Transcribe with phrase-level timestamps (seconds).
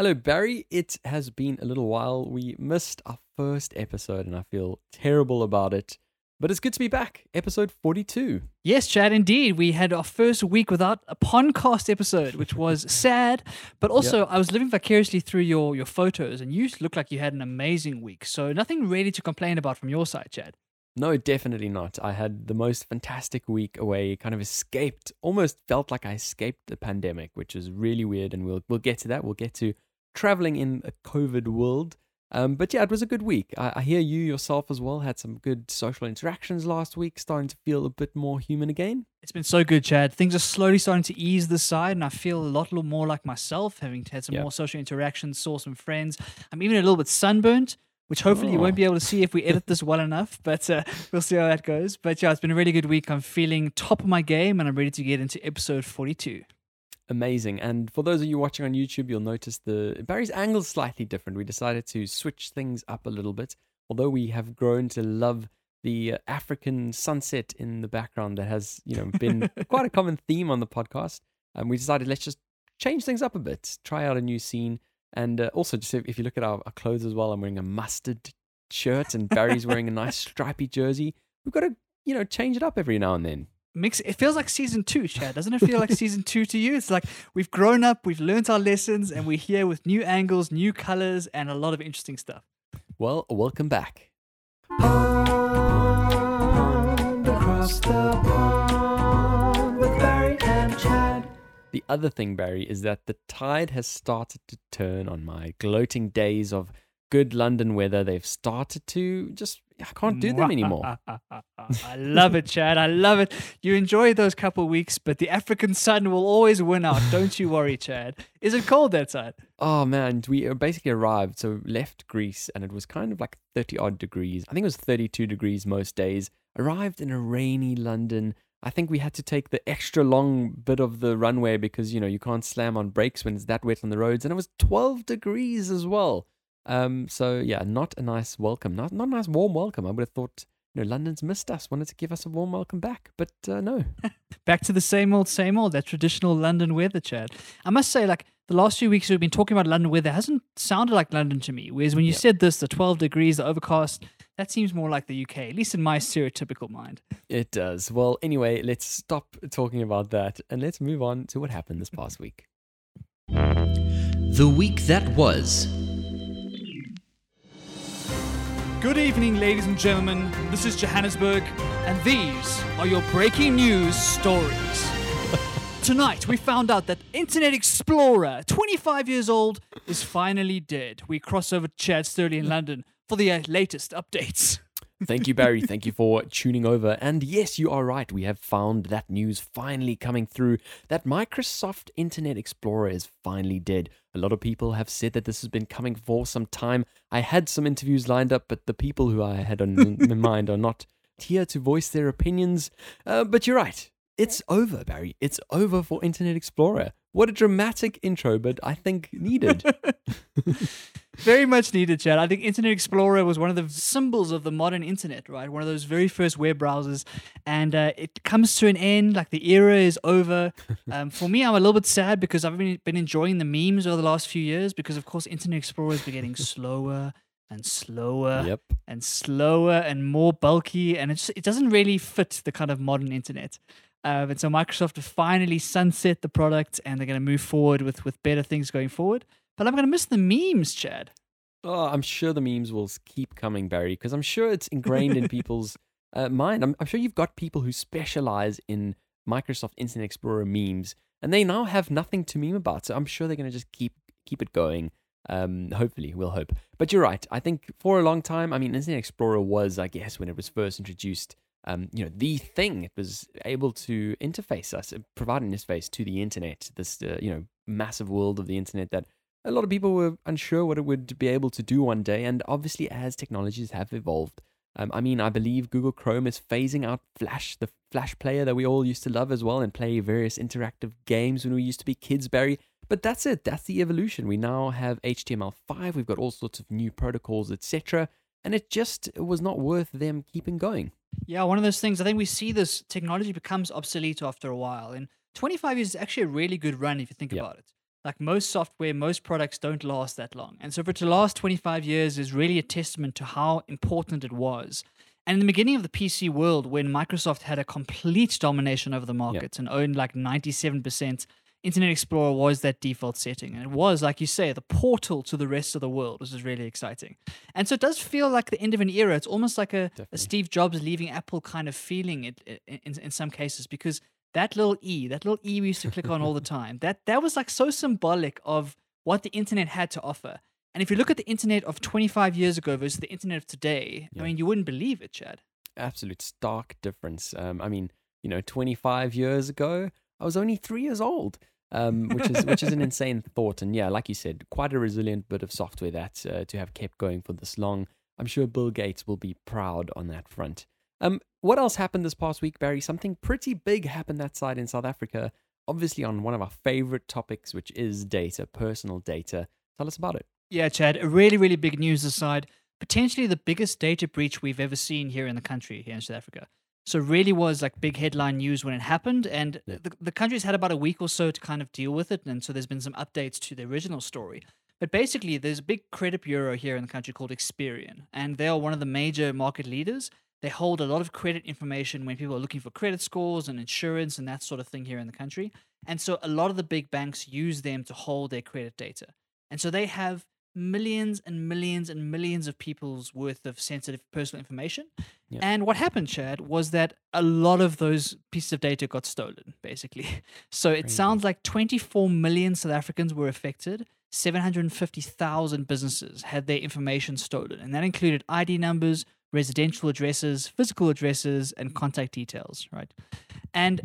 [0.00, 0.64] Hello, Barry.
[0.70, 2.24] It has been a little while.
[2.24, 5.98] We missed our first episode, and I feel terrible about it.
[6.38, 7.24] But it's good to be back.
[7.34, 8.42] Episode 42.
[8.62, 9.58] Yes, Chad, indeed.
[9.58, 13.42] We had our first week without a podcast episode, which was sad.
[13.80, 17.18] But also, I was living vicariously through your, your photos, and you look like you
[17.18, 18.24] had an amazing week.
[18.24, 20.54] So, nothing really to complain about from your side, Chad.
[20.98, 21.98] No, definitely not.
[22.02, 26.68] I had the most fantastic week away, kind of escaped, almost felt like I escaped
[26.68, 28.32] the pandemic, which is really weird.
[28.32, 29.24] And we'll, we'll get to that.
[29.24, 29.74] We'll get to
[30.14, 31.96] traveling in a COVID world.
[32.30, 33.54] Um, but yeah, it was a good week.
[33.56, 37.48] I, I hear you yourself as well had some good social interactions last week, starting
[37.48, 39.06] to feel a bit more human again.
[39.22, 40.12] It's been so good, Chad.
[40.12, 43.24] Things are slowly starting to ease this side, and I feel a lot, more like
[43.24, 44.42] myself, having had some Yeah.
[44.42, 46.18] more social interactions, saw some friends.
[46.52, 48.62] I'm even a little bit sunburnt, which hopefully you Oh.
[48.62, 51.36] won't be able to see if we edit this well enough, but uh, we'll see
[51.36, 51.96] how that goes.
[51.96, 53.10] But yeah, it's been a really good week.
[53.10, 56.42] I'm feeling top of my game, and I'm ready to get into episode 42.
[57.10, 57.60] Amazing.
[57.60, 61.06] And for those of you watching on YouTube, you'll notice the Barry's angle is slightly
[61.06, 61.38] different.
[61.38, 63.56] We decided to switch things up a little bit.
[63.88, 65.48] Although we have grown to love
[65.82, 70.18] the uh, African sunset in the background that has, you know, been quite a common
[70.28, 71.20] theme on the podcast.
[71.54, 72.38] And we decided let's just
[72.78, 74.80] change things up a bit, try out a new scene.
[75.14, 77.40] And uh, also, just if, if you look at our, our clothes as well, I'm
[77.40, 78.30] wearing a mustard
[78.70, 81.14] shirt and Barry's wearing a nice stripy jersey.
[81.46, 83.46] We've got to, you know, change it up every now and then.
[83.80, 84.00] Mix.
[84.00, 85.34] It feels like season two, Chad.
[85.34, 86.76] Doesn't it feel like season two to you?
[86.76, 90.50] It's like we've grown up, we've learned our lessons, and we're here with new angles,
[90.50, 92.42] new colors, and a lot of interesting stuff.
[92.98, 94.10] Well, welcome back.
[97.68, 101.28] across the pond with Barry and Chad.
[101.70, 106.08] The other thing, Barry, is that the tide has started to turn on my gloating
[106.08, 106.72] days of
[107.10, 108.04] good London weather.
[108.04, 110.98] They've started to just, I can't do them anymore.
[111.08, 112.78] I love it, Chad.
[112.78, 113.32] I love it.
[113.62, 117.00] You enjoy those couple weeks, but the African sun will always win out.
[117.10, 118.16] Don't you worry, Chad.
[118.40, 119.34] Is it cold that side?
[119.58, 123.78] Oh man, we basically arrived, so left Greece, and it was kind of like 30
[123.78, 124.44] odd degrees.
[124.48, 126.30] I think it was 32 degrees most days.
[126.58, 128.34] Arrived in a rainy London.
[128.62, 132.00] I think we had to take the extra long bit of the runway because, you
[132.00, 134.24] know, you can't slam on brakes when it's that wet on the roads.
[134.24, 136.26] And it was 12 degrees as well.
[136.68, 138.76] Um, so yeah, not a nice welcome.
[138.76, 139.86] Not, not a nice warm welcome.
[139.86, 142.52] I would have thought, you know, London's missed us, wanted to give us a warm
[142.52, 143.10] welcome back.
[143.16, 143.84] But uh, no.
[144.44, 147.30] Back to the same old, same old, that traditional London weather, Chad.
[147.64, 150.42] I must say, like, the last few weeks we've been talking about London weather hasn't
[150.56, 151.70] sounded like London to me.
[151.70, 152.18] Whereas when you Yeah.
[152.18, 154.04] said this, the 12 degrees, the overcast,
[154.38, 157.02] that seems more like the UK, at least in my stereotypical mind.
[157.28, 157.90] It does.
[157.92, 161.90] Well, anyway, let's stop talking about that and let's move on to what happened this
[161.90, 162.46] past week.
[163.28, 165.66] The week that was.
[168.80, 170.30] Good evening, ladies and gentlemen.
[170.52, 171.42] This is Johannesburg,
[171.84, 174.90] and these are your breaking news stories.
[175.82, 179.58] Tonight, we found out that Internet Explorer, 25 years old,
[179.88, 181.02] is finally dead.
[181.08, 184.60] We cross over to Chad Sturley in London for the latest updates.
[185.04, 185.60] Thank you, Barry.
[185.60, 186.98] Thank you for tuning over.
[187.00, 188.10] And yes, you are right.
[188.10, 193.90] We have found that news finally coming through that Microsoft Internet Explorer is finally dead.
[194.14, 196.84] A lot of people have said that this has been coming for some time.
[197.12, 200.50] I had some interviews lined up, but the people who I had on in mind
[200.50, 200.86] are not
[201.16, 202.70] here to voice their opinions.
[203.06, 203.90] Uh, but you're right.
[204.18, 205.14] It's over, Barry.
[205.20, 206.90] It's over for Internet Explorer.
[207.12, 209.62] What a dramatic intro, but I think needed.
[211.18, 212.18] Very much needed, Chad.
[212.18, 215.48] I think Internet Explorer was one of the symbols of the modern internet, right?
[215.48, 217.04] One of those very first web browsers.
[217.44, 220.52] And uh, it comes to an end, like the era is over.
[220.90, 223.86] Um, for me, I'm a little bit sad because I've been, been enjoying the memes
[223.86, 227.12] over the last few years because, of course, Internet Explorer has been getting slower
[227.50, 228.60] and slower yep.
[228.86, 230.98] and slower and more bulky.
[230.98, 233.58] And it, just, it doesn't really fit the kind of modern internet.
[234.04, 237.82] Um, and so Microsoft have finally sunset the product and they're going to move forward
[237.82, 239.24] with, with better things going forward.
[239.56, 241.10] But I'm going to miss the memes, Chad.
[241.64, 245.28] Oh, I'm sure the memes will keep coming, Barry, because I'm sure it's ingrained in
[245.28, 245.76] people's
[246.14, 246.62] uh, mind.
[246.62, 248.94] I'm, I'm sure you've got people who specialize in
[249.28, 252.86] Microsoft Internet Explorer memes, and they now have nothing to meme about.
[252.86, 253.92] So I'm sure they're going to just keep
[254.24, 254.92] keep it going.
[255.28, 256.52] Um, hopefully, we'll hope.
[256.78, 257.26] But you're right.
[257.30, 260.36] I think for a long time, I mean, Internet Explorer was, I guess, when it
[260.36, 261.36] was first introduced,
[261.68, 262.84] um, you know, the thing.
[262.84, 266.70] It was able to interface us, uh, provide an interface to the internet.
[266.74, 269.04] This, uh, you know, massive world of the internet that
[269.44, 272.24] a lot of people were unsure what it would be able to do one day.
[272.24, 274.40] And obviously, as technologies have evolved,
[274.76, 278.54] um, I mean, I believe Google Chrome is phasing out Flash, the Flash player that
[278.54, 281.80] we all used to love as well, and play various interactive games when we used
[281.80, 282.58] to be kids, Barry.
[282.88, 283.44] But that's it.
[283.44, 284.26] That's the evolution.
[284.26, 285.94] We now have HTML5.
[285.94, 288.08] We've got all sorts of new protocols, etc.
[288.44, 290.92] And it just was not worth them keeping going.
[291.26, 292.00] Yeah, one of those things.
[292.00, 294.92] I think we see this technology becomes obsolete after a while.
[294.92, 297.40] And 25 years is actually a really good run if you think Yeah.
[297.42, 297.64] about it.
[298.04, 300.56] like most software, most products don't last that long.
[300.60, 304.24] And so for it to last 25 years is really a testament to how important
[304.24, 304.82] it was.
[305.26, 309.04] And in the beginning of the PC world, when Microsoft had a complete domination over
[309.04, 311.26] the markets and owned like 97%,
[311.64, 313.54] Internet Explorer was that default setting.
[313.54, 316.32] And it was, like you say, the portal to the rest of the world, which
[316.32, 317.16] is really exciting.
[317.54, 319.16] And so it does feel like the end of an era.
[319.16, 322.98] It's almost like a, a Steve Jobs leaving Apple kind of feeling it i- in,
[323.00, 324.00] in some cases because
[324.34, 327.00] that little E, that little E we used to click on all the time, that,
[327.06, 330.40] that was like so symbolic of what the internet had to offer.
[330.74, 333.46] And if you look at the internet of 25 years ago versus the internet of
[333.46, 334.22] today, Yeah.
[334.22, 335.40] I mean, you wouldn't believe it, Chad.
[335.76, 337.34] absolute stark difference.
[337.36, 337.90] Um, I mean,
[338.22, 341.38] you know, 25 years ago, I was only three years old,
[341.72, 343.62] um, which is which is an insane thought.
[343.62, 346.74] And yeah, like you said, quite a resilient bit of software that uh, to have
[346.74, 347.86] kept going for this long.
[348.18, 350.66] I'm sure Bill Gates will be proud on that front.
[351.00, 352.80] Um, what else happened this past week, Barry?
[352.80, 355.30] Something pretty big happened that side in South Africa.
[355.68, 359.46] Obviously, on one of our favorite topics, which is data, personal data.
[359.76, 360.26] Tell us about it.
[360.50, 362.46] Yeah, Chad, a really, really big news aside,
[362.80, 366.16] potentially the biggest data breach we've ever seen here in the country, here in South
[366.16, 366.48] Africa.
[366.88, 369.76] So really was like big headline news when it happened, and Yeah.
[369.82, 372.24] the, the country's had about a week or so to kind of deal with it,
[372.24, 374.42] and so there's been some updates to the original story.
[374.80, 378.48] But basically, there's a big credit bureau here in the country called Experian, and they
[378.48, 380.10] are one of the major market leaders.
[380.40, 383.60] They hold a lot of credit information when people are looking for credit scores and
[383.60, 385.52] insurance and that sort of thing here in the country.
[385.86, 389.08] And so a lot of the big banks use them to hold their credit data.
[389.50, 390.24] And so they have
[390.58, 394.86] millions and millions and millions of people's worth of sensitive personal information.
[395.30, 395.40] Yeah.
[395.42, 399.54] And what happened, Chad, was that a lot of those pieces of data got stolen,
[399.62, 400.06] basically.
[400.50, 400.94] So it Crazy.
[400.96, 403.86] sounds like 24 million South Africans were affected.
[404.10, 411.52] 750,000 businesses had their information stolen, and that included ID numbers, residential addresses, physical addresses,
[411.52, 412.92] and contact details, right?
[413.52, 413.82] And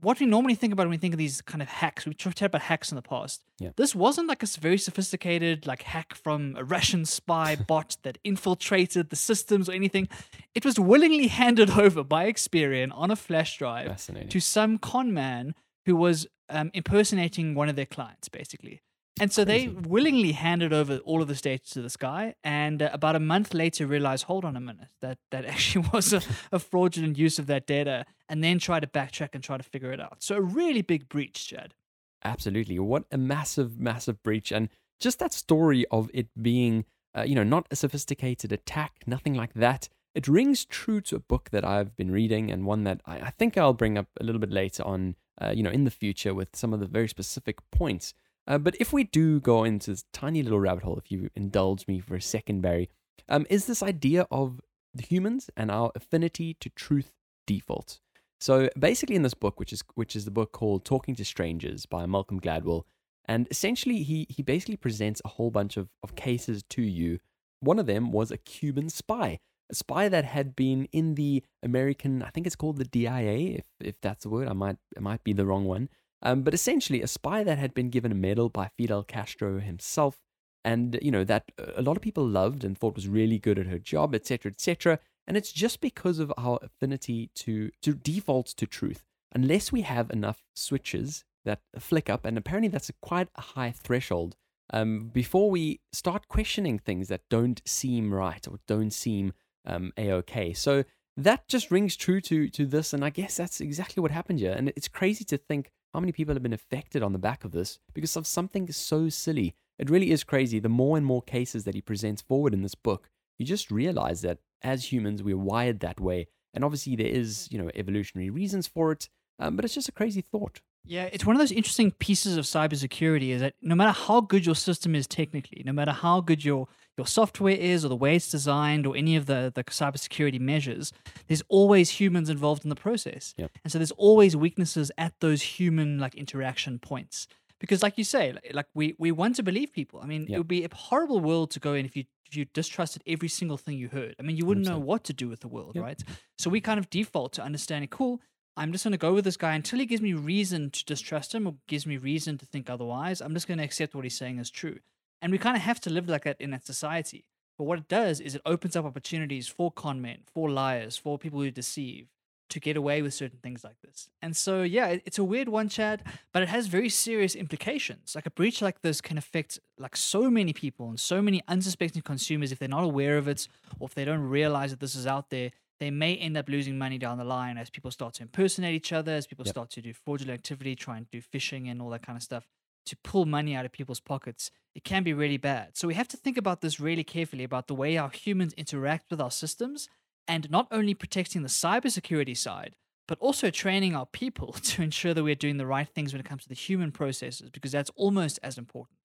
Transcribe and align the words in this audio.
what 0.00 0.20
we 0.20 0.26
normally 0.26 0.54
think 0.54 0.72
about 0.72 0.84
when 0.84 0.90
we 0.90 0.96
think 0.96 1.14
of 1.14 1.18
these 1.18 1.40
kind 1.40 1.62
of 1.62 1.68
hacks, 1.68 2.06
we've 2.06 2.16
talked 2.16 2.42
about 2.42 2.62
hacks 2.62 2.90
in 2.90 2.96
the 2.96 3.02
past. 3.02 3.42
Yeah. 3.58 3.70
This 3.76 3.94
wasn't 3.94 4.28
like 4.28 4.42
a 4.42 4.46
very 4.60 4.78
sophisticated 4.78 5.66
like 5.66 5.82
hack 5.82 6.14
from 6.14 6.54
a 6.56 6.64
Russian 6.64 7.04
spy 7.04 7.56
bot 7.68 7.96
that 8.02 8.18
infiltrated 8.24 9.10
the 9.10 9.16
systems 9.16 9.68
or 9.68 9.72
anything. 9.72 10.08
It 10.54 10.64
was 10.64 10.78
willingly 10.78 11.26
handed 11.42 11.70
over 11.70 12.04
by 12.04 12.30
Experian 12.30 12.90
on 12.94 13.10
a 13.10 13.16
flash 13.16 13.58
drive 13.58 14.06
to 14.28 14.40
some 14.40 14.78
con 14.78 15.12
man 15.12 15.54
who 15.84 15.96
was 15.96 16.26
um, 16.48 16.70
impersonating 16.74 17.54
one 17.54 17.68
of 17.68 17.76
their 17.76 17.86
clients, 17.86 18.28
basically. 18.28 18.82
And 19.18 19.32
so 19.32 19.44
they 19.44 19.68
willingly 19.68 20.32
handed 20.32 20.74
over 20.74 20.98
all 20.98 21.22
of 21.22 21.28
this 21.28 21.40
data 21.40 21.64
to 21.72 21.82
this 21.82 21.96
guy, 21.96 22.34
and 22.44 22.82
uh, 22.82 22.90
about 22.92 23.16
a 23.16 23.20
month 23.20 23.54
later 23.54 23.86
realized, 23.86 24.24
hold 24.24 24.44
on 24.44 24.56
a 24.56 24.60
minute, 24.60 24.88
that 25.00 25.18
that 25.30 25.44
actually 25.46 25.88
was 25.92 26.12
a, 26.12 26.20
a 26.52 26.58
fraudulent 26.58 27.16
use 27.16 27.38
of 27.38 27.46
that 27.46 27.66
data, 27.66 28.04
and 28.28 28.42
then 28.42 28.58
try 28.58 28.80
to 28.80 28.86
backtrack 28.86 29.30
and 29.34 29.42
try 29.42 29.56
to 29.56 29.62
figure 29.62 29.92
it 29.92 30.00
out. 30.00 30.22
So 30.22 30.36
a 30.36 30.40
really 30.40 30.82
big 30.82 31.08
breach, 31.08 31.48
Chad. 31.48 31.74
Absolutely. 32.24 32.78
What 32.78 33.04
a 33.10 33.18
massive, 33.18 33.78
massive 33.78 34.22
breach. 34.22 34.50
And 34.52 34.68
just 34.98 35.18
that 35.18 35.32
story 35.32 35.86
of 35.90 36.10
it 36.12 36.28
being, 36.40 36.84
uh, 37.16 37.22
you 37.22 37.34
know, 37.34 37.44
not 37.44 37.66
a 37.70 37.76
sophisticated 37.76 38.52
attack, 38.52 39.02
nothing 39.06 39.34
like 39.34 39.54
that. 39.54 39.88
It 40.14 40.26
rings 40.26 40.64
true 40.64 41.00
to 41.02 41.16
a 41.16 41.20
book 41.20 41.50
that 41.50 41.64
I've 41.64 41.94
been 41.94 42.10
reading 42.10 42.50
and 42.50 42.64
one 42.64 42.84
that 42.84 43.00
I, 43.04 43.20
I 43.20 43.30
think 43.30 43.56
I'll 43.56 43.74
bring 43.74 43.98
up 43.98 44.08
a 44.18 44.24
little 44.24 44.40
bit 44.40 44.50
later 44.50 44.82
on, 44.82 45.14
uh, 45.40 45.52
you 45.54 45.62
know, 45.62 45.70
in 45.70 45.84
the 45.84 45.90
future 45.90 46.34
with 46.34 46.56
some 46.56 46.72
of 46.72 46.80
the 46.80 46.86
very 46.86 47.08
specific 47.08 47.58
points. 47.70 48.14
Uh, 48.48 48.58
but 48.58 48.76
if 48.80 48.92
we 48.92 49.04
do 49.04 49.40
go 49.40 49.64
into 49.64 49.90
this 49.90 50.04
tiny 50.12 50.42
little 50.42 50.60
rabbit 50.60 50.84
hole, 50.84 50.96
if 50.96 51.10
you 51.10 51.30
indulge 51.34 51.86
me 51.86 52.00
for 52.00 52.14
a 52.14 52.22
second, 52.22 52.62
Barry, 52.62 52.88
um, 53.28 53.46
is 53.50 53.66
this 53.66 53.82
idea 53.82 54.26
of 54.30 54.60
the 54.94 55.02
humans 55.02 55.50
and 55.56 55.70
our 55.70 55.92
affinity 55.94 56.54
to 56.54 56.70
truth 56.70 57.12
default. 57.46 58.00
So 58.40 58.68
basically, 58.78 59.16
in 59.16 59.22
this 59.22 59.34
book, 59.34 59.58
which 59.58 59.72
is 59.72 59.82
which 59.94 60.14
is 60.14 60.24
the 60.24 60.30
book 60.30 60.52
called 60.52 60.84
"Talking 60.84 61.14
to 61.16 61.24
Strangers" 61.24 61.86
by 61.86 62.06
Malcolm 62.06 62.40
Gladwell, 62.40 62.84
and 63.24 63.48
essentially 63.50 64.02
he 64.02 64.26
he 64.28 64.42
basically 64.42 64.76
presents 64.76 65.22
a 65.24 65.28
whole 65.28 65.50
bunch 65.50 65.76
of, 65.76 65.88
of 66.02 66.14
cases 66.16 66.62
to 66.70 66.82
you. 66.82 67.18
One 67.60 67.78
of 67.78 67.86
them 67.86 68.12
was 68.12 68.30
a 68.30 68.36
Cuban 68.36 68.90
spy, 68.90 69.38
a 69.70 69.74
spy 69.74 70.08
that 70.08 70.24
had 70.24 70.54
been 70.54 70.88
in 70.92 71.14
the 71.14 71.42
American, 71.62 72.22
I 72.22 72.30
think 72.30 72.46
it's 72.46 72.56
called 72.56 72.78
the 72.78 72.84
DIA, 72.84 73.58
if 73.58 73.64
if 73.80 74.00
that's 74.00 74.22
the 74.24 74.30
word. 74.30 74.48
I 74.48 74.52
might 74.52 74.76
it 74.94 75.02
might 75.02 75.24
be 75.24 75.32
the 75.32 75.46
wrong 75.46 75.64
one. 75.64 75.88
Um, 76.22 76.42
but 76.42 76.54
essentially, 76.54 77.02
a 77.02 77.06
spy 77.06 77.44
that 77.44 77.58
had 77.58 77.74
been 77.74 77.90
given 77.90 78.12
a 78.12 78.16
medal 78.16 78.48
by 78.48 78.70
Fidel 78.76 79.02
Castro 79.02 79.60
himself, 79.60 80.18
and 80.64 80.98
you 81.02 81.10
know 81.10 81.24
that 81.24 81.50
a 81.76 81.82
lot 81.82 81.96
of 81.96 82.02
people 82.02 82.26
loved 82.26 82.64
and 82.64 82.76
thought 82.76 82.94
was 82.94 83.08
really 83.08 83.38
good 83.38 83.58
at 83.58 83.66
her 83.66 83.78
job, 83.78 84.14
etc., 84.14 84.50
etc. 84.50 84.98
And 85.26 85.36
it's 85.36 85.52
just 85.52 85.80
because 85.80 86.18
of 86.18 86.32
our 86.36 86.58
affinity 86.62 87.30
to 87.36 87.70
to 87.82 87.94
default 87.94 88.46
to 88.46 88.66
truth. 88.66 89.04
Unless 89.34 89.72
we 89.72 89.82
have 89.82 90.10
enough 90.10 90.42
switches 90.54 91.24
that 91.44 91.60
flick 91.78 92.08
up, 92.08 92.24
and 92.24 92.38
apparently 92.38 92.68
that's 92.68 92.88
a 92.88 92.94
quite 92.94 93.28
a 93.34 93.40
high 93.40 93.70
threshold, 93.70 94.36
um, 94.72 95.10
before 95.12 95.50
we 95.50 95.80
start 95.92 96.28
questioning 96.28 96.78
things 96.78 97.08
that 97.08 97.22
don't 97.28 97.60
seem 97.66 98.12
right 98.14 98.46
or 98.48 98.58
don't 98.66 98.92
seem 98.92 99.32
um, 99.64 99.92
a 99.96 100.12
okay. 100.12 100.52
So 100.52 100.84
that 101.16 101.48
just 101.48 101.70
rings 101.70 101.96
true 101.96 102.20
to 102.22 102.48
to 102.48 102.66
this, 102.66 102.92
and 102.92 103.04
I 103.04 103.10
guess 103.10 103.36
that's 103.36 103.60
exactly 103.60 104.00
what 104.00 104.10
happened 104.10 104.38
here. 104.38 104.52
And 104.52 104.72
it's 104.76 104.88
crazy 104.88 105.24
to 105.24 105.38
think 105.38 105.70
how 105.92 106.00
many 106.00 106.12
people 106.12 106.34
have 106.34 106.42
been 106.42 106.52
affected 106.52 107.02
on 107.02 107.12
the 107.12 107.18
back 107.18 107.44
of 107.44 107.52
this 107.52 107.78
because 107.94 108.16
of 108.16 108.26
something 108.26 108.70
so 108.70 109.08
silly. 109.08 109.54
It 109.78 109.90
really 109.90 110.10
is 110.10 110.24
crazy. 110.24 110.58
The 110.58 110.68
more 110.68 110.96
and 110.96 111.04
more 111.06 111.22
cases 111.22 111.64
that 111.64 111.74
he 111.74 111.80
presents 111.80 112.22
forward 112.22 112.54
in 112.54 112.62
this 112.62 112.74
book, 112.74 113.08
you 113.38 113.46
just 113.46 113.70
realize 113.70 114.22
that 114.22 114.38
as 114.62 114.92
humans, 114.92 115.22
we're 115.22 115.36
wired 115.36 115.80
that 115.80 116.00
way. 116.00 116.28
And 116.54 116.64
obviously, 116.64 116.96
there 116.96 117.06
is, 117.06 117.48
you 117.50 117.58
know, 117.58 117.70
evolutionary 117.74 118.30
reasons 118.30 118.66
for 118.66 118.92
it, 118.92 119.08
um, 119.38 119.56
but 119.56 119.64
it's 119.64 119.74
just 119.74 119.88
a 119.88 119.92
crazy 119.92 120.22
thought. 120.22 120.60
Yeah, 120.88 121.08
it's 121.12 121.26
one 121.26 121.34
of 121.34 121.40
those 121.40 121.52
interesting 121.52 121.90
pieces 121.90 122.36
of 122.36 122.44
cybersecurity 122.44 123.30
is 123.30 123.40
that 123.40 123.54
no 123.60 123.74
matter 123.74 123.90
how 123.90 124.20
good 124.20 124.46
your 124.46 124.54
system 124.54 124.94
is 124.94 125.06
technically, 125.06 125.62
no 125.66 125.72
matter 125.72 125.92
how 125.92 126.20
good 126.20 126.44
your 126.44 126.68
your 126.96 127.06
software 127.06 127.54
is 127.54 127.84
or 127.84 127.88
the 127.88 127.96
way 127.96 128.16
it's 128.16 128.30
designed 128.30 128.86
or 128.86 128.96
any 128.96 129.16
of 129.16 129.26
the, 129.26 129.52
the 129.54 129.64
cybersecurity 129.64 130.40
measures, 130.40 130.92
there's 131.26 131.42
always 131.48 131.90
humans 131.90 132.30
involved 132.30 132.64
in 132.64 132.70
the 132.70 132.76
process. 132.76 133.34
Yep. 133.36 133.50
And 133.64 133.72
so 133.72 133.78
there's 133.78 133.90
always 133.92 134.34
weaknesses 134.34 134.90
at 134.96 135.12
those 135.20 135.42
human 135.42 135.98
like 135.98 136.14
interaction 136.14 136.78
points. 136.78 137.26
Because 137.60 137.82
like 137.82 137.96
you 137.98 138.04
say, 138.04 138.32
like, 138.32 138.50
like 138.54 138.66
we, 138.74 138.94
we 138.98 139.10
want 139.12 139.36
to 139.36 139.42
believe 139.42 139.72
people. 139.72 140.00
I 140.02 140.06
mean, 140.06 140.26
it 140.28 140.36
would 140.38 140.48
be 140.48 140.64
a 140.64 140.68
horrible 140.74 141.20
world 141.20 141.50
to 141.52 141.60
go 141.60 141.74
in 141.74 141.86
if 141.86 141.96
you 141.96 142.04
if 142.28 142.36
you 142.36 142.44
distrusted 142.46 143.02
every 143.06 143.28
single 143.28 143.56
thing 143.56 143.78
you 143.78 143.88
heard. 143.88 144.16
I 144.18 144.22
mean, 144.22 144.36
you 144.36 144.44
wouldn't 144.44 144.66
know 144.66 144.80
100%. 144.80 144.84
what 144.84 145.04
to 145.04 145.12
do 145.12 145.28
with 145.28 145.40
the 145.40 145.48
world, 145.48 145.76
Yep. 145.76 145.84
right? 145.84 146.02
So 146.38 146.50
we 146.50 146.60
kind 146.60 146.78
of 146.80 146.90
default 146.90 147.32
to 147.34 147.42
understanding, 147.42 147.88
cool, 147.88 148.20
I'm 148.56 148.72
just 148.72 148.82
going 148.82 148.90
to 148.92 148.98
go 148.98 149.14
with 149.14 149.24
this 149.24 149.36
guy 149.36 149.54
until 149.54 149.78
he 149.78 149.86
gives 149.86 150.02
me 150.02 150.12
reason 150.12 150.70
to 150.70 150.84
distrust 150.84 151.32
him 151.36 151.46
or 151.46 151.54
gives 151.68 151.86
me 151.86 151.98
reason 151.98 152.36
to 152.38 152.44
think 152.44 152.68
otherwise. 152.68 153.20
I'm 153.20 153.32
just 153.32 153.46
going 153.46 153.58
to 153.58 153.64
accept 153.64 153.94
what 153.94 154.02
he's 154.02 154.18
saying 154.18 154.38
is 154.40 154.50
true. 154.50 154.78
And 155.22 155.30
we 155.30 155.38
kind 155.38 155.56
of 155.56 155.62
have 155.62 155.80
to 155.82 155.90
live 155.90 156.08
like 156.08 156.24
that 156.24 156.40
in 156.40 156.50
that 156.50 156.66
society. 156.66 157.26
But 157.58 157.64
what 157.64 157.78
it 157.78 157.86
does 157.88 158.18
is 158.20 158.34
it 158.34 158.42
opens 158.44 158.74
up 158.74 158.84
opportunities 158.84 159.46
for 159.46 159.70
con 159.70 160.02
men, 160.02 160.22
for 160.34 160.50
liars, 160.50 160.96
for 160.96 161.18
people 161.20 161.40
who 161.40 161.52
deceive 161.52 162.08
to 162.48 162.60
get 162.60 162.76
away 162.76 163.02
with 163.02 163.12
certain 163.14 163.38
things 163.42 163.64
like 163.64 163.76
this. 163.82 164.08
And 164.22 164.36
so, 164.36 164.62
yeah, 164.62 164.96
it's 165.04 165.18
a 165.18 165.24
weird 165.24 165.48
one, 165.48 165.68
Chad, 165.68 166.02
but 166.32 166.42
it 166.42 166.48
has 166.48 166.66
very 166.68 166.88
serious 166.88 167.34
implications. 167.34 168.14
Like 168.14 168.26
a 168.26 168.30
breach 168.30 168.62
like 168.62 168.82
this 168.82 169.00
can 169.00 169.18
affect 169.18 169.58
like 169.78 169.96
so 169.96 170.30
many 170.30 170.52
people 170.52 170.88
and 170.88 170.98
so 171.00 171.20
many 171.20 171.42
unsuspecting 171.48 172.02
consumers 172.02 172.52
if 172.52 172.58
they're 172.58 172.68
not 172.68 172.84
aware 172.84 173.18
of 173.18 173.26
it 173.28 173.48
or 173.80 173.86
if 173.88 173.94
they 173.94 174.04
don't 174.04 174.22
realize 174.22 174.70
that 174.70 174.80
this 174.80 174.94
is 174.94 175.06
out 175.06 175.30
there. 175.30 175.50
They 175.78 175.90
may 175.90 176.16
end 176.16 176.36
up 176.38 176.48
losing 176.48 176.78
money 176.78 176.96
down 176.98 177.18
the 177.18 177.24
line 177.24 177.58
as 177.58 177.68
people 177.68 177.90
start 177.90 178.14
to 178.14 178.22
impersonate 178.22 178.74
each 178.74 178.92
other, 178.92 179.12
as 179.12 179.26
people 179.26 179.44
Yep. 179.44 179.52
start 179.52 179.70
to 179.70 179.82
do 179.82 179.92
fraudulent 179.92 180.38
activity, 180.38 180.74
try 180.74 180.96
and 180.96 181.10
do 181.10 181.20
phishing 181.20 181.70
and 181.70 181.82
all 181.82 181.90
that 181.90 182.02
kind 182.02 182.16
of 182.16 182.22
stuff. 182.22 182.46
to 182.86 182.96
pull 183.02 183.26
money 183.26 183.52
out 183.56 183.64
of 183.66 183.72
people's 183.72 183.98
pockets, 183.98 184.52
it 184.72 184.84
can 184.84 185.02
be 185.02 185.12
really 185.12 185.36
bad. 185.38 185.76
So 185.76 185.88
we 185.88 185.94
have 185.94 186.06
to 186.06 186.16
think 186.16 186.36
about 186.38 186.60
this 186.60 186.78
really 186.78 187.02
carefully 187.02 187.42
about 187.42 187.66
the 187.66 187.74
way 187.74 187.96
our 187.96 188.10
humans 188.10 188.52
interact 188.52 189.10
with 189.10 189.20
our 189.20 189.32
systems 189.32 189.88
and 190.28 190.50
not 190.50 190.66
only 190.70 190.94
protecting 190.94 191.42
the 191.42 191.48
cybersecurity 191.48 192.36
side, 192.36 192.76
but 193.08 193.18
also 193.18 193.50
training 193.50 193.94
our 193.94 194.06
people 194.06 194.52
to 194.62 194.82
ensure 194.82 195.14
that 195.14 195.22
we're 195.22 195.34
doing 195.34 195.56
the 195.56 195.66
right 195.66 195.88
things 195.88 196.12
when 196.12 196.20
it 196.20 196.26
comes 196.26 196.42
to 196.42 196.48
the 196.48 196.54
human 196.54 196.92
processes, 196.92 197.50
because 197.50 197.72
that's 197.72 197.90
almost 197.96 198.38
as 198.42 198.58
important. 198.58 198.98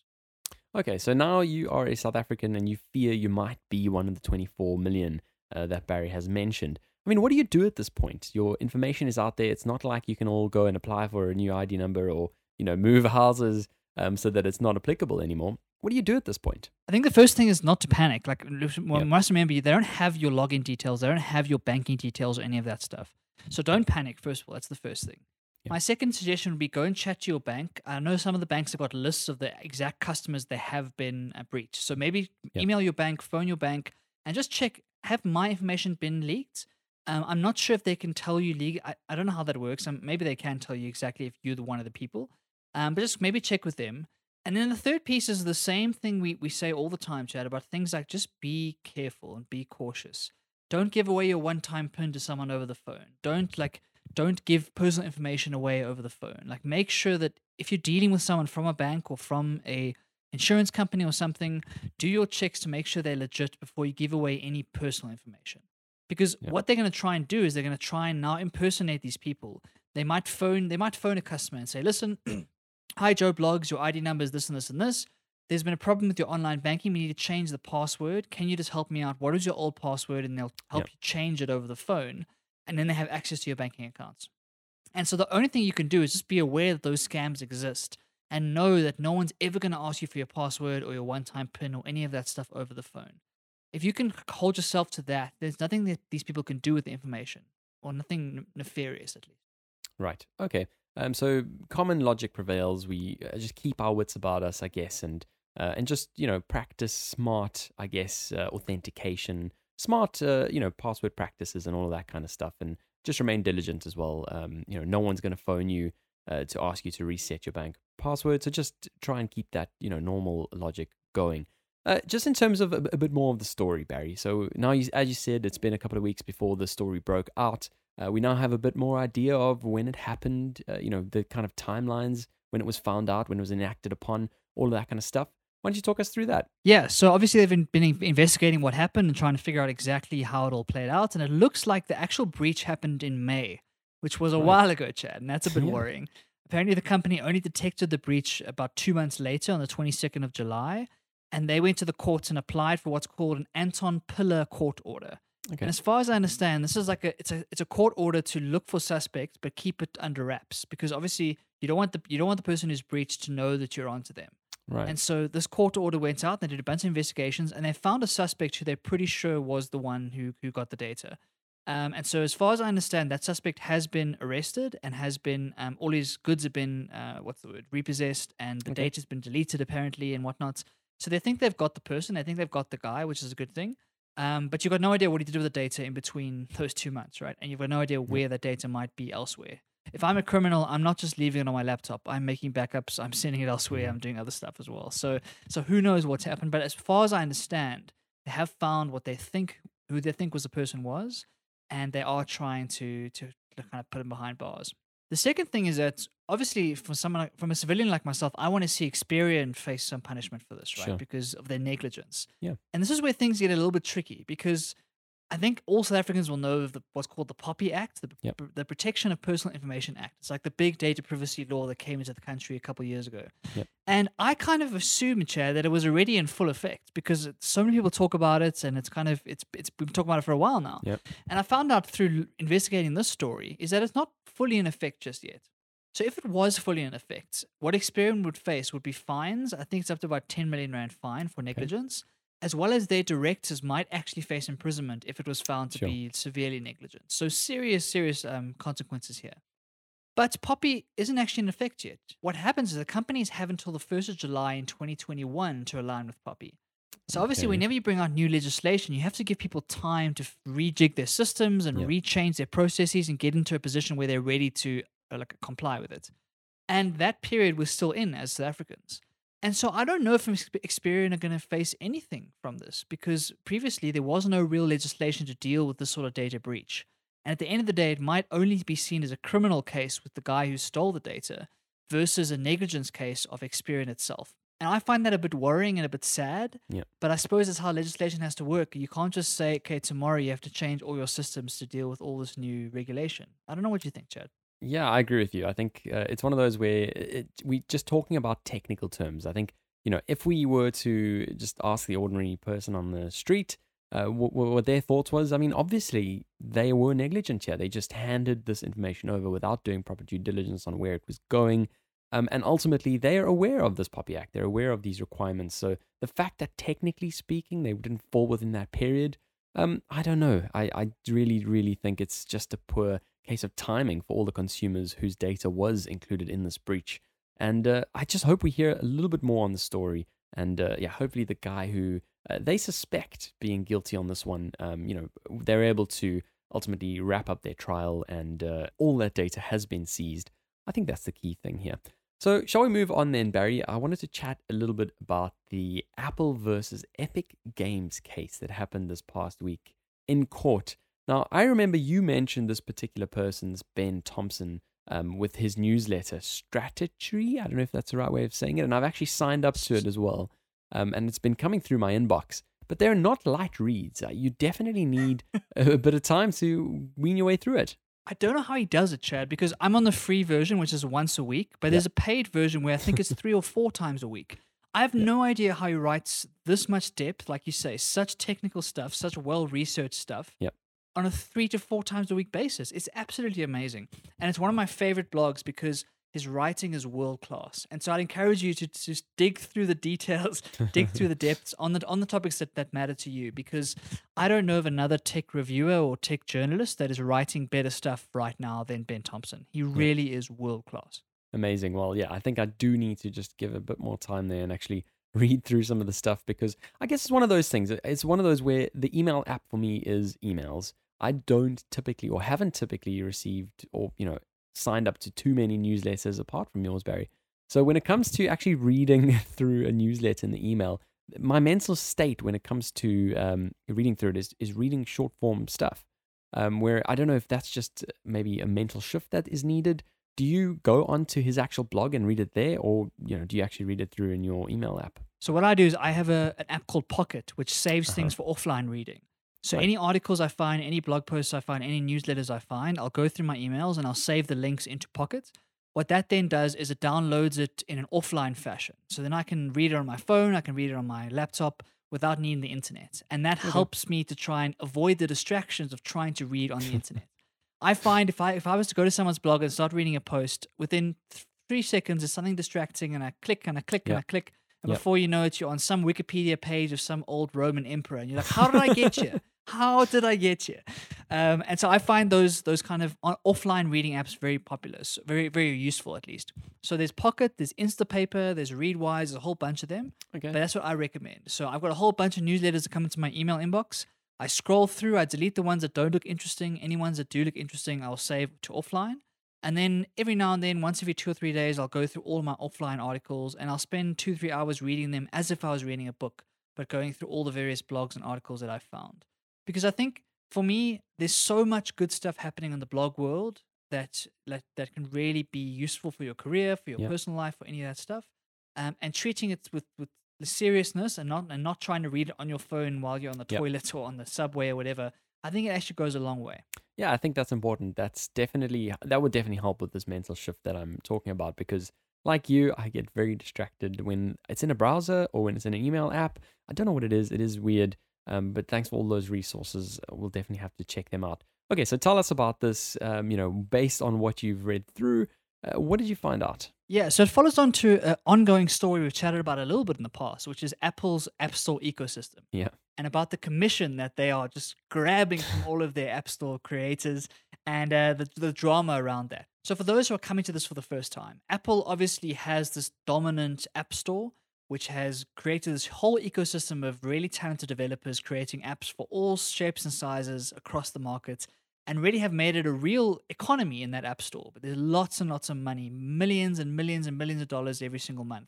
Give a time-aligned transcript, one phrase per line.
[0.74, 4.08] Okay, so now you are a South African and you fear you might be one
[4.08, 5.22] of the 24 million
[5.54, 6.80] uh, that Barry has mentioned.
[7.06, 8.30] I mean, what do you do at this point?
[8.34, 9.52] Your information is out there.
[9.52, 12.30] It's not like you can all go and apply for a new ID number or,
[12.58, 15.58] you know, move houses um, so that it's not applicable anymore.
[15.82, 16.70] What do you do at this point?
[16.88, 18.28] I think the first thing is not to panic.
[18.28, 19.08] Like, well, Yep.
[19.08, 22.44] must remember, they don't have your login details, they don't have your banking details or
[22.44, 23.18] any of that stuff.
[23.50, 24.54] So don't panic, first of all.
[24.54, 25.22] That's the first thing.
[25.66, 25.70] Yep.
[25.72, 27.82] My second suggestion would be go and chat to your bank.
[27.86, 30.96] I know some of the banks have got lists of the exact customers they have
[30.98, 31.78] been uh, breached.
[31.78, 32.62] So maybe Yep.
[32.64, 33.94] email your bank, phone your bank,
[34.26, 36.68] and just check have my information been leaked?
[37.08, 38.82] Um, I'm not sure if they can tell you legal.
[38.86, 39.88] I, I don't know how that works.
[39.88, 42.30] Um, maybe they can tell you exactly if you're the one of the people.
[42.76, 44.06] Um, but just maybe check with them.
[44.46, 47.28] And then the third piece is the same thing we, we say all the time,
[47.28, 50.32] Chad, about things like just be careful and be cautious.
[50.70, 53.06] Don't give away your one time pin to someone over the phone.
[53.22, 53.82] Don't like
[54.14, 56.44] don't give personal information away over the phone.
[56.46, 59.94] Like make sure that if you're dealing with someone from a bank or from a
[60.34, 61.64] insurance company or something,
[61.98, 65.62] do your checks to make sure they're legit before you give away any personal information.
[66.10, 66.50] Because Yeah.
[66.52, 69.02] what they're going to try and do is they're going to try and now impersonate
[69.02, 69.62] these people.
[69.94, 72.18] They might phone they might phone a customer and say, "Listen,
[72.98, 75.06] hi Joe Bloggs, your ID number is this and this and this.
[75.50, 76.94] There's been a problem with your online banking.
[76.94, 78.30] We need to change the password.
[78.30, 79.18] Can you just help me out?
[79.20, 80.92] What is your old password?" And they'll help Yep.
[80.92, 82.26] you change it over the phone,
[82.66, 84.30] and then they have access to your banking accounts.
[84.94, 87.42] And so the only thing you can do is just be aware that those scams
[87.42, 87.98] exist
[88.30, 91.04] and know that no one's ever going to ask you for your password or your
[91.04, 93.20] one-time pin or any of that stuff over the phone.
[93.74, 96.86] If you can hold yourself to that, there's nothing that these people can do with
[96.86, 97.44] the information
[97.82, 99.40] or nothing nefarious at least.
[99.98, 100.26] Right.
[100.40, 100.68] Okay.
[100.98, 102.88] Um, so common logic prevails.
[102.88, 105.26] We uh, just keep our wits about us, I guess, and
[105.60, 110.72] uh, and just you know practice smart, I guess, uh, authentication, smart, uh, you know,
[110.72, 114.26] password practices and all of that kind of stuff, and just remain diligent as well.
[114.30, 115.92] Um, you know, no one's going to phone you
[116.30, 119.70] uh, to ask you to reset your bank password, so just try and keep that
[119.80, 121.46] you know normal logic going.
[121.84, 124.16] Uh, just in terms of a, a bit more of the story, Barry.
[124.16, 127.00] So now, you, as you said, it's been a couple of weeks before the story
[127.00, 127.70] broke out.
[128.02, 131.06] Uh, we now have a bit more idea of when it happened, uh, you know,
[131.12, 134.66] the kind of timelines, when it was found out, when it was enacted upon, all
[134.68, 135.28] of that kind of stuff.
[135.62, 136.48] Why don't you talk us through that?
[136.64, 140.24] Yeah, so obviously they've been, been investigating what happened and trying to figure out exactly
[140.24, 141.14] how it all played out.
[141.16, 143.62] And it looks like the actual breach happened in May,
[144.00, 144.46] which was a Right.
[144.46, 145.18] while ago, Chad.
[145.22, 145.72] And that's a bit Yeah.
[145.72, 146.10] worrying.
[146.48, 150.34] Apparently, the company only detected the breach about two months later on the 22nd of
[150.34, 150.88] July.
[151.32, 154.82] And they went to the courts and applied for what's called an Anton Piller court
[154.84, 155.20] order.
[155.48, 155.58] Okay.
[155.62, 157.94] And as far as I understand, this is like a it's a it's a court
[157.98, 161.94] order to look for suspects but keep it under wraps because obviously you don't want
[161.94, 164.30] the you don't want the person who's breached to know that you're onto them.
[164.70, 164.88] Right.
[164.88, 166.40] And so this court order went out.
[166.40, 169.42] They did a bunch of investigations, and they found a suspect who they're pretty sure
[169.42, 171.18] was the one who who got the data.
[171.68, 175.18] Um, and so, as far as I understand, that suspect has been arrested and has
[175.18, 178.84] been um, all his goods have been uh, what's the word repossessed, and the Okay.
[178.84, 180.64] data's been deleted apparently and whatnot.
[181.00, 182.16] So they think they've got the person.
[182.16, 183.76] They think they've got the guy, which is a good thing.
[184.18, 186.74] Um, but you've got no idea what he did with the data in between those
[186.74, 187.36] two months, right?
[187.42, 189.62] And you've got no idea where that data might be elsewhere.
[189.94, 192.02] If I'm a criminal, I'm not just leaving it on my laptop.
[192.06, 193.00] I'm making backups.
[193.00, 193.90] I'm sending it elsewhere.
[193.90, 194.92] I'm doing other stuff as well.
[194.92, 196.52] So, so who knows what's happened?
[196.52, 197.94] But as far as I understand,
[198.26, 201.26] they have found what they think, who they think was the person was,
[201.70, 204.74] and they are trying to to kind of put him behind bars.
[205.12, 208.48] The second thing is that obviously, from someone like- from a civilian like myself, I
[208.48, 210.86] want to see Experian face some punishment for this, right?
[210.86, 210.98] Sure.
[210.98, 212.28] Because of their negligence.
[212.40, 212.56] Yeah.
[212.74, 214.74] And this is where things get a little bit tricky because
[215.34, 218.10] I think all South Africans will know of the, what's called the POPI Act, the,
[218.22, 218.42] Yep.
[218.56, 220.16] the Protection of Personal Information Act.
[220.20, 223.08] It's like the big data privacy law that came into the country a couple years
[223.08, 223.24] ago.
[223.56, 223.68] Yep.
[223.88, 227.64] And I kind of assumed, Chair, that it was already in full effect because so
[227.64, 230.20] many people talk about it, and it's kind of it's it's we've been talking about
[230.20, 230.82] it for a while now.
[230.84, 231.00] Yep.
[231.30, 235.02] And I found out through investigating this story is that it's not fully in effect
[235.02, 235.42] just yet.
[235.94, 239.54] So if it was fully in effect, what Experian would face would be fines.
[239.54, 242.06] I think it's up to about 10 million rand fine for negligence,
[242.42, 245.90] as well as their directors might actually face imprisonment if it was found to Sure.
[245.90, 247.06] be severely negligent.
[247.12, 249.34] So serious, serious um, consequences here.
[250.16, 252.00] But POPI isn't actually in effect yet.
[252.22, 256.08] What happens is the companies have until the 1st of July in 2021 to align
[256.08, 256.54] with POPI.
[257.12, 257.50] So obviously, Okay.
[257.50, 261.06] whenever you bring out new legislation, you have to give people time to rejig their
[261.06, 261.90] systems and Yep.
[261.90, 265.78] rechange their processes and get into a position where they're ready to uh, like comply
[265.82, 266.10] with it.
[266.70, 269.02] And that period we're still in as South Africans.
[269.44, 272.86] And so I don't know if Ex- Experian are going to face anything from this
[272.88, 276.86] because previously there was no real legislation to deal with this sort of data breach.
[277.26, 279.62] And at the end of the day, it might only be seen as a criminal
[279.62, 281.50] case with the guy who stole the data
[281.90, 284.34] versus a negligence case of Experian itself.
[284.62, 286.60] And I find that a bit worrying and a bit sad.
[286.70, 286.84] Yeah.
[287.00, 288.76] But I suppose it's how legislation has to work.
[288.76, 291.90] You can't just say, okay, tomorrow you have to change all your systems to deal
[291.90, 293.26] with all this new regulation.
[293.48, 294.30] I don't know what you think, Chad.
[294.62, 295.48] Yeah, I agree with you.
[295.48, 299.26] I think uh, it's one of those where it, we just talking about technical terms.
[299.26, 303.10] I think you know if we were to just ask the ordinary person on the
[303.10, 303.58] street
[303.92, 307.58] uh, what, what their thoughts was, I mean, obviously they were negligent here.
[307.58, 311.20] They just handed this information over without doing proper due diligence on where it was
[311.30, 311.68] going.
[312.12, 314.34] Um, and ultimately, they are aware of this POPI Act.
[314.34, 315.56] They're aware of these requirements.
[315.56, 319.18] So the fact that technically speaking, they didn't fall within that period,
[319.56, 320.44] um, I don't know.
[320.54, 324.32] I, I really, really think it's just a poor case of timing for all the
[324.32, 327.02] consumers whose data was included in this breach.
[327.38, 330.08] And uh, I just hope we hear a little bit more on the story.
[330.34, 334.52] And uh, yeah, hopefully the guy who uh, they suspect being guilty on this one,
[334.60, 336.22] um, you know, they're able to
[336.54, 340.32] ultimately wrap up their trial and uh, all that data has been seized.
[340.68, 341.80] I think that's the key thing here.
[342.22, 343.68] So, shall we move on then, Barry?
[343.68, 348.52] I wanted to chat a little bit about the Apple versus Epic Games case that
[348.52, 349.74] happened this past week
[350.08, 350.78] in court.
[351.08, 357.40] Now, I remember you mentioned this particular person's Ben Thompson um, with his newsletter, Strategy.
[357.40, 358.66] I don't know if that's the right way of saying it.
[358.66, 360.30] And I've actually signed up to it as well.
[360.72, 362.44] Um, and it's been coming through my inbox.
[362.68, 364.04] But they're not light reads.
[364.04, 365.24] Uh, you definitely need
[365.56, 367.78] a bit of time to wean your way through it.
[368.08, 370.74] I don't know how he does it, Chad, because I'm on the free version, which
[370.74, 371.72] is once a week, but Yeah.
[371.72, 374.40] there's a paid version where I think it's three or four times a week.
[374.74, 378.62] I have no idea how he writes this much depth, like you say, such technical
[378.62, 380.36] stuff, such well researched stuff.
[380.40, 380.56] Yep.
[380.96, 382.72] On a three to four times a week basis.
[382.72, 383.88] It's absolutely amazing.
[384.20, 387.66] And it's one of my favorite blogs because his writing is world class.
[387.72, 390.42] And so I'd encourage you to to just dig through the details,
[390.72, 393.76] dig through the depths on the on the topics that, that matter to you because
[394.16, 398.08] I don't know of another tech reviewer or tech journalist that is writing better stuff
[398.14, 399.46] right now than Ben Thompson.
[399.50, 401.02] He really is world class.
[401.34, 401.74] Amazing.
[401.74, 404.44] Well, yeah, I think I do need to just give a bit more time there
[404.44, 407.50] and actually read through some of the stuff because I guess it's one of those
[407.50, 407.72] things.
[407.72, 410.74] It's one of those where the email app for me is emails.
[411.00, 414.20] I don't typically or haven't typically received or, you know,
[414.54, 417.10] signed up to too many newsletters apart from yours, Barry.
[417.50, 420.82] So when it comes to actually reading through a newsletter in the email,
[421.20, 425.12] my mental state when it comes to um, reading through it is, is reading short
[425.20, 425.84] form stuff.
[426.34, 429.84] Um, where I don't know if that's just maybe a mental shift that is needed.
[430.16, 433.36] Do you go onto his actual blog and read it there, or you know, do
[433.36, 435.00] you actually read it through in your email app?
[435.20, 438.14] So what I do is I have a, an app called Pocket, which saves things
[438.14, 439.02] for offline reading.
[439.44, 442.90] So any articles I find, any blog posts I find, any newsletters I find, I'll
[442.90, 445.32] go through my emails and I'll save the links into Pocket.
[445.74, 448.76] What that then does is it downloads it in an offline fashion.
[448.90, 451.08] So then I can read it on my phone, I can read it on my
[451.08, 453.02] laptop without needing the internet.
[453.10, 456.60] And that helps me to try and avoid the distractions of trying to read on
[456.60, 457.08] the internet.
[457.62, 459.96] I find if I if I was to go to someone's blog and start reading
[459.96, 463.88] a post, within th- three seconds there's something distracting and I click and I click
[463.88, 464.34] and I click.
[464.64, 464.76] And Yeah.
[464.76, 468.10] before you know it, you're on some Wikipedia page of some old Roman emperor, and
[468.10, 469.22] you're like, "How did I get here?
[469.52, 470.64] How did I get here?"
[471.10, 474.84] Um, and so I find those those kind of on- offline reading apps very popular,
[474.84, 476.34] so very very useful at least.
[476.64, 479.94] So there's Pocket, there's Instapaper, there's Readwise, there's a whole bunch of them.
[480.16, 480.30] Okay.
[480.30, 481.22] But that's what I recommend.
[481.28, 483.86] So I've got a whole bunch of newsletters that come into my email inbox.
[484.20, 486.62] I scroll through, I delete the ones that don't look interesting.
[486.62, 488.98] Any ones that do look interesting, I'll save to offline.
[489.44, 492.04] And then every now and then, once every two or three days, I'll go through
[492.04, 495.52] all my offline articles and I'll spend two, three hours reading them as if I
[495.52, 496.24] was reading a book,
[496.56, 499.06] but going through all the various blogs and articles that I've found.
[499.46, 503.42] Because I think for me, there's so much good stuff happening in the blog world
[503.70, 507.48] that that, that can really be useful for your career, for your personal life, for
[507.48, 508.06] any of that stuff.
[508.56, 512.10] Um, and treating it with, with the seriousness and not and not trying to read
[512.10, 513.40] it on your phone while you're on the Yep.
[513.40, 514.92] toilet or on the subway or whatever.
[515.24, 516.44] I think it actually goes a long way.
[516.78, 517.76] Yeah, I think that's important.
[517.76, 521.72] That's definitely that would definitely help with this mental shift that I'm talking about because
[522.04, 525.54] like you, I get very distracted when it's in a browser or when it's in
[525.54, 526.20] an email app.
[526.50, 527.12] I don't know what it is.
[527.12, 527.78] It is weird.
[528.08, 529.80] Um, but thanks for all those resources.
[529.92, 531.24] We'll definitely have to check them out.
[531.52, 532.78] Okay, so tell us about this.
[532.82, 535.08] Um, you know, based on what you've read through,
[535.44, 536.50] uh, what did you find out?
[536.68, 539.78] Yeah, so it follows on to an ongoing story we've chatted about a little bit
[539.78, 542.20] in the past, which is Apple's App Store ecosystem.
[542.32, 542.48] Yeah.
[542.78, 546.40] And about the commission that they are just grabbing from all of their App Store
[546.40, 547.10] creators
[547.46, 549.26] and uh, the, the drama around that.
[549.44, 552.52] So, for those who are coming to this for the first time, Apple obviously has
[552.52, 554.14] this dominant App Store,
[554.52, 559.64] which has created this whole ecosystem of really talented developers creating apps for all shapes
[559.64, 561.26] and sizes across the market
[561.66, 564.30] and really have made it a real economy in that app store.
[564.34, 567.80] But there's lots and lots of money, millions and millions and millions of dollars every
[567.80, 568.28] single month.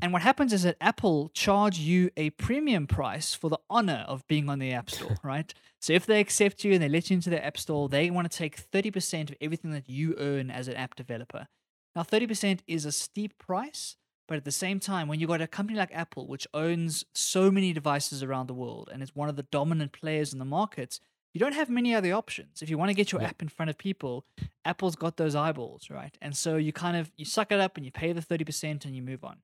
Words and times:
And 0.00 0.14
what 0.14 0.22
happens 0.22 0.54
is 0.54 0.62
that 0.62 0.78
Apple 0.80 1.28
charge 1.34 1.78
you 1.78 2.08
a 2.16 2.30
premium 2.30 2.86
price 2.86 3.34
for 3.34 3.50
the 3.50 3.58
honor 3.68 4.06
of 4.08 4.26
being 4.28 4.48
on 4.48 4.60
the 4.60 4.72
App 4.72 4.88
Store, 4.96 5.18
right? 5.22 5.52
So 5.78 5.92
if 5.92 6.06
they 6.06 6.20
accept 6.20 6.64
you 6.64 6.72
and 6.72 6.82
they 6.82 6.88
let 6.88 7.10
you 7.10 7.16
into 7.16 7.28
their 7.28 7.44
App 7.44 7.58
Store, 7.58 7.86
they 7.86 8.10
want 8.10 8.32
to 8.32 8.34
take 8.34 8.70
30% 8.70 9.28
of 9.28 9.36
everything 9.42 9.72
that 9.72 9.90
you 9.90 10.14
earn 10.16 10.50
as 10.50 10.68
an 10.68 10.76
app 10.76 10.94
developer. 10.94 11.48
Now, 11.94 12.02
30% 12.02 12.60
is 12.66 12.86
a 12.86 12.92
steep 12.92 13.36
price, 13.36 13.98
but 14.30 14.36
at 14.36 14.44
the 14.44 14.52
same 14.52 14.78
time, 14.78 15.08
when 15.08 15.18
you've 15.18 15.28
got 15.28 15.40
a 15.40 15.48
company 15.48 15.76
like 15.76 15.90
Apple, 15.92 16.28
which 16.28 16.46
owns 16.54 17.04
so 17.12 17.50
many 17.50 17.72
devices 17.72 18.22
around 18.22 18.46
the 18.46 18.54
world 18.54 18.88
and 18.92 19.02
is 19.02 19.12
one 19.12 19.28
of 19.28 19.34
the 19.34 19.42
dominant 19.42 19.90
players 19.90 20.32
in 20.32 20.38
the 20.38 20.44
market, 20.44 21.00
you 21.34 21.40
don't 21.40 21.56
have 21.56 21.68
many 21.68 21.92
other 21.92 22.12
options. 22.12 22.62
If 22.62 22.70
you 22.70 22.78
want 22.78 22.90
to 22.90 22.94
get 22.94 23.10
your 23.10 23.20
Yeah. 23.20 23.30
app 23.30 23.42
in 23.42 23.48
front 23.48 23.70
of 23.70 23.76
people, 23.76 24.24
Apple's 24.64 24.94
got 24.94 25.16
those 25.16 25.34
eyeballs, 25.34 25.90
right? 25.90 26.16
And 26.22 26.36
so 26.36 26.56
you 26.58 26.72
kind 26.72 26.96
of 26.96 27.10
you 27.16 27.24
suck 27.24 27.50
it 27.50 27.58
up 27.58 27.76
and 27.76 27.84
you 27.84 27.90
pay 27.90 28.12
the 28.12 28.22
30% 28.22 28.84
and 28.84 28.94
you 28.94 29.02
move 29.02 29.24
on. 29.24 29.42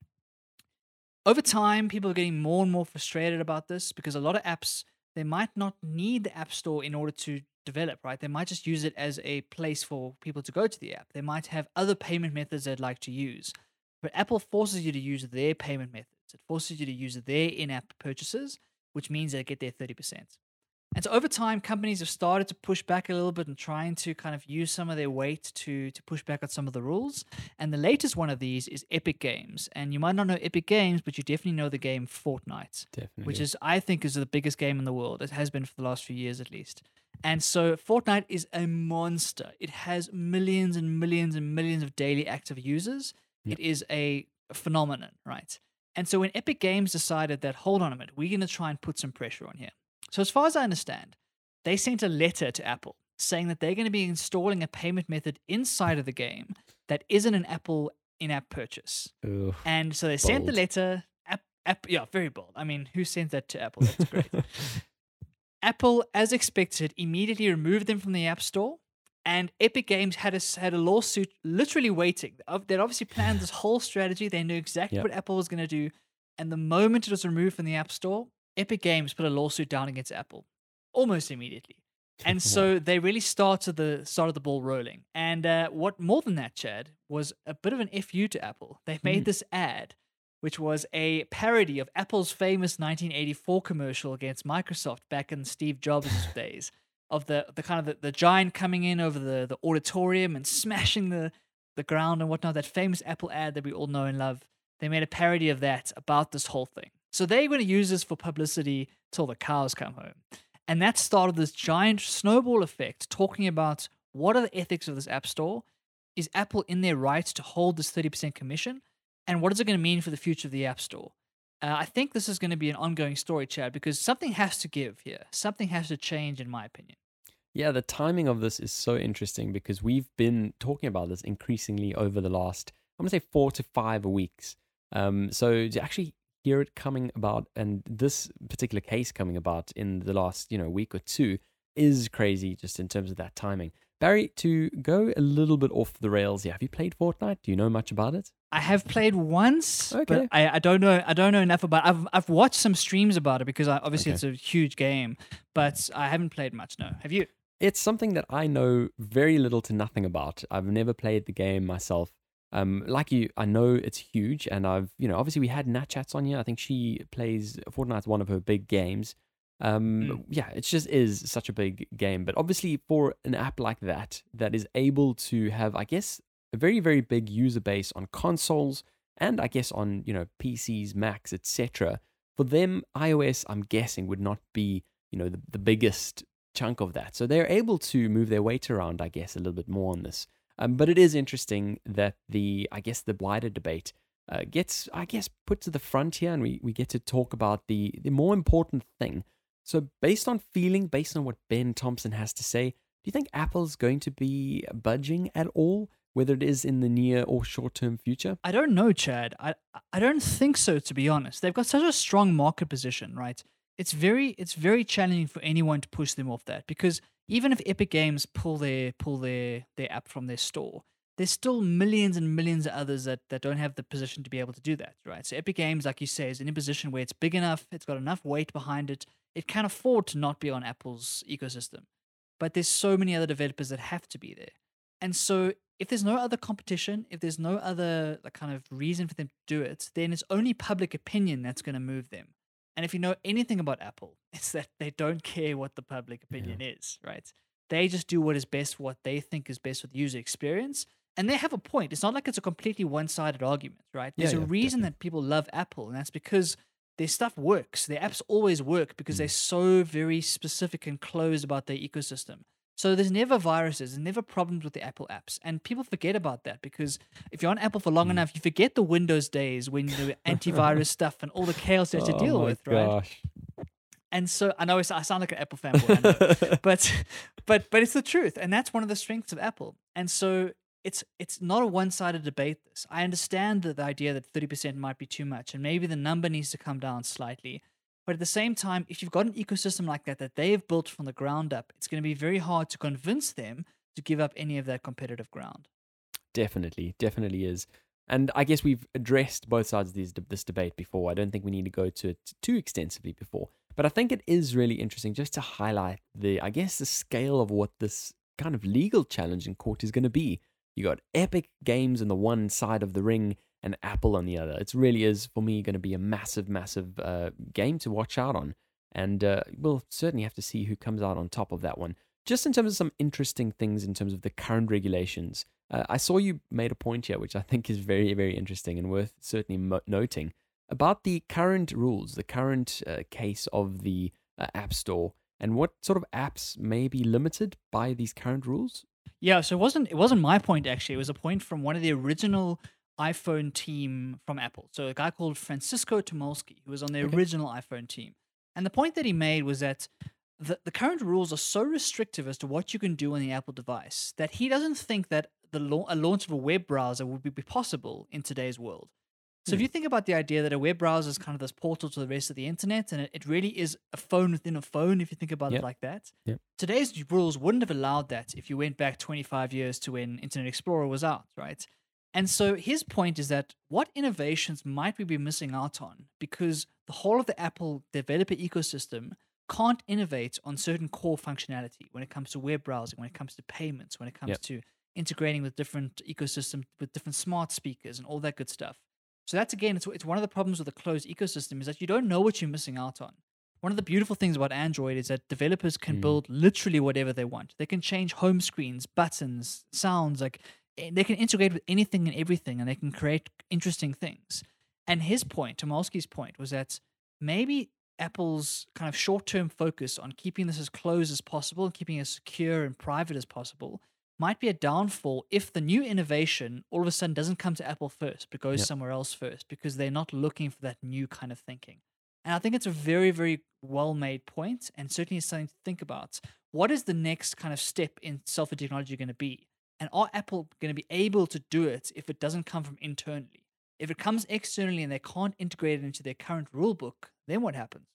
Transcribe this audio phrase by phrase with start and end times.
[1.26, 4.42] Over time, people are getting more and more frustrated about this because a lot of
[4.44, 4.84] apps
[5.16, 8.20] they might not need the App Store in order to develop, right?
[8.20, 11.12] They might just use it as a place for people to go to the app.
[11.12, 13.52] They might have other payment methods they'd like to use.
[14.06, 16.32] But Apple forces you to use their payment methods.
[16.32, 18.60] It forces you to use their in-app purchases,
[18.92, 20.38] which means they get their 30%.
[20.94, 23.96] And so over time, companies have started to push back a little bit and trying
[23.96, 26.72] to kind of use some of their weight to to push back on some of
[26.72, 27.24] the rules.
[27.58, 29.68] And the latest one of these is Epic Games.
[29.72, 33.24] And you might not know Epic Games, but you definitely know the game Fortnite Definitely.
[33.24, 35.20] which is I think is the biggest game in the world.
[35.20, 36.80] It has been for the last few years at least.
[37.24, 39.50] And so Fortnite is a monster.
[39.58, 43.12] It has millions and millions and millions of daily active users.
[43.46, 43.58] Yep.
[43.58, 45.58] It is a phenomenon, right?
[45.94, 48.68] And so when Epic Games decided that hold on a minute, we're going to try
[48.70, 49.70] and put some pressure on here.
[50.10, 51.16] So as far as I understand,
[51.64, 55.08] they sent a letter to Apple saying that they're going to be installing a payment
[55.08, 56.54] method inside of the game
[56.88, 59.12] that isn't an Apple in-app purchase.
[59.24, 59.54] Ugh.
[59.64, 61.04] And so they sent the letter.
[61.26, 62.52] App, app, yeah, very bold.
[62.54, 63.82] I mean, who sent that to Apple?
[63.82, 64.30] That's great.
[65.62, 68.76] Apple, as expected, immediately removed them from the App Store,
[69.26, 72.36] and Epic Games had a had a lawsuit literally waiting.
[72.66, 74.28] They'd obviously planned this whole strategy.
[74.28, 75.04] They knew exactly Yep.
[75.04, 75.90] what Apple was going to do,
[76.38, 79.68] and the moment it was removed from the App Store, Epic Games put a lawsuit
[79.68, 80.46] down against Apple
[80.94, 81.76] almost immediately.
[82.24, 85.04] And so they really started the started the ball rolling.
[85.14, 88.80] And uh, what more than that, Chad, was a bit of an fu to Apple.
[88.86, 89.26] They made Mm.
[89.26, 89.94] this ad,
[90.40, 96.26] which was a parody of Apple's famous 1984 commercial against Microsoft back in Steve Jobs'
[96.34, 96.72] days,
[97.10, 100.46] of the the kind of the, the giant coming in over the the auditorium and
[100.46, 101.32] smashing the
[101.76, 102.54] the ground and whatnot.
[102.54, 104.42] That famous Apple ad that we all know and love.
[104.80, 106.90] They made a parody of that about this whole thing.
[107.12, 110.14] So they're going to use this for publicity till the cows come home.
[110.68, 115.08] And that started this giant snowball effect talking about what are the ethics of this
[115.08, 115.62] app store?
[116.14, 118.82] Is Apple in their right to hold this 30% commission?
[119.26, 121.12] And what is it going to mean for the future of the app store?
[121.62, 124.58] Uh, I think this is going to be an ongoing story, Chad, because something has
[124.58, 125.24] to give here.
[125.32, 126.96] Something has to change, in my opinion.
[127.54, 131.94] Yeah, the timing of this is so interesting because we've been talking about this increasingly
[131.94, 134.56] over the last, I'm going to say four to five weeks.
[134.92, 136.14] Um, so to actually
[136.44, 140.68] hear it coming about and this particular case coming about in the last, you know,
[140.68, 141.38] week or two
[141.74, 143.72] is crazy just in terms of that timing.
[143.98, 147.38] Barry, to go a little bit off the rails here, have you played Fortnite?
[147.42, 148.30] Do you know much about it?
[148.52, 150.04] I have played once, Okay.
[150.06, 151.84] but I, I don't know I don't know enough about.
[151.86, 151.88] It.
[151.90, 154.14] I've I've watched some streams about it because I, obviously Okay.
[154.14, 155.16] it's a huge game,
[155.54, 156.76] but I haven't played much.
[156.78, 157.26] No, have you?
[157.58, 160.44] It's something that I know very little to nothing about.
[160.50, 162.10] I've never played the game myself.
[162.52, 165.88] Um, like you, I know it's huge, and I've, you know, obviously we had Nat
[165.88, 166.38] Chats on here.
[166.38, 169.14] I think she plays Fortnite's one of her big games.
[169.60, 170.24] Um, Mm.
[170.28, 172.24] yeah, it just is such a big game.
[172.24, 176.20] But obviously, for an app like that, that is able to have, I guess,
[176.52, 178.82] a very, very big user base on consoles
[179.18, 182.00] and I guess on you know PCs, Macs, etc.
[182.36, 186.22] For them, iOS, I'm guessing, would not be you know the, the biggest
[186.54, 187.16] chunk of that.
[187.16, 190.02] So they're able to move their weight around, I guess, a little bit more on
[190.02, 190.26] this.
[190.58, 193.92] Um, but it is interesting that the, I guess, the wider debate
[194.30, 197.32] uh, gets, I guess, put to the front here, and we, we get to talk
[197.34, 199.24] about the the more important thing.
[199.66, 203.28] So based on feeling, based on what Ben Thompson has to say, do you think
[203.34, 207.74] Apple's going to be budging at all, whether it is in the near or short
[207.74, 208.38] term future?
[208.44, 209.34] I don't know, Chad.
[209.40, 209.54] I
[209.92, 210.78] I don't think so.
[210.78, 213.42] To be honest, they've got such a strong market position, right?
[213.76, 217.60] It's very it's very challenging for anyone to push them off that because even if
[217.66, 220.84] Epic Games pull their pull their their app from their store,
[221.16, 224.40] there's still millions and millions of others that, that don't have the position to be
[224.40, 225.24] able to do that, right?
[225.24, 227.86] So Epic Games, like you say, is in a position where it's big enough, it's
[227.86, 231.84] got enough weight behind it, it can afford to not be on Apple's ecosystem.
[232.38, 234.50] But there's so many other developers that have to be there.
[235.00, 239.08] And so if there's no other competition, if there's no other like, kind of reason
[239.08, 242.28] for them to do it, then it's only public opinion that's going to move them.
[242.76, 246.22] And if you know anything about Apple, it's that they don't care what the public
[246.24, 247.32] opinion is, right?
[247.68, 250.86] They just do what is best, what they think is best the user experience.
[251.16, 251.92] And they have a point.
[251.92, 254.12] It's not like it's a completely one sided argument, right?
[254.16, 256.56] Yeah, There's a yeah, reason that people love Apple, and that's because
[256.98, 257.86] their stuff works.
[257.86, 262.40] Their apps always work because they're so very specific and closed about their ecosystem.
[262.76, 265.38] So there's never viruses, there's never problems with the Apple apps.
[265.42, 266.98] And people forget about that because
[267.32, 270.88] if you're on Apple for long enough, you forget the Windows days when the antivirus
[270.88, 273.02] stuff and all the chaos you have to Oh deal with, right?
[274.12, 276.58] And so I know I sound like an Apple fanboy, know.
[276.62, 276.92] but
[277.46, 279.76] but but it's the truth, and that's one of the strengths of Apple.
[279.94, 280.50] And so
[280.86, 282.58] it's it's not a one-sided debate.
[282.64, 285.86] This I understand that the idea that thirty percent might be too much, and maybe
[285.86, 287.62] the number needs to come down slightly.
[288.06, 290.88] But at the same time, if you've got an ecosystem like that that they've built
[290.88, 293.64] from the ground up, it's going to be very hard to convince them
[293.96, 295.66] to give up any of that competitive ground.
[296.32, 297.66] Definitely, definitely is.
[298.06, 301.10] And I guess we've addressed both sides of these, this debate before.
[301.10, 303.48] I don't think we need to go to it too extensively before.
[303.74, 307.40] But I think it is really interesting just to highlight the, I guess, the scale
[307.40, 310.40] of what this kind of legal challenge in court is going to be.
[310.76, 314.38] You got Epic Games on the one side of the ring and Apple on the
[314.38, 314.52] other.
[314.52, 318.18] It really is, for me, going to be a massive, massive uh, game to watch
[318.18, 318.54] out on.
[318.92, 321.96] And uh, we'll certainly have to see who comes out on top of that one.
[322.26, 325.96] Just in terms of some interesting things in terms of the current regulations, uh, I
[325.96, 329.14] saw you made a point here, which I think is very, very interesting and worth
[329.20, 330.32] certainly mo- noting
[330.68, 335.74] about the current rules, the current uh, case of the uh, App Store, and what
[335.82, 338.84] sort of apps may be limited by these current rules.
[339.20, 340.94] Yeah, so it wasn't it wasn't my point actually.
[340.94, 342.60] It was a point from one of the original
[343.00, 344.68] iPhone team from Apple.
[344.72, 347.16] So a guy called Francisco Tolmasky, who was on the Okay.
[347.16, 348.14] original iPhone team.
[348.54, 349.88] And the point that he made was that
[350.38, 353.32] the, the current rules are so restrictive as to what you can do on the
[353.32, 357.04] Apple device that he doesn't think that the lau- a launch of a web browser
[357.06, 358.88] would be, be possible in today's world.
[359.46, 359.62] So if Hmm.
[359.62, 362.00] you think about the idea that a web browser is kind of this portal to
[362.00, 365.00] the rest of the internet, and it, it really is a phone within a phone,
[365.00, 365.60] if you think about Yep.
[365.60, 366.40] it like that, Yep.
[366.58, 370.48] today's rules wouldn't have allowed that if you went back 25 years to when Internet
[370.48, 371.64] Explorer was out, right?
[372.14, 376.66] And so his point is that what innovations might we be missing out on because
[376.86, 379.12] the whole of the Apple developer ecosystem
[379.50, 383.34] can't innovate on certain core functionality when it comes to web browsing, when it comes
[383.36, 384.40] to payments, when it comes Yep.
[384.40, 384.60] to
[384.94, 388.78] integrating with different ecosystems, with different smart speakers and all that good stuff.
[389.26, 391.80] So that's again, it's, it's one of the problems with a closed ecosystem is that
[391.80, 393.12] you don't know what you're missing out on.
[393.60, 396.00] One of the beautiful things about Android is that developers can Mm.
[396.02, 397.54] build literally whatever they want.
[397.58, 400.40] They can change home screens, buttons, sounds, like
[400.78, 404.44] eh, they can integrate with anything and everything and they can create interesting things.
[404.86, 406.78] And his point, Tolmasky's point, was that
[407.20, 411.74] maybe Apple's kind of short term focus on keeping this as closed as possible and
[411.74, 413.80] keeping it as secure and private as possible
[414.18, 417.68] might be a downfall if the new innovation all of a sudden doesn't come to
[417.68, 418.66] Apple first, but goes Yep.
[418.66, 421.80] somewhere else first because they're not looking for that new kind of thinking.
[422.24, 425.82] And I think it's a very, very well made point and certainly something to think
[425.82, 426.20] about.
[426.52, 429.46] What is the next kind of step in software technology going to be?
[429.78, 432.78] And are Apple going to be able to do it if it doesn't come from
[432.80, 433.44] internally?
[433.78, 437.42] If it comes externally and they can't integrate it into their current rule book, then
[437.42, 437.86] what happens?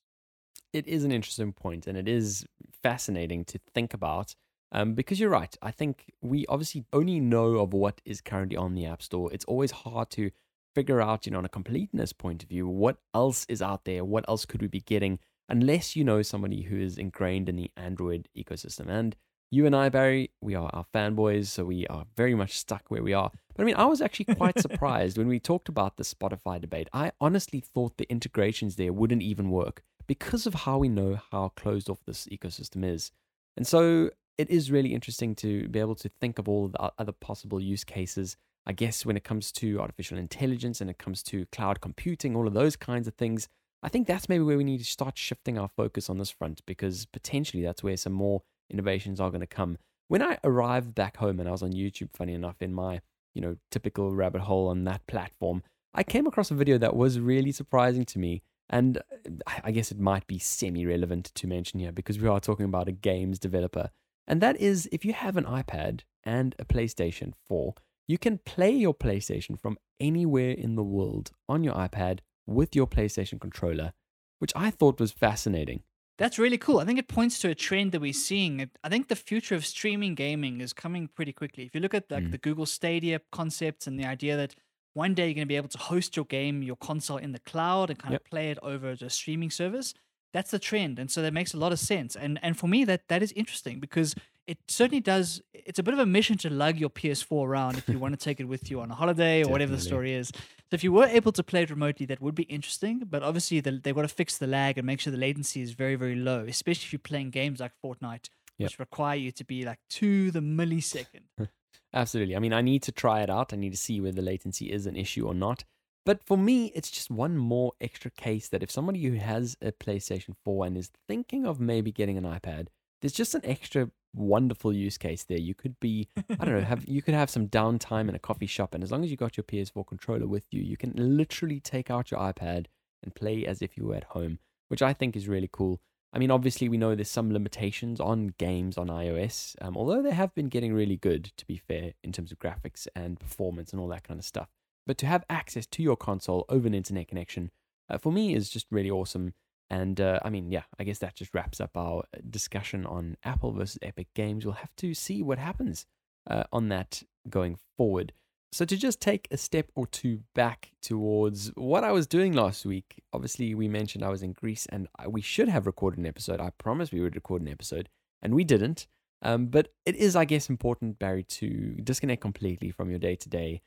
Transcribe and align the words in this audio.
it 0.73 0.87
is 0.87 1.03
an 1.03 1.11
interesting 1.11 1.51
point 1.51 1.85
and 1.85 1.97
it 1.97 2.07
is 2.07 2.45
fascinating 2.81 3.43
to 3.43 3.59
think 3.73 3.93
about 3.93 4.35
um, 4.71 4.93
because 4.93 5.19
you're 5.19 5.29
right. 5.29 5.55
I 5.61 5.71
think 5.71 6.13
we 6.21 6.45
obviously 6.47 6.85
only 6.93 7.19
know 7.19 7.57
of 7.57 7.73
what 7.73 8.01
is 8.05 8.21
currently 8.21 8.57
on 8.57 8.73
the 8.73 8.85
App 8.85 9.01
Store. 9.01 9.31
It's 9.33 9.45
always 9.45 9.71
hard 9.71 10.09
to 10.11 10.31
figure 10.73 11.01
out, 11.01 11.25
you 11.25 11.31
know, 11.31 11.39
on 11.39 11.45
a 11.45 11.49
completeness 11.49 12.13
point 12.13 12.43
of 12.43 12.49
view, 12.49 12.67
what 12.67 12.97
else 13.13 13.45
is 13.49 13.61
out 13.61 13.85
there? 13.85 14.05
What 14.05 14.25
else 14.27 14.45
could 14.45 14.61
we 14.61 14.67
be 14.67 14.81
getting 14.81 15.19
unless 15.49 15.95
you 15.95 16.03
know 16.03 16.21
somebody 16.21 16.61
who 16.61 16.77
is 16.77 16.97
ingrained 16.97 17.49
in 17.49 17.57
the 17.57 17.71
Android 17.75 18.29
ecosystem? 18.37 18.87
And 18.87 19.15
you 19.49 19.65
and 19.65 19.75
I, 19.75 19.89
Barry, 19.89 20.31
we 20.39 20.55
are 20.55 20.69
our 20.71 20.85
fanboys, 20.93 21.47
so 21.47 21.65
we 21.65 21.85
are 21.87 22.05
very 22.15 22.33
much 22.33 22.57
stuck 22.57 22.83
where 22.87 23.03
we 23.03 23.11
are. 23.11 23.31
But 23.53 23.63
I 23.63 23.65
mean, 23.65 23.75
I 23.75 23.85
was 23.85 24.01
actually 24.01 24.33
quite 24.35 24.59
surprised 24.61 25.17
when 25.17 25.27
we 25.27 25.39
talked 25.39 25.67
about 25.67 25.97
the 25.97 26.03
Spotify 26.03 26.61
debate. 26.61 26.87
I 26.93 27.11
honestly 27.19 27.59
thought 27.59 27.97
the 27.97 28.09
integrations 28.09 28.77
there 28.77 28.93
wouldn't 28.93 29.21
even 29.21 29.51
work 29.51 29.83
because 30.07 30.47
of 30.47 30.53
how 30.53 30.77
we 30.77 30.87
know 30.87 31.19
how 31.31 31.49
closed 31.49 31.89
off 31.89 32.05
this 32.05 32.27
ecosystem 32.31 32.85
is. 32.85 33.11
And 33.57 33.67
so 33.67 34.11
it 34.37 34.49
is 34.49 34.71
really 34.71 34.93
interesting 34.93 35.35
to 35.35 35.67
be 35.69 35.79
able 35.79 35.95
to 35.95 36.09
think 36.19 36.39
of 36.39 36.47
all 36.47 36.67
the 36.67 36.91
other 36.97 37.11
possible 37.11 37.59
use 37.59 37.83
cases. 37.83 38.37
I 38.65 38.73
guess 38.73 39.05
when 39.05 39.17
it 39.17 39.23
comes 39.23 39.51
to 39.53 39.79
artificial 39.79 40.17
intelligence 40.17 40.81
and 40.81 40.89
it 40.89 40.99
comes 40.99 41.23
to 41.23 41.45
cloud 41.47 41.81
computing, 41.81 42.35
all 42.35 42.47
of 42.47 42.53
those 42.53 42.75
kinds 42.75 43.07
of 43.07 43.15
things, 43.15 43.47
I 43.83 43.89
think 43.89 44.07
that's 44.07 44.29
maybe 44.29 44.43
where 44.43 44.57
we 44.57 44.63
need 44.63 44.77
to 44.77 44.83
start 44.83 45.17
shifting 45.17 45.57
our 45.57 45.67
focus 45.67 46.09
on 46.09 46.17
this 46.17 46.29
front 46.29 46.63
because 46.65 47.05
potentially 47.05 47.63
that's 47.63 47.83
where 47.83 47.97
some 47.97 48.13
more 48.13 48.43
innovations 48.69 49.19
are 49.19 49.31
going 49.31 49.41
to 49.41 49.47
come. 49.47 49.77
When 50.07 50.21
I 50.21 50.37
arrived 50.43 50.93
back 50.93 51.17
home 51.17 51.39
and 51.39 51.49
I 51.49 51.51
was 51.51 51.63
on 51.63 51.73
YouTube, 51.73 52.11
funny 52.13 52.33
enough, 52.33 52.61
in 52.61 52.73
my 52.73 53.01
you 53.33 53.41
know 53.41 53.57
typical 53.71 54.13
rabbit 54.13 54.41
hole 54.41 54.67
on 54.67 54.83
that 54.83 55.07
platform, 55.07 55.63
I 55.93 56.03
came 56.03 56.27
across 56.27 56.51
a 56.51 56.55
video 56.55 56.77
that 56.77 56.95
was 56.95 57.19
really 57.19 57.51
surprising 57.51 58.05
to 58.05 58.19
me. 58.19 58.43
And 58.69 58.97
uh, 58.97 59.01
I 59.47 59.61
I 59.65 59.71
guess 59.71 59.91
it 59.91 59.99
might 59.99 60.27
be 60.27 60.37
semi 60.37 60.85
relevant 60.85 61.31
to 61.35 61.47
mention 61.47 61.79
here 61.79 61.91
because 61.91 62.19
we 62.19 62.27
are 62.27 62.39
talking 62.39 62.65
about 62.65 62.87
a 62.87 62.91
games 62.91 63.39
developer. 63.39 63.89
And 64.31 64.39
that 64.39 64.55
is 64.61 64.87
if 64.93 65.03
you 65.03 65.11
have 65.11 65.35
an 65.35 65.43
iPad 65.43 66.01
and 66.23 66.55
a 66.57 66.63
PlayStation 66.63 67.33
4, 67.49 67.75
you 68.07 68.17
can 68.17 68.37
play 68.37 68.71
your 68.71 68.93
PlayStation 68.93 69.59
from 69.59 69.77
anywhere 69.99 70.51
in 70.51 70.75
the 70.75 70.83
world 70.85 71.31
on 71.49 71.65
your 71.65 71.73
iPad 71.73 72.19
with 72.47 72.73
your 72.73 72.87
PlayStation 72.87 73.41
controller, 73.41 73.91
which 74.39 74.53
I 74.55 74.71
thought 74.71 75.01
was 75.01 75.11
fascinating. 75.11 75.83
That's 76.17 76.39
really 76.39 76.57
cool. 76.57 76.79
I 76.79 76.85
think 76.85 76.97
it 76.97 77.09
points 77.09 77.39
to 77.39 77.49
a 77.49 77.55
trend 77.55 77.91
that 77.91 77.99
we're 77.99 78.13
seeing. 78.13 78.69
I 78.85 78.87
think 78.87 79.09
the 79.09 79.17
future 79.17 79.53
of 79.55 79.65
streaming 79.65 80.15
gaming 80.15 80.61
is 80.61 80.71
coming 80.71 81.09
pretty 81.09 81.33
quickly. 81.33 81.65
If 81.65 81.75
you 81.75 81.81
look 81.81 81.93
at 81.93 82.09
like 82.09 82.23
Mm. 82.23 82.31
the 82.31 82.37
Google 82.37 82.65
Stadia 82.65 83.19
concept 83.33 83.85
and 83.85 83.99
the 83.99 84.05
idea 84.05 84.37
that 84.37 84.55
one 84.93 85.13
day 85.13 85.25
you're 85.27 85.33
going 85.35 85.47
to 85.47 85.53
be 85.55 85.57
able 85.57 85.67
to 85.69 85.77
host 85.77 86.15
your 86.15 86.25
game, 86.25 86.63
your 86.63 86.77
console 86.77 87.17
in 87.17 87.33
the 87.33 87.39
cloud 87.39 87.89
and 87.89 87.99
kind 87.99 88.13
Yep. 88.13 88.21
of 88.21 88.29
play 88.29 88.51
it 88.51 88.59
over 88.63 88.91
a 88.91 89.09
streaming 89.09 89.51
service, 89.51 89.93
that's 90.33 90.51
the 90.51 90.59
trend. 90.59 90.99
And 90.99 91.09
so 91.11 91.21
that 91.21 91.33
makes 91.33 91.53
a 91.53 91.57
lot 91.57 91.71
of 91.71 91.79
sense. 91.79 92.15
And 92.15 92.39
and 92.41 92.57
for 92.57 92.67
me 92.67 92.83
that 92.85 93.07
that 93.09 93.21
is 93.21 93.31
interesting 93.33 93.79
because 93.79 94.15
it 94.47 94.57
certainly 94.67 94.99
does 95.01 95.41
it's 95.53 95.79
a 95.79 95.83
bit 95.83 95.93
of 95.93 95.99
a 95.99 96.05
mission 96.05 96.37
to 96.39 96.49
lug 96.49 96.77
your 96.77 96.89
PS4 96.89 97.45
around 97.47 97.77
if 97.77 97.87
you 97.87 97.99
want 97.99 98.17
to 98.17 98.23
take 98.23 98.39
it 98.39 98.45
with 98.45 98.71
you 98.71 98.81
on 98.81 98.89
a 98.91 98.95
holiday 98.95 99.43
or 99.43 99.49
whatever 99.49 99.71
the 99.71 99.81
story 99.81 100.13
is. 100.13 100.29
So 100.29 100.75
if 100.75 100.83
you 100.83 100.91
were 100.91 101.05
able 101.05 101.31
to 101.33 101.43
play 101.43 101.63
it 101.63 101.69
remotely, 101.69 102.05
that 102.07 102.21
would 102.21 102.35
be 102.35 102.43
interesting. 102.43 103.03
But 103.09 103.23
obviously, 103.23 103.59
the, 103.59 103.79
they've 103.83 103.93
got 103.93 104.03
to 104.03 104.07
fix 104.07 104.37
the 104.37 104.47
lag 104.47 104.77
and 104.77 104.87
make 104.87 104.99
sure 105.01 105.11
the 105.11 105.17
latency 105.19 105.61
is 105.61 105.71
very, 105.71 105.95
very 105.95 106.15
low, 106.15 106.45
especially 106.47 106.85
if 106.85 106.93
you're 106.93 106.99
playing 106.99 107.29
games 107.31 107.59
like 107.59 107.73
Fortnite, 107.83 108.29
Yep. 108.57 108.69
which 108.69 108.79
require 108.79 109.15
you 109.17 109.31
to 109.31 109.43
be 109.43 109.63
like 109.65 109.79
to 109.91 110.31
the 110.31 110.39
millisecond. 110.39 111.25
Absolutely. 111.93 112.35
I 112.35 112.39
mean, 112.39 112.53
I 112.53 112.61
need 112.61 112.83
to 112.83 112.91
try 112.91 113.21
it 113.21 113.29
out. 113.29 113.53
I 113.53 113.57
need 113.57 113.71
to 113.71 113.77
see 113.77 113.99
whether 113.99 114.15
the 114.15 114.21
latency 114.21 114.71
is 114.71 114.85
an 114.85 114.95
issue 114.95 115.27
or 115.27 115.33
not. 115.33 115.65
But 116.05 116.23
for 116.23 116.37
me, 116.37 116.71
it's 116.73 116.89
just 116.89 117.11
one 117.11 117.37
more 117.37 117.73
extra 117.79 118.09
case 118.09 118.47
that 118.49 118.63
if 118.63 118.71
somebody 118.71 119.03
who 119.03 119.15
has 119.15 119.55
a 119.61 119.71
PlayStation 119.71 120.35
4 120.43 120.65
and 120.65 120.77
is 120.77 120.91
thinking 121.07 121.45
of 121.45 121.59
maybe 121.59 121.91
getting 121.91 122.17
an 122.17 122.23
iPad, 122.23 122.67
there's 123.01 123.13
just 123.13 123.35
an 123.35 123.41
extra 123.43 123.91
wonderful 124.13 124.73
use 124.73 124.97
case 124.97 125.23
there. 125.23 125.39
You 125.39 125.53
could 125.53 125.79
be, 125.79 126.07
I 126.29 126.45
don't 126.45 126.55
know, 126.55 126.61
have 126.61 126.87
you 126.87 127.01
could 127.01 127.13
have 127.13 127.29
some 127.29 127.47
downtime 127.47 128.09
in 128.09 128.15
a 128.15 128.19
coffee 128.19 128.47
shop, 128.47 128.73
and 128.73 128.83
as 128.83 128.91
long 128.91 129.03
as 129.03 129.11
you 129.11 129.17
got 129.17 129.37
your 129.37 129.43
PS4 129.43 129.85
controller 129.85 130.27
with 130.27 130.45
you, 130.51 130.61
you 130.61 130.77
can 130.77 130.93
literally 130.95 131.59
take 131.59 131.89
out 131.91 132.11
your 132.11 132.19
iPad 132.19 132.65
and 133.03 133.15
play 133.15 133.45
as 133.45 133.61
if 133.61 133.77
you 133.77 133.85
were 133.85 133.95
at 133.95 134.05
home, 134.05 134.39
which 134.69 134.81
I 134.81 134.93
think 134.93 135.15
is 135.15 135.27
really 135.27 135.49
cool. 135.51 135.81
I 136.13 136.19
mean, 136.19 136.31
obviously, 136.31 136.67
we 136.67 136.77
know 136.77 136.93
there's 136.93 137.09
some 137.09 137.31
limitations 137.31 137.99
on 137.99 138.33
games 138.37 138.77
on 138.77 138.87
iOS, 138.87 139.55
um, 139.61 139.77
although 139.77 140.01
they 140.01 140.11
have 140.11 140.35
been 140.35 140.49
getting 140.49 140.73
really 140.73 140.97
good, 140.97 141.31
to 141.37 141.45
be 141.45 141.57
fair, 141.57 141.93
in 142.03 142.11
terms 142.11 142.31
of 142.31 142.39
graphics 142.39 142.85
and 142.95 143.19
performance 143.19 143.71
and 143.71 143.79
all 143.79 143.87
that 143.87 144.03
kind 144.03 144.19
of 144.19 144.25
stuff. 144.25 144.49
But 144.85 144.97
to 144.99 145.05
have 145.05 145.23
access 145.29 145.65
to 145.67 145.83
your 145.83 145.95
console 145.95 146.45
over 146.49 146.67
an 146.67 146.73
internet 146.73 147.07
connection, 147.07 147.51
uh, 147.89 147.97
for 147.97 148.11
me, 148.11 148.33
is 148.33 148.49
just 148.49 148.67
really 148.71 148.89
awesome. 148.89 149.33
And 149.69 150.01
uh, 150.01 150.19
I 150.23 150.29
mean, 150.29 150.51
yeah, 150.51 150.63
I 150.79 150.83
guess 150.83 150.99
that 150.99 151.15
just 151.15 151.33
wraps 151.33 151.61
up 151.61 151.77
our 151.77 151.99
uh, 151.99 152.19
discussion 152.29 152.85
on 152.85 153.17
Apple 153.23 153.53
versus 153.53 153.79
Epic 153.81 154.07
Games. 154.15 154.45
We'll 154.45 154.55
have 154.55 154.75
to 154.77 154.93
see 154.93 155.21
what 155.21 155.37
happens 155.37 155.85
uh, 156.29 156.43
on 156.51 156.69
that 156.69 157.03
going 157.29 157.57
forward. 157.77 158.11
So, 158.53 158.65
to 158.65 158.75
just 158.75 158.99
take 158.99 159.29
a 159.31 159.37
step 159.37 159.67
or 159.75 159.87
two 159.87 160.23
back 160.35 160.71
towards 160.81 161.51
what 161.55 161.85
I 161.85 161.93
was 161.93 162.05
doing 162.05 162.33
last 162.33 162.65
week, 162.65 163.01
obviously, 163.13 163.55
we 163.55 163.69
mentioned 163.69 164.03
I 164.03 164.09
was 164.09 164.23
in 164.23 164.33
Greece 164.33 164.65
and 164.69 164.89
we 165.07 165.21
should 165.21 165.47
have 165.47 165.65
recorded 165.65 165.99
an 165.99 166.05
episode. 166.05 166.41
I 166.41 166.49
promised 166.57 166.91
we 166.91 166.99
would 166.99 167.15
record 167.15 167.41
an 167.41 167.47
episode, 167.47 167.87
and 168.21 168.35
we 168.35 168.43
didn't. 168.43 168.87
Um, 169.21 169.45
but 169.45 169.69
it 169.85 169.95
is, 169.95 170.15
I 170.15 170.25
guess, 170.25 170.49
important, 170.49 170.99
Barry, 170.99 171.23
to 171.23 171.77
disconnect 171.83 172.21
completely 172.21 172.71
from 172.71 172.89
your 172.89 172.99
day 172.99 173.15
to 173.15 173.29
day. 173.29 173.61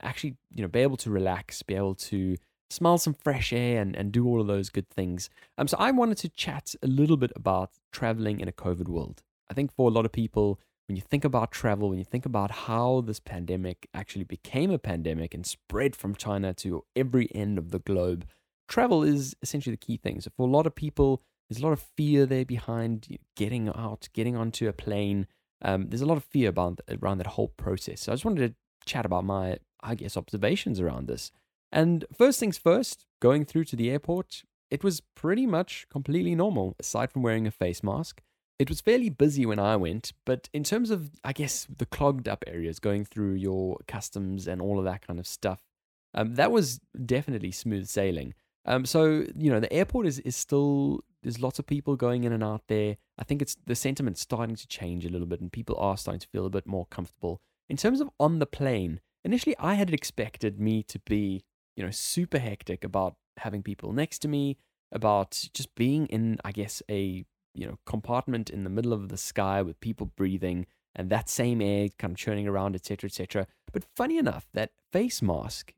Actually, 0.00 0.36
you 0.54 0.62
know, 0.62 0.68
be 0.68 0.80
able 0.80 0.96
to 0.98 1.10
relax, 1.10 1.62
be 1.62 1.74
able 1.74 1.94
to 1.94 2.36
smell 2.70 2.98
some 2.98 3.14
fresh 3.14 3.52
air, 3.52 3.80
and, 3.80 3.96
and 3.96 4.12
do 4.12 4.26
all 4.26 4.40
of 4.40 4.46
those 4.46 4.70
good 4.70 4.88
things. 4.88 5.28
Um, 5.58 5.68
so, 5.68 5.76
I 5.78 5.90
wanted 5.90 6.18
to 6.18 6.28
chat 6.28 6.74
a 6.82 6.86
little 6.86 7.16
bit 7.16 7.32
about 7.36 7.70
traveling 7.92 8.40
in 8.40 8.48
a 8.48 8.52
COVID 8.52 8.88
world. 8.88 9.22
I 9.50 9.54
think 9.54 9.72
for 9.72 9.88
a 9.88 9.92
lot 9.92 10.04
of 10.04 10.12
people, 10.12 10.60
when 10.90 10.96
you 10.96 11.02
think 11.02 11.24
about 11.24 11.52
travel, 11.52 11.88
when 11.88 11.98
you 11.98 12.04
think 12.04 12.26
about 12.26 12.50
how 12.50 13.00
this 13.02 13.20
pandemic 13.20 13.88
actually 13.94 14.24
became 14.24 14.72
a 14.72 14.78
pandemic 14.78 15.34
and 15.34 15.46
spread 15.46 15.94
from 15.94 16.16
China 16.16 16.52
to 16.54 16.84
every 16.96 17.28
end 17.32 17.58
of 17.58 17.70
the 17.70 17.78
globe, 17.78 18.26
travel 18.68 19.04
is 19.04 19.36
essentially 19.40 19.74
the 19.74 19.86
key 19.86 19.96
thing. 19.96 20.20
So 20.20 20.30
for 20.36 20.48
a 20.48 20.50
lot 20.50 20.66
of 20.66 20.74
people, 20.74 21.22
there's 21.48 21.60
a 21.60 21.64
lot 21.64 21.72
of 21.72 21.84
fear 21.96 22.26
there 22.26 22.44
behind 22.44 23.06
getting 23.36 23.68
out, 23.68 24.08
getting 24.14 24.36
onto 24.36 24.66
a 24.66 24.72
plane. 24.72 25.28
Um, 25.62 25.90
there's 25.90 26.00
a 26.00 26.06
lot 26.06 26.16
of 26.16 26.24
fear 26.24 26.48
about 26.48 26.80
around 27.00 27.18
that 27.18 27.28
whole 27.28 27.48
process. 27.48 28.00
So 28.00 28.12
I 28.12 28.14
just 28.14 28.24
wanted 28.24 28.48
to 28.48 28.54
chat 28.84 29.06
about 29.06 29.24
my, 29.24 29.58
I 29.80 29.94
guess, 29.94 30.16
observations 30.16 30.80
around 30.80 31.08
this. 31.08 31.32
And 31.72 32.04
first 32.16 32.40
things 32.40 32.58
first, 32.58 33.06
going 33.20 33.44
through 33.44 33.64
to 33.64 33.76
the 33.76 33.90
airport, 33.90 34.42
it 34.70 34.84
was 34.84 35.00
pretty 35.14 35.46
much 35.46 35.86
completely 35.90 36.34
normal, 36.34 36.74
aside 36.78 37.10
from 37.10 37.22
wearing 37.22 37.46
a 37.46 37.50
face 37.50 37.82
mask. 37.82 38.22
It 38.58 38.68
was 38.68 38.80
fairly 38.80 39.08
busy 39.08 39.46
when 39.46 39.58
I 39.58 39.76
went, 39.76 40.12
but 40.26 40.48
in 40.52 40.64
terms 40.64 40.90
of, 40.90 41.12
I 41.24 41.32
guess, 41.32 41.66
the 41.78 41.86
clogged 41.86 42.28
up 42.28 42.44
areas, 42.46 42.78
going 42.78 43.04
through 43.04 43.34
your 43.34 43.78
customs 43.88 44.46
and 44.46 44.60
all 44.60 44.78
of 44.78 44.84
that 44.84 45.06
kind 45.06 45.18
of 45.18 45.26
stuff, 45.26 45.60
um, 46.12 46.34
that 46.34 46.52
was 46.52 46.80
definitely 47.06 47.52
smooth 47.52 47.86
sailing. 47.86 48.34
Um, 48.66 48.84
so 48.84 49.24
you 49.34 49.50
know, 49.50 49.60
the 49.60 49.72
airport 49.72 50.06
is 50.06 50.18
is 50.20 50.36
still 50.36 51.00
there's 51.22 51.40
lots 51.40 51.58
of 51.58 51.66
people 51.66 51.96
going 51.96 52.24
in 52.24 52.32
and 52.32 52.44
out 52.44 52.62
there. 52.68 52.96
I 53.18 53.24
think 53.24 53.42
it's 53.42 53.56
the 53.66 53.74
sentiment's 53.74 54.20
starting 54.20 54.56
to 54.56 54.66
change 54.66 55.06
a 55.06 55.08
little 55.08 55.26
bit, 55.26 55.40
and 55.40 55.50
people 55.50 55.76
are 55.78 55.96
starting 55.96 56.20
to 56.20 56.28
feel 56.28 56.46
a 56.46 56.50
bit 56.50 56.66
more 56.66 56.86
comfortable. 56.86 57.40
In 57.70 57.76
terms 57.76 58.00
of 58.00 58.10
on 58.18 58.40
the 58.40 58.46
plane, 58.46 59.00
initially 59.24 59.54
I 59.60 59.74
had 59.74 59.94
expected 59.94 60.58
me 60.58 60.82
to 60.82 60.98
be, 60.98 61.44
you 61.76 61.84
know, 61.84 61.92
super 61.92 62.40
hectic 62.40 62.82
about 62.82 63.14
having 63.36 63.62
people 63.62 63.92
next 63.92 64.18
to 64.20 64.28
me, 64.28 64.58
about 64.90 65.48
just 65.54 65.72
being 65.76 66.06
in, 66.06 66.38
I 66.44 66.50
guess, 66.50 66.82
a 66.90 67.24
you 67.54 67.66
know 67.66 67.78
compartment 67.86 68.50
in 68.50 68.64
the 68.64 68.70
middle 68.70 68.92
of 68.92 69.08
the 69.08 69.16
sky 69.16 69.62
with 69.62 69.80
people 69.80 70.10
breathing 70.16 70.66
and 70.96 71.10
that 71.10 71.28
same 71.28 71.60
air 71.62 71.88
kind 71.96 72.10
of 72.10 72.16
churning 72.16 72.48
around, 72.48 72.74
etc., 72.74 73.06
etc. 73.06 73.46
But 73.72 73.84
funny 73.84 74.18
enough, 74.18 74.48
that 74.52 74.72
face 74.90 75.22
mask, 75.22 75.72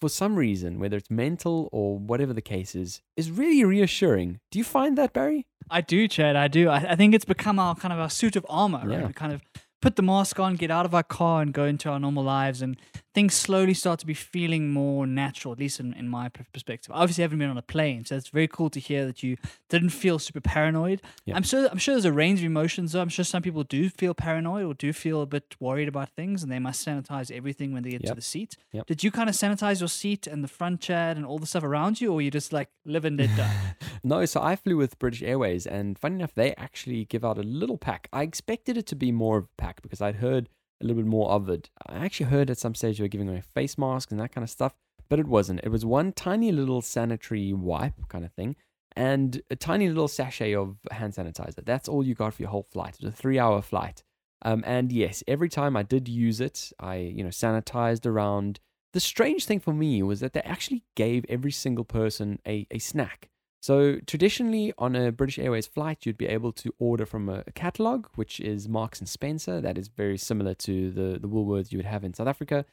for 0.00 0.08
some 0.08 0.36
reason, 0.36 0.78
whether 0.78 0.96
it's 0.96 1.10
mental 1.10 1.68
or 1.72 1.98
whatever 1.98 2.32
the 2.32 2.40
case 2.40 2.74
is, 2.74 3.02
is 3.18 3.30
really 3.30 3.62
reassuring. 3.64 4.40
Do 4.50 4.58
you 4.58 4.64
find 4.64 4.96
that, 4.96 5.12
Barry? 5.12 5.46
I 5.70 5.82
do, 5.82 6.08
Chad. 6.08 6.36
I 6.36 6.48
do. 6.48 6.70
I, 6.70 6.92
I 6.92 6.96
think 6.96 7.14
it's 7.14 7.26
become 7.26 7.58
our 7.58 7.74
kind 7.74 7.92
of 7.92 8.00
our 8.00 8.08
suit 8.08 8.34
of 8.34 8.46
armor, 8.48 8.80
right? 8.86 9.00
Yeah. 9.00 9.06
We 9.08 9.12
kind 9.12 9.34
of 9.34 9.42
put 9.84 9.96
the 9.96 10.02
mask 10.02 10.40
on, 10.40 10.56
get 10.56 10.70
out 10.70 10.86
of 10.86 10.94
our 10.94 11.02
car, 11.02 11.42
and 11.42 11.52
go 11.52 11.64
into 11.66 11.90
our 11.90 12.00
normal 12.00 12.24
lives, 12.24 12.62
and 12.62 12.78
things 13.12 13.34
slowly 13.34 13.74
start 13.74 14.00
to 14.00 14.06
be 14.06 14.14
feeling 14.14 14.70
more 14.70 15.06
natural. 15.06 15.52
At 15.52 15.58
least 15.58 15.78
in, 15.78 15.92
in 15.92 16.08
my 16.08 16.30
per- 16.30 16.46
perspective. 16.54 16.90
Obviously, 16.92 17.22
I 17.22 17.26
haven't 17.26 17.38
been 17.38 17.50
on 17.50 17.58
a 17.58 17.62
plane, 17.62 18.06
so 18.06 18.16
it's 18.16 18.28
very 18.28 18.48
cool 18.48 18.70
to 18.70 18.80
hear 18.80 19.04
that 19.04 19.22
you 19.22 19.36
didn't 19.68 19.90
feel 19.90 20.18
super 20.18 20.40
paranoid. 20.40 21.02
Yeah. 21.26 21.36
I'm 21.36 21.42
sure. 21.42 21.68
I'm 21.70 21.76
sure 21.76 21.94
there's 21.94 22.06
a 22.06 22.12
range 22.12 22.40
of 22.40 22.46
emotions. 22.46 22.92
Though 22.92 23.02
I'm 23.02 23.10
sure 23.10 23.26
some 23.26 23.42
people 23.42 23.62
do 23.62 23.90
feel 23.90 24.14
paranoid 24.14 24.64
or 24.64 24.72
do 24.72 24.90
feel 24.94 25.20
a 25.20 25.26
bit 25.26 25.54
worried 25.60 25.86
about 25.86 26.08
things, 26.16 26.42
and 26.42 26.50
they 26.50 26.58
must 26.58 26.84
sanitize 26.84 27.30
everything 27.30 27.74
when 27.74 27.82
they 27.82 27.90
get 27.90 28.06
to 28.06 28.14
the 28.14 28.22
seat. 28.22 28.56
Yep. 28.72 28.86
Did 28.86 29.04
you 29.04 29.10
kind 29.10 29.28
of 29.28 29.34
sanitize 29.34 29.80
your 29.80 29.90
seat 29.90 30.26
and 30.26 30.42
the 30.42 30.48
front, 30.48 30.80
Chad, 30.80 31.18
and 31.18 31.26
all 31.26 31.38
the 31.38 31.46
stuff 31.46 31.62
around 31.62 32.00
you, 32.00 32.10
or 32.10 32.22
you 32.22 32.30
just 32.30 32.54
like 32.54 32.70
live 32.86 33.04
and 33.04 33.18
let 33.18 33.36
die? 33.36 33.76
no, 34.02 34.24
so 34.24 34.40
I 34.40 34.56
flew 34.56 34.78
with 34.78 34.98
British 34.98 35.22
Airways, 35.22 35.66
and 35.66 35.98
funny 35.98 36.14
enough, 36.16 36.34
they 36.34 36.54
actually 36.54 37.04
give 37.04 37.22
out 37.22 37.36
a 37.36 37.42
little 37.42 37.76
pack. 37.76 38.08
I 38.14 38.22
expected 38.22 38.78
it 38.78 38.86
to 38.86 38.96
be 38.96 39.12
more 39.12 39.36
of 39.36 39.44
a 39.44 39.48
pack 39.58 39.73
because 39.82 40.00
I'd 40.00 40.16
heard 40.16 40.48
a 40.80 40.86
little 40.86 41.02
bit 41.02 41.08
more 41.08 41.30
of 41.30 41.48
it. 41.48 41.70
I 41.86 42.04
actually 42.04 42.26
heard 42.26 42.50
at 42.50 42.58
some 42.58 42.74
stage 42.74 42.98
they 42.98 43.04
were 43.04 43.08
giving 43.08 43.28
away 43.28 43.42
face 43.54 43.78
masks 43.78 44.12
and 44.12 44.20
that 44.20 44.32
kind 44.32 44.42
of 44.42 44.50
stuff, 44.50 44.74
but 45.08 45.18
it 45.18 45.26
wasn't. 45.26 45.60
It 45.62 45.70
was 45.70 45.84
one 45.84 46.12
tiny 46.12 46.52
little 46.52 46.82
sanitary 46.82 47.52
wipe 47.52 48.08
kind 48.08 48.24
of 48.24 48.32
thing 48.32 48.56
and 48.96 49.42
a 49.50 49.56
tiny 49.56 49.88
little 49.88 50.08
sachet 50.08 50.54
of 50.54 50.76
hand 50.90 51.14
sanitizer. 51.14 51.64
That's 51.64 51.88
all 51.88 52.04
you 52.04 52.14
got 52.14 52.34
for 52.34 52.42
your 52.42 52.50
whole 52.50 52.62
flight. 52.62 52.94
It 52.94 53.04
was 53.04 53.14
a 53.14 53.16
three 53.16 53.38
hour 53.38 53.60
flight. 53.62 54.02
Um, 54.42 54.62
and 54.66 54.92
yes, 54.92 55.22
every 55.26 55.48
time 55.48 55.76
I 55.76 55.82
did 55.82 56.08
use 56.08 56.40
it, 56.40 56.72
I, 56.78 56.96
you 56.96 57.24
know, 57.24 57.30
sanitized 57.30 58.06
around. 58.06 58.60
The 58.92 59.00
strange 59.00 59.46
thing 59.46 59.58
for 59.58 59.72
me 59.72 60.02
was 60.04 60.20
that 60.20 60.34
they 60.34 60.42
actually 60.42 60.84
gave 60.94 61.24
every 61.28 61.50
single 61.50 61.84
person 61.84 62.38
a, 62.46 62.66
a 62.70 62.78
snack. 62.78 63.28
So 63.64 63.96
traditionally 64.06 64.74
on 64.76 64.94
a 64.94 65.10
British 65.10 65.38
Airways 65.38 65.66
flight, 65.66 66.04
you'd 66.04 66.18
be 66.18 66.26
able 66.26 66.52
to 66.52 66.74
order 66.78 67.06
from 67.06 67.30
a, 67.30 67.44
catalog, 67.54 68.08
which 68.14 68.38
is 68.38 68.68
Marks 68.68 68.98
and 68.98 69.08
Spencer. 69.08 69.58
That 69.62 69.78
is 69.78 69.88
very 69.88 70.18
similar 70.18 70.52
to 70.52 70.90
the, 70.90 71.18
the 71.18 71.30
Woolworths 71.30 71.72
you 71.72 71.78
would 71.78 71.86
have 71.86 72.04
in 72.04 72.12
South 72.12 72.26
Africa. 72.26 72.66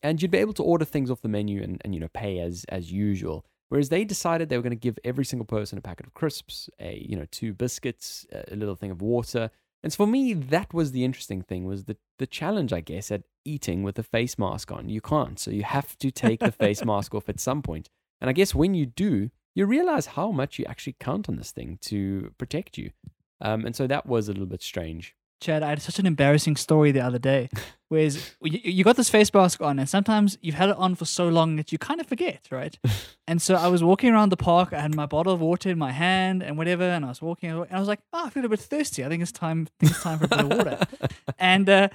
And 0.00 0.22
you'd 0.22 0.30
be 0.30 0.38
able 0.38 0.52
to 0.52 0.62
order 0.62 0.84
things 0.84 1.10
off 1.10 1.22
the 1.22 1.28
menu 1.28 1.60
and, 1.60 1.82
and 1.84 1.92
you 1.92 1.98
know, 1.98 2.06
pay 2.14 2.38
as 2.38 2.64
as 2.68 2.92
usual. 2.92 3.44
Whereas 3.68 3.88
they 3.88 4.04
decided 4.04 4.48
they 4.48 4.56
were 4.56 4.62
going 4.62 4.70
to 4.70 4.76
give 4.76 4.96
every 5.02 5.24
single 5.24 5.44
person 5.44 5.76
a 5.76 5.80
packet 5.80 6.06
of 6.06 6.14
crisps, 6.14 6.70
a 6.78 7.04
you 7.04 7.16
know, 7.16 7.26
two 7.32 7.52
biscuits, 7.52 8.24
a 8.30 8.54
little 8.54 8.76
thing 8.76 8.92
of 8.92 9.02
water. 9.02 9.50
And 9.82 9.92
so 9.92 9.96
for 9.96 10.06
me, 10.06 10.34
that 10.34 10.72
was 10.72 10.92
the 10.92 11.04
interesting 11.04 11.42
thing, 11.42 11.64
was 11.64 11.86
the, 11.86 11.96
the 12.20 12.28
challenge, 12.28 12.72
I 12.72 12.80
guess, 12.80 13.10
at 13.10 13.24
eating 13.44 13.82
with 13.82 13.98
a 13.98 14.04
face 14.04 14.38
mask 14.38 14.70
on. 14.70 14.88
You 14.88 15.00
can't. 15.00 15.36
So 15.36 15.50
you 15.50 15.64
have 15.64 15.98
to 15.98 16.12
take 16.12 16.38
the 16.38 16.52
face 16.52 16.84
mask 16.92 17.12
off 17.12 17.28
at 17.28 17.40
some 17.40 17.60
point. 17.60 17.90
And 18.20 18.30
I 18.30 18.32
guess 18.32 18.54
when 18.54 18.74
you 18.74 18.86
do, 18.86 19.30
you 19.58 19.66
realize 19.66 20.06
how 20.06 20.30
much 20.30 20.60
you 20.60 20.64
actually 20.66 20.94
count 21.00 21.28
on 21.28 21.34
this 21.34 21.50
thing 21.50 21.80
to 21.82 22.32
protect 22.38 22.78
you. 22.78 22.92
Um, 23.40 23.66
and 23.66 23.74
so 23.74 23.88
that 23.88 24.06
was 24.06 24.28
a 24.28 24.32
little 24.32 24.46
bit 24.46 24.62
strange. 24.62 25.16
Chad, 25.40 25.64
I 25.64 25.70
had 25.70 25.82
such 25.82 25.98
an 25.98 26.06
embarrassing 26.06 26.54
story 26.54 26.92
the 26.92 27.00
other 27.00 27.18
day. 27.18 27.48
Whereas 27.88 28.36
you, 28.42 28.60
you 28.62 28.84
got 28.84 28.96
this 28.96 29.08
face 29.08 29.32
mask 29.32 29.62
on, 29.62 29.78
and 29.78 29.88
sometimes 29.88 30.36
you've 30.42 30.56
had 30.56 30.68
it 30.68 30.76
on 30.76 30.94
for 30.94 31.06
so 31.06 31.28
long 31.28 31.56
that 31.56 31.72
you 31.72 31.78
kind 31.78 32.00
of 32.00 32.06
forget, 32.06 32.46
right? 32.50 32.78
and 33.26 33.40
so 33.40 33.54
I 33.54 33.68
was 33.68 33.82
walking 33.82 34.12
around 34.12 34.28
the 34.28 34.36
park, 34.36 34.72
I 34.72 34.80
had 34.80 34.94
my 34.94 35.06
bottle 35.06 35.32
of 35.32 35.40
water 35.40 35.70
in 35.70 35.78
my 35.78 35.90
hand 35.90 36.42
and 36.42 36.58
whatever, 36.58 36.84
and 36.84 37.04
I 37.04 37.08
was 37.08 37.22
walking, 37.22 37.50
and 37.50 37.66
I 37.70 37.78
was 37.78 37.88
like, 37.88 38.00
oh, 38.12 38.26
I 38.26 38.30
feel 38.30 38.44
a 38.44 38.48
bit 38.48 38.60
thirsty. 38.60 39.04
I 39.04 39.08
think 39.08 39.22
it's 39.22 39.32
time, 39.32 39.68
I 39.80 39.86
think 39.86 39.92
it's 39.92 40.02
time 40.02 40.18
for 40.18 40.26
a 40.26 40.28
bit 40.28 40.40
of 40.40 40.48
water. 40.48 40.78
and 41.38 41.68
uh, 41.68 41.88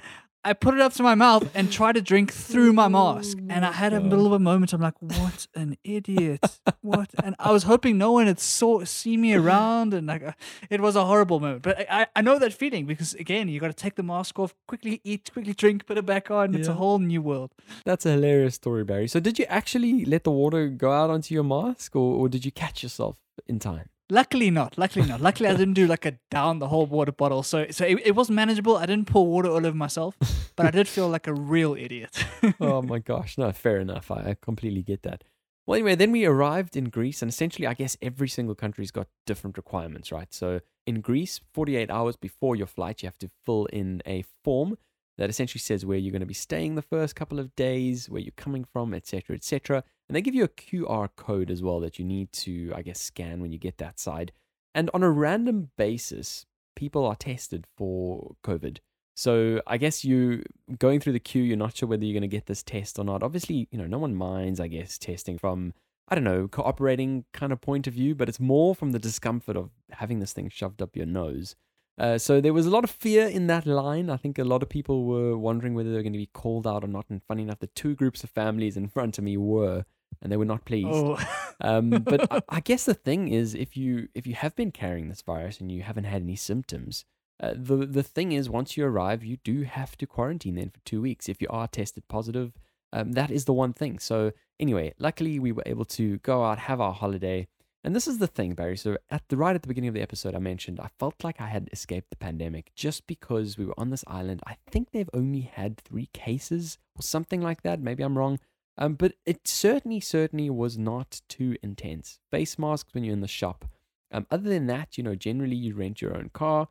I 0.46 0.52
put 0.52 0.74
it 0.74 0.80
up 0.80 0.92
to 0.94 1.02
my 1.02 1.14
mouth 1.14 1.50
and 1.54 1.72
tried 1.72 1.92
to 1.94 2.02
drink 2.02 2.32
through 2.32 2.72
my 2.74 2.88
mask. 2.88 3.38
And 3.48 3.64
I 3.64 3.72
had 3.72 3.92
a 3.94 4.00
little 4.00 4.26
of 4.26 4.32
a 4.32 4.38
moment. 4.38 4.72
I'm 4.74 4.80
like, 4.80 5.00
what 5.00 5.46
an 5.54 5.76
idiot. 5.84 6.44
What? 6.82 7.10
And 7.22 7.34
I 7.38 7.50
was 7.50 7.62
hoping 7.62 7.96
no 7.96 8.12
one 8.12 8.26
had 8.26 8.38
saw 8.38 8.84
see 8.84 9.16
me 9.16 9.34
around. 9.34 9.94
And 9.94 10.06
like, 10.06 10.22
uh, 10.22 10.32
it 10.68 10.80
was 10.80 10.96
a 10.96 11.04
horrible 11.06 11.40
moment. 11.40 11.62
But 11.62 11.86
I, 11.90 12.06
I- 12.14 12.20
know 12.20 12.38
that 12.38 12.52
feeling 12.52 12.84
because 12.86 13.14
again, 13.14 13.48
you 13.48 13.58
got 13.60 13.68
to 13.68 13.72
take 13.74 13.94
the 13.96 14.02
mask 14.02 14.38
off, 14.38 14.54
quickly 14.66 15.00
eat, 15.04 15.30
quickly 15.32 15.54
drink, 15.54 15.86
put 15.86 15.96
it 15.98 16.06
back 16.06 16.30
on. 16.30 16.54
It's 16.54 16.68
a 16.68 16.74
whole 16.74 16.98
new 16.98 17.22
world. 17.22 17.50
That's 17.84 18.04
a 18.06 18.10
hilarious 18.12 18.54
story, 18.56 18.84
Barry. 18.84 19.08
So 19.08 19.20
did 19.20 19.38
you 19.38 19.46
actually 19.48 20.04
let 20.04 20.24
the 20.24 20.30
water 20.30 20.68
go 20.68 20.90
out 20.92 21.10
onto 21.10 21.34
your 21.34 21.44
mask 21.44 21.96
or, 21.96 22.14
or 22.20 22.28
did 22.28 22.44
you 22.44 22.50
catch 22.52 22.82
yourself 22.82 23.18
in 23.46 23.58
time? 23.58 23.88
Luckily 24.10 24.50
not. 24.50 24.76
Luckily 24.76 25.06
not. 25.06 25.20
Luckily 25.20 25.48
I 25.48 25.56
didn't 25.56 25.74
do 25.74 25.86
like 25.86 26.04
a 26.04 26.18
down 26.30 26.58
the 26.58 26.68
whole 26.68 26.86
water 26.86 27.12
bottle. 27.12 27.42
So 27.42 27.66
so 27.70 27.84
it, 27.84 28.00
it 28.04 28.10
was 28.14 28.30
manageable. 28.30 28.76
I 28.76 28.86
didn't 28.86 29.06
pour 29.06 29.26
water 29.26 29.48
all 29.48 29.64
over 29.64 29.72
myself, 29.72 30.16
but 30.56 30.66
I 30.66 30.70
did 30.70 30.88
feel 30.88 31.08
like 31.08 31.26
a 31.26 31.34
real 31.34 31.74
idiot. 31.74 32.24
oh 32.60 32.82
my 32.82 32.98
gosh. 32.98 33.38
No, 33.38 33.50
fair 33.52 33.78
enough. 33.78 34.10
I, 34.10 34.30
I 34.30 34.36
completely 34.40 34.82
get 34.82 35.02
that. 35.02 35.24
Well, 35.66 35.76
anyway, 35.76 35.94
then 35.94 36.12
we 36.12 36.26
arrived 36.26 36.76
in 36.76 36.90
Greece, 36.90 37.22
and 37.22 37.30
essentially, 37.30 37.66
I 37.66 37.72
guess 37.72 37.96
every 38.02 38.28
single 38.28 38.54
country's 38.54 38.90
got 38.90 39.08
different 39.24 39.56
requirements, 39.56 40.12
right? 40.12 40.32
So 40.32 40.60
in 40.86 41.00
Greece, 41.00 41.40
48 41.54 41.90
hours 41.90 42.16
before 42.16 42.54
your 42.54 42.66
flight, 42.66 43.02
you 43.02 43.06
have 43.06 43.18
to 43.20 43.30
fill 43.46 43.64
in 43.66 44.02
a 44.04 44.24
form 44.44 44.76
that 45.16 45.30
essentially 45.30 45.60
says 45.60 45.86
where 45.86 45.96
you're 45.96 46.12
going 46.12 46.20
to 46.20 46.26
be 46.26 46.34
staying 46.34 46.74
the 46.74 46.82
first 46.82 47.16
couple 47.16 47.38
of 47.38 47.54
days, 47.56 48.10
where 48.10 48.20
you're 48.20 48.32
coming 48.36 48.64
from, 48.64 48.92
etc., 48.92 49.36
etc. 49.36 49.84
And 50.08 50.16
they 50.16 50.22
give 50.22 50.34
you 50.34 50.44
a 50.44 50.48
QR 50.48 51.08
code 51.16 51.50
as 51.50 51.62
well 51.62 51.80
that 51.80 51.98
you 51.98 52.04
need 52.04 52.32
to, 52.32 52.72
I 52.74 52.82
guess, 52.82 53.00
scan 53.00 53.40
when 53.40 53.52
you 53.52 53.58
get 53.58 53.78
that 53.78 53.98
side. 53.98 54.32
And 54.74 54.90
on 54.92 55.02
a 55.02 55.10
random 55.10 55.70
basis, 55.78 56.46
people 56.76 57.06
are 57.06 57.16
tested 57.16 57.66
for 57.76 58.34
COVID. 58.44 58.78
So 59.16 59.62
I 59.66 59.78
guess 59.78 60.04
you 60.04 60.42
going 60.78 61.00
through 61.00 61.12
the 61.12 61.20
queue, 61.20 61.42
you're 61.42 61.56
not 61.56 61.76
sure 61.76 61.88
whether 61.88 62.04
you're 62.04 62.14
going 62.14 62.28
to 62.28 62.36
get 62.36 62.46
this 62.46 62.62
test 62.62 62.98
or 62.98 63.04
not. 63.04 63.22
Obviously, 63.22 63.68
you 63.70 63.78
know, 63.78 63.86
no 63.86 63.98
one 63.98 64.14
minds, 64.14 64.60
I 64.60 64.66
guess, 64.66 64.98
testing 64.98 65.38
from 65.38 65.72
I 66.08 66.14
don't 66.14 66.24
know, 66.24 66.48
cooperating 66.48 67.24
kind 67.32 67.52
of 67.52 67.60
point 67.60 67.86
of 67.86 67.94
view, 67.94 68.14
but 68.14 68.28
it's 68.28 68.40
more 68.40 68.74
from 68.74 68.92
the 68.92 68.98
discomfort 68.98 69.56
of 69.56 69.70
having 69.90 70.20
this 70.20 70.32
thing 70.32 70.50
shoved 70.50 70.82
up 70.82 70.96
your 70.96 71.06
nose. 71.06 71.56
Uh, 71.96 72.18
so 72.18 72.40
there 72.40 72.52
was 72.52 72.66
a 72.66 72.70
lot 72.70 72.84
of 72.84 72.90
fear 72.90 73.26
in 73.26 73.46
that 73.46 73.66
line. 73.66 74.10
I 74.10 74.16
think 74.16 74.38
a 74.38 74.44
lot 74.44 74.62
of 74.62 74.68
people 74.68 75.04
were 75.04 75.38
wondering 75.38 75.74
whether 75.74 75.90
they 75.90 75.96
were 75.96 76.02
going 76.02 76.12
to 76.12 76.18
be 76.18 76.26
called 76.26 76.66
out 76.66 76.82
or 76.82 76.88
not. 76.88 77.06
And 77.08 77.22
funny 77.22 77.44
enough, 77.44 77.60
the 77.60 77.68
two 77.68 77.94
groups 77.94 78.24
of 78.24 78.30
families 78.30 78.76
in 78.76 78.88
front 78.88 79.16
of 79.16 79.24
me 79.24 79.36
were, 79.36 79.84
and 80.20 80.32
they 80.32 80.36
were 80.36 80.44
not 80.44 80.64
pleased. 80.64 80.88
Oh, 80.90 81.18
Um, 81.60 81.90
but 81.90 82.26
I, 82.32 82.42
I 82.48 82.60
guess 82.60 82.84
the 82.84 82.94
thing 82.94 83.28
is, 83.28 83.54
if 83.54 83.76
you 83.76 84.08
if 84.14 84.26
you 84.26 84.34
have 84.34 84.56
been 84.56 84.72
carrying 84.72 85.08
this 85.08 85.22
virus 85.22 85.60
and 85.60 85.70
you 85.70 85.82
haven't 85.82 86.04
had 86.04 86.22
any 86.22 86.36
symptoms, 86.36 87.04
uh, 87.40 87.54
the 87.56 87.86
the 87.86 88.02
thing 88.02 88.32
is, 88.32 88.50
once 88.50 88.76
you 88.76 88.84
arrive, 88.84 89.24
you 89.24 89.36
do 89.44 89.62
have 89.62 89.96
to 89.98 90.06
quarantine 90.06 90.56
then 90.56 90.70
for 90.70 90.80
two 90.84 91.00
weeks. 91.00 91.28
If 91.28 91.40
you 91.40 91.48
are 91.50 91.68
tested 91.68 92.08
positive, 92.08 92.52
um, 92.92 93.12
that 93.12 93.30
is 93.30 93.44
the 93.44 93.52
one 93.52 93.72
thing. 93.72 93.98
So 93.98 94.32
anyway, 94.58 94.94
luckily 94.98 95.38
we 95.38 95.52
were 95.52 95.62
able 95.66 95.84
to 95.86 96.18
go 96.18 96.44
out, 96.44 96.58
have 96.58 96.80
our 96.80 96.92
holiday, 96.92 97.46
and 97.84 97.94
this 97.94 98.08
is 98.08 98.18
the 98.18 98.26
thing, 98.26 98.54
Barry. 98.54 98.76
So 98.78 98.96
at 99.10 99.22
the 99.28 99.36
right 99.36 99.54
at 99.54 99.62
the 99.62 99.68
beginning 99.68 99.88
of 99.88 99.94
the 99.94 100.02
episode, 100.02 100.34
I 100.34 100.38
mentioned 100.38 100.80
I 100.80 100.88
felt 100.98 101.22
like 101.22 101.40
I 101.40 101.48
had 101.48 101.68
escaped 101.70 102.08
the 102.10 102.16
pandemic 102.16 102.72
just 102.74 103.06
because 103.06 103.58
we 103.58 103.66
were 103.66 103.78
on 103.78 103.90
this 103.90 104.04
island. 104.06 104.42
I 104.46 104.56
think 104.70 104.90
they've 104.90 105.10
only 105.12 105.42
had 105.42 105.76
three 105.76 106.08
cases 106.14 106.78
or 106.96 107.02
something 107.02 107.42
like 107.42 107.62
that. 107.62 107.80
Maybe 107.80 108.02
I'm 108.02 108.16
wrong. 108.16 108.40
Um, 108.78 108.94
but 108.94 109.12
it 109.26 109.46
certainly, 109.46 110.00
certainly 110.00 110.50
was 110.50 110.78
not 110.78 111.20
too 111.28 111.56
intense. 111.62 112.18
Face 112.30 112.58
masks 112.58 112.94
when 112.94 113.04
you're 113.04 113.12
in 113.12 113.20
the 113.20 113.28
shop. 113.28 113.66
Um, 114.10 114.26
other 114.30 114.48
than 114.48 114.66
that, 114.66 114.96
you 114.96 115.04
know, 115.04 115.14
generally 115.14 115.56
you 115.56 115.74
rent 115.74 116.00
your 116.00 116.16
own 116.16 116.30
car. 116.32 116.68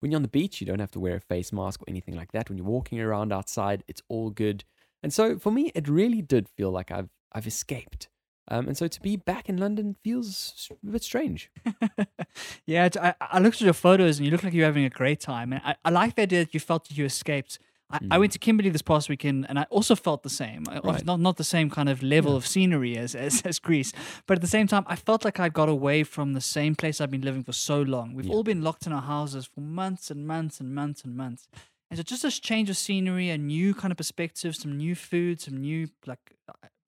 When 0.00 0.10
you're 0.10 0.18
on 0.18 0.22
the 0.22 0.28
beach, 0.28 0.60
you 0.60 0.66
don't 0.66 0.80
have 0.80 0.90
to 0.92 1.00
wear 1.00 1.16
a 1.16 1.20
face 1.20 1.52
mask 1.52 1.82
or 1.82 1.86
anything 1.88 2.16
like 2.16 2.32
that. 2.32 2.48
When 2.48 2.58
you're 2.58 2.66
walking 2.66 3.00
around 3.00 3.32
outside, 3.32 3.84
it's 3.86 4.02
all 4.08 4.30
good. 4.30 4.64
And 5.02 5.12
so 5.12 5.38
for 5.38 5.52
me, 5.52 5.70
it 5.74 5.88
really 5.88 6.22
did 6.22 6.48
feel 6.48 6.70
like 6.70 6.90
I've 6.90 7.10
I've 7.32 7.46
escaped. 7.46 8.08
Um, 8.48 8.68
and 8.68 8.76
so 8.76 8.88
to 8.88 9.00
be 9.00 9.16
back 9.16 9.48
in 9.48 9.56
London 9.56 9.96
feels 10.04 10.68
a 10.86 10.90
bit 10.90 11.02
strange. 11.02 11.50
yeah, 12.66 12.88
I, 13.00 13.14
I 13.20 13.38
looked 13.38 13.56
at 13.56 13.62
your 13.62 13.72
photos 13.72 14.18
and 14.18 14.26
you 14.26 14.30
look 14.32 14.42
like 14.44 14.52
you're 14.52 14.66
having 14.66 14.84
a 14.84 14.90
great 14.90 15.20
time. 15.20 15.52
And 15.52 15.62
I, 15.64 15.76
I 15.84 15.90
like 15.90 16.14
the 16.16 16.22
idea 16.22 16.44
that 16.44 16.54
you 16.54 16.60
felt 16.60 16.88
that 16.88 16.96
you 16.98 17.04
escaped. 17.04 17.58
I, 17.90 17.96
I 18.10 18.16
Mm. 18.16 18.20
went 18.20 18.32
to 18.32 18.38
Kimberley 18.38 18.70
this 18.70 18.82
past 18.82 19.08
weekend 19.08 19.46
and 19.48 19.58
I 19.58 19.64
also 19.70 19.94
felt 19.94 20.22
the 20.22 20.30
same. 20.30 20.64
Right. 20.64 21.04
Not 21.04 21.20
not 21.20 21.36
the 21.36 21.44
same 21.44 21.68
kind 21.70 21.88
of 21.88 22.02
level 22.02 22.32
Yeah. 22.32 22.36
of 22.38 22.46
scenery 22.46 22.96
as, 22.96 23.14
as, 23.14 23.42
as 23.42 23.58
Greece. 23.58 23.92
But 24.26 24.38
at 24.38 24.42
the 24.42 24.48
same 24.48 24.66
time, 24.66 24.84
I 24.86 24.96
felt 24.96 25.24
like 25.24 25.38
I 25.38 25.48
got 25.48 25.68
away 25.68 26.02
from 26.04 26.32
the 26.32 26.40
same 26.40 26.74
place 26.74 27.00
I've 27.00 27.10
been 27.10 27.20
living 27.22 27.44
for 27.44 27.52
so 27.52 27.80
long. 27.82 28.14
We've 28.14 28.26
Yeah. 28.26 28.32
all 28.34 28.42
been 28.44 28.62
locked 28.62 28.86
in 28.86 28.92
our 28.92 29.02
houses 29.02 29.46
for 29.46 29.60
months 29.60 30.10
and 30.10 30.26
months 30.26 30.60
and 30.60 30.74
months 30.74 31.04
and 31.04 31.14
months. 31.16 31.46
And 31.90 31.98
so 31.98 32.02
just 32.02 32.22
this 32.22 32.40
change 32.40 32.68
of 32.70 32.76
scenery, 32.76 33.28
a 33.30 33.38
new 33.38 33.74
kind 33.74 33.90
of 33.92 33.96
perspective, 33.98 34.56
some 34.56 34.76
new 34.76 34.94
food, 34.94 35.40
some 35.40 35.58
new 35.58 35.88
like 36.06 36.32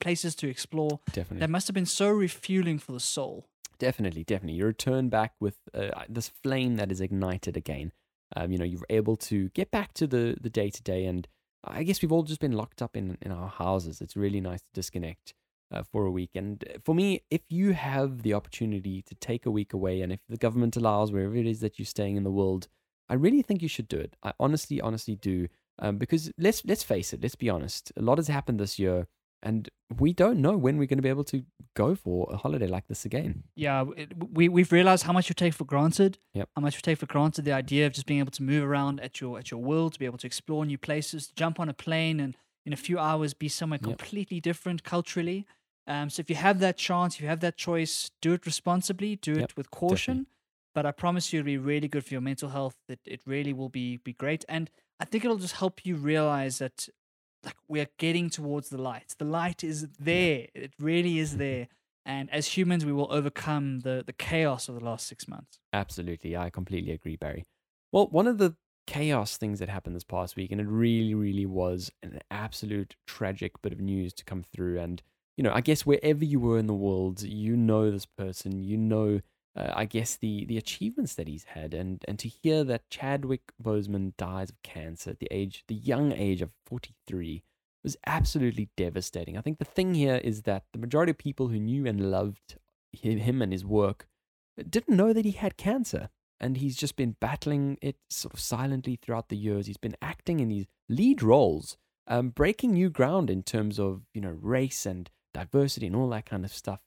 places 0.01 0.35
to 0.37 0.49
explore. 0.49 1.01
Definitely. 1.13 1.41
That 1.41 1.51
must 1.51 1.67
have 1.69 1.75
been 1.75 1.87
so 1.87 2.09
refueling 2.11 2.79
for 2.79 2.93
the 2.93 3.01
soul. 3.01 3.47
Definitely, 3.79 4.25
definitely. 4.25 4.59
You 4.59 4.67
return 4.67 5.09
back 5.09 5.35
with 5.41 5.59
uh, 5.75 5.91
this 6.09 6.29
flame 6.29 6.77
that 6.77 6.91
is 6.91 7.01
ignited 7.01 7.57
again. 7.57 7.93
Um, 8.35 8.51
you 8.51 8.59
know, 8.59 8.65
you're 8.65 8.81
able 8.91 9.17
to 9.17 9.51
get 9.51 9.71
back 9.71 9.93
to 9.95 10.07
the 10.07 10.37
the 10.41 10.51
day 10.51 10.71
to 10.71 10.83
day, 10.83 11.05
and 11.05 11.29
I 11.63 11.83
guess 11.83 12.03
we've 12.03 12.13
all 12.13 12.23
just 12.23 12.41
been 12.41 12.53
locked 12.53 12.83
up 12.83 12.97
in 12.97 13.19
in 13.21 13.31
our 13.31 13.49
houses. 13.49 14.01
It's 14.01 14.17
really 14.17 14.41
nice 14.41 14.61
to 14.61 14.69
disconnect 14.75 15.35
uh, 15.71 15.83
for 15.83 16.07
a 16.07 16.11
week. 16.11 16.31
And 16.35 16.65
for 16.85 16.95
me, 16.95 17.23
if 17.31 17.43
you 17.49 17.73
have 17.73 18.23
the 18.23 18.35
opportunity 18.35 19.03
to 19.03 19.15
take 19.17 19.47
a 19.47 19.51
week 19.51 19.73
away, 19.73 20.01
and 20.01 20.13
if 20.13 20.21
the 20.29 20.37
government 20.37 20.77
allows, 20.77 21.13
wherever 21.13 21.37
it 21.37 21.47
is 21.47 21.61
that 21.61 21.79
you're 21.79 21.87
staying 21.87 22.17
in 22.17 22.25
the 22.25 22.31
world, 22.31 22.69
I 23.09 23.15
really 23.15 23.43
think 23.43 23.63
you 23.63 23.69
should 23.69 23.89
do 23.89 23.99
it. 23.99 24.17
I 24.23 24.33
honestly, 24.41 24.81
honestly 24.81 25.17
do. 25.17 25.49
Um, 25.79 25.99
because 25.99 26.33
let's 26.39 26.65
let's 26.65 26.83
face 26.83 27.13
it, 27.13 27.23
let's 27.23 27.35
be 27.35 27.51
honest. 27.51 27.93
A 27.97 28.03
lot 28.03 28.19
has 28.19 28.29
happened 28.29 28.59
this 28.59 28.79
year, 28.79 29.09
and 29.49 29.69
we 30.05 30.13
don't 30.23 30.39
know 30.47 30.57
when 30.65 30.75
we're 30.79 30.91
going 30.93 30.99
to 31.03 31.09
be 31.11 31.15
able 31.17 31.29
to 31.35 31.39
go 31.83 31.95
for 31.95 32.19
a 32.35 32.37
holiday 32.45 32.67
like 32.77 32.87
this 32.89 33.05
again. 33.11 33.33
yeah, 33.67 33.85
it, 34.01 34.09
we 34.39 34.45
we've 34.57 34.73
realized 34.79 35.03
how 35.09 35.13
much 35.19 35.27
you 35.31 35.35
take 35.45 35.55
for 35.61 35.65
granted. 35.73 36.13
Yep. 36.39 36.49
How 36.57 36.63
much 36.67 36.75
you 36.79 36.83
take 36.89 36.99
for 36.99 37.07
granted 37.15 37.43
the 37.45 37.53
idea 37.65 37.87
of 37.87 37.93
just 37.93 38.07
being 38.11 38.21
able 38.25 38.33
to 38.41 38.43
move 38.53 38.63
around 38.71 38.95
at 39.07 39.21
your 39.21 39.33
at 39.41 39.47
your 39.53 39.63
will, 39.71 39.89
to 39.95 39.99
be 40.03 40.07
able 40.11 40.19
to 40.25 40.27
explore 40.33 40.63
new 40.67 40.79
places, 40.89 41.21
to 41.29 41.35
jump 41.43 41.57
on 41.63 41.69
a 41.69 41.77
plane 41.87 42.19
and 42.25 42.37
in 42.67 42.73
a 42.73 42.77
few 42.89 42.99
hours 42.99 43.31
be 43.45 43.49
somewhere 43.49 43.79
Yep. 43.81 43.99
completely 43.99 44.39
different 44.41 44.79
culturally. 44.95 45.41
Um, 45.87 46.11
so 46.11 46.19
if 46.21 46.29
you 46.31 46.37
have 46.49 46.59
that 46.67 46.77
chance, 46.89 47.15
if 47.17 47.21
you 47.23 47.29
have 47.35 47.45
that 47.47 47.57
choice, 47.57 48.11
do 48.21 48.31
it 48.37 48.45
responsibly, 48.53 49.11
do 49.15 49.35
it 49.35 49.39
Yep, 49.41 49.53
with 49.59 49.69
caution. 49.71 50.27
But 50.75 50.85
I 50.85 50.93
promise 51.05 51.25
you, 51.33 51.37
it'll 51.39 51.47
be 51.57 51.59
really 51.73 51.89
good 51.95 52.05
for 52.07 52.13
your 52.17 52.21
mental 52.31 52.49
health. 52.57 52.77
It 52.95 53.01
it 53.15 53.21
really 53.35 53.53
will 53.59 53.73
be 53.81 53.87
be 54.09 54.13
great, 54.23 54.43
and 54.49 54.65
I 55.03 55.05
think 55.09 55.25
it'll 55.25 55.45
just 55.49 55.57
help 55.65 55.77
you 55.87 55.95
realize 56.13 56.55
that 56.65 56.89
like 57.47 57.57
we're 57.69 57.89
getting 57.99 58.29
towards 58.29 58.69
the 58.69 58.79
light. 58.79 59.15
The 59.19 59.25
light 59.25 59.65
is 59.65 59.89
there. 59.99 60.49
It 60.55 60.75
really 60.79 61.19
is 61.19 61.31
mm-hmm. 61.31 61.39
there. 61.39 61.69
And 62.05 62.31
as 62.31 62.47
humans, 62.47 62.85
we 62.85 62.93
will 62.93 63.09
overcome 63.11 63.81
the, 63.81 64.05
the 64.07 64.13
chaos 64.13 64.69
of 64.69 64.77
the 64.77 64.85
last 64.85 65.07
six 65.07 65.27
months. 65.27 65.59
Absolutely. 65.73 66.37
I 66.37 66.51
completely 66.51 66.93
agree, 66.93 67.17
Barry. 67.17 67.45
Well, 67.91 68.07
one 68.09 68.27
of 68.27 68.39
the 68.39 68.55
chaos 68.87 69.37
things 69.37 69.59
that 69.59 69.69
happened 69.69 69.97
this 69.97 70.05
past 70.05 70.37
week, 70.37 70.53
and 70.53 70.61
it 70.61 70.69
really, 70.69 71.15
really 71.15 71.47
was 71.47 71.91
an 72.03 72.21
absolute 72.31 72.95
tragic 73.07 73.61
bit 73.63 73.73
of 73.73 73.81
news 73.81 74.13
to 74.15 74.25
come 74.25 74.45
through. 74.45 74.79
And, 74.79 75.03
you 75.37 75.43
know, 75.43 75.53
I 75.53 75.61
guess 75.61 75.85
wherever 75.85 76.25
you 76.25 76.39
were 76.39 76.59
in 76.59 76.69
the 76.69 76.75
world, 76.75 77.23
you 77.23 77.57
know 77.57 77.91
this 77.91 78.07
person, 78.07 78.63
you 78.63 78.77
know, 78.77 79.21
uh, 79.57 79.73
I 79.75 79.87
guess, 79.87 80.17
the, 80.17 80.45
the 80.45 80.59
achievements 80.59 81.15
that 81.15 81.29
he's 81.29 81.45
had. 81.45 81.73
And, 81.73 82.05
and 82.07 82.19
to 82.19 82.29
hear 82.29 82.63
that 82.65 82.91
Chadwick 82.91 83.53
Boseman 83.63 84.17
dies 84.17 84.51
of 84.51 84.63
cancer 84.63 85.11
at 85.11 85.19
the 85.19 85.29
age, 85.31 85.65
the 85.67 85.75
young 85.75 86.13
age 86.13 86.43
of 86.43 86.51
43, 86.67 87.43
was 87.83 87.97
absolutely 88.07 88.69
devastating. 88.77 89.39
I 89.39 89.41
think 89.41 89.59
the 89.59 89.65
thing 89.65 89.95
here 89.95 90.17
is 90.17 90.43
that 90.43 90.65
the 90.73 90.79
majority 90.79 91.11
of 91.11 91.19
people 91.19 91.49
who 91.49 91.61
knew 91.61 91.87
and 91.87 92.11
loved 92.11 92.57
him, 92.93 93.19
him 93.19 93.41
and 93.41 93.53
his 93.53 93.65
work 93.65 94.07
didn't 94.69 94.97
know 94.97 95.13
that 95.13 95.25
he 95.25 95.31
had 95.33 95.57
cancer. 95.57 96.11
And 96.39 96.59
he's 96.59 96.77
just 96.77 96.97
been 96.97 97.17
battling 97.19 97.79
it 97.81 97.97
sort 98.11 98.35
of 98.35 98.41
silently 98.41 98.97
throughout 98.97 99.31
the 99.31 99.39
years. 99.39 99.69
He's 99.69 99.79
been 99.79 99.97
acting 100.03 100.41
in 100.41 100.49
these 100.49 100.67
lead 100.87 101.23
roles, 101.23 101.79
um, 102.07 102.29
breaking 102.29 102.73
new 102.73 102.91
ground 102.91 103.31
in 103.31 103.43
terms 103.43 103.79
of, 103.79 104.03
you 104.13 104.21
know, 104.21 104.37
race 104.43 104.85
and 104.85 105.09
diversity 105.33 105.87
and 105.87 105.97
all 105.97 106.11
that 106.11 106.27
kind 106.27 106.45
of 106.45 106.53
stuff. 106.53 106.81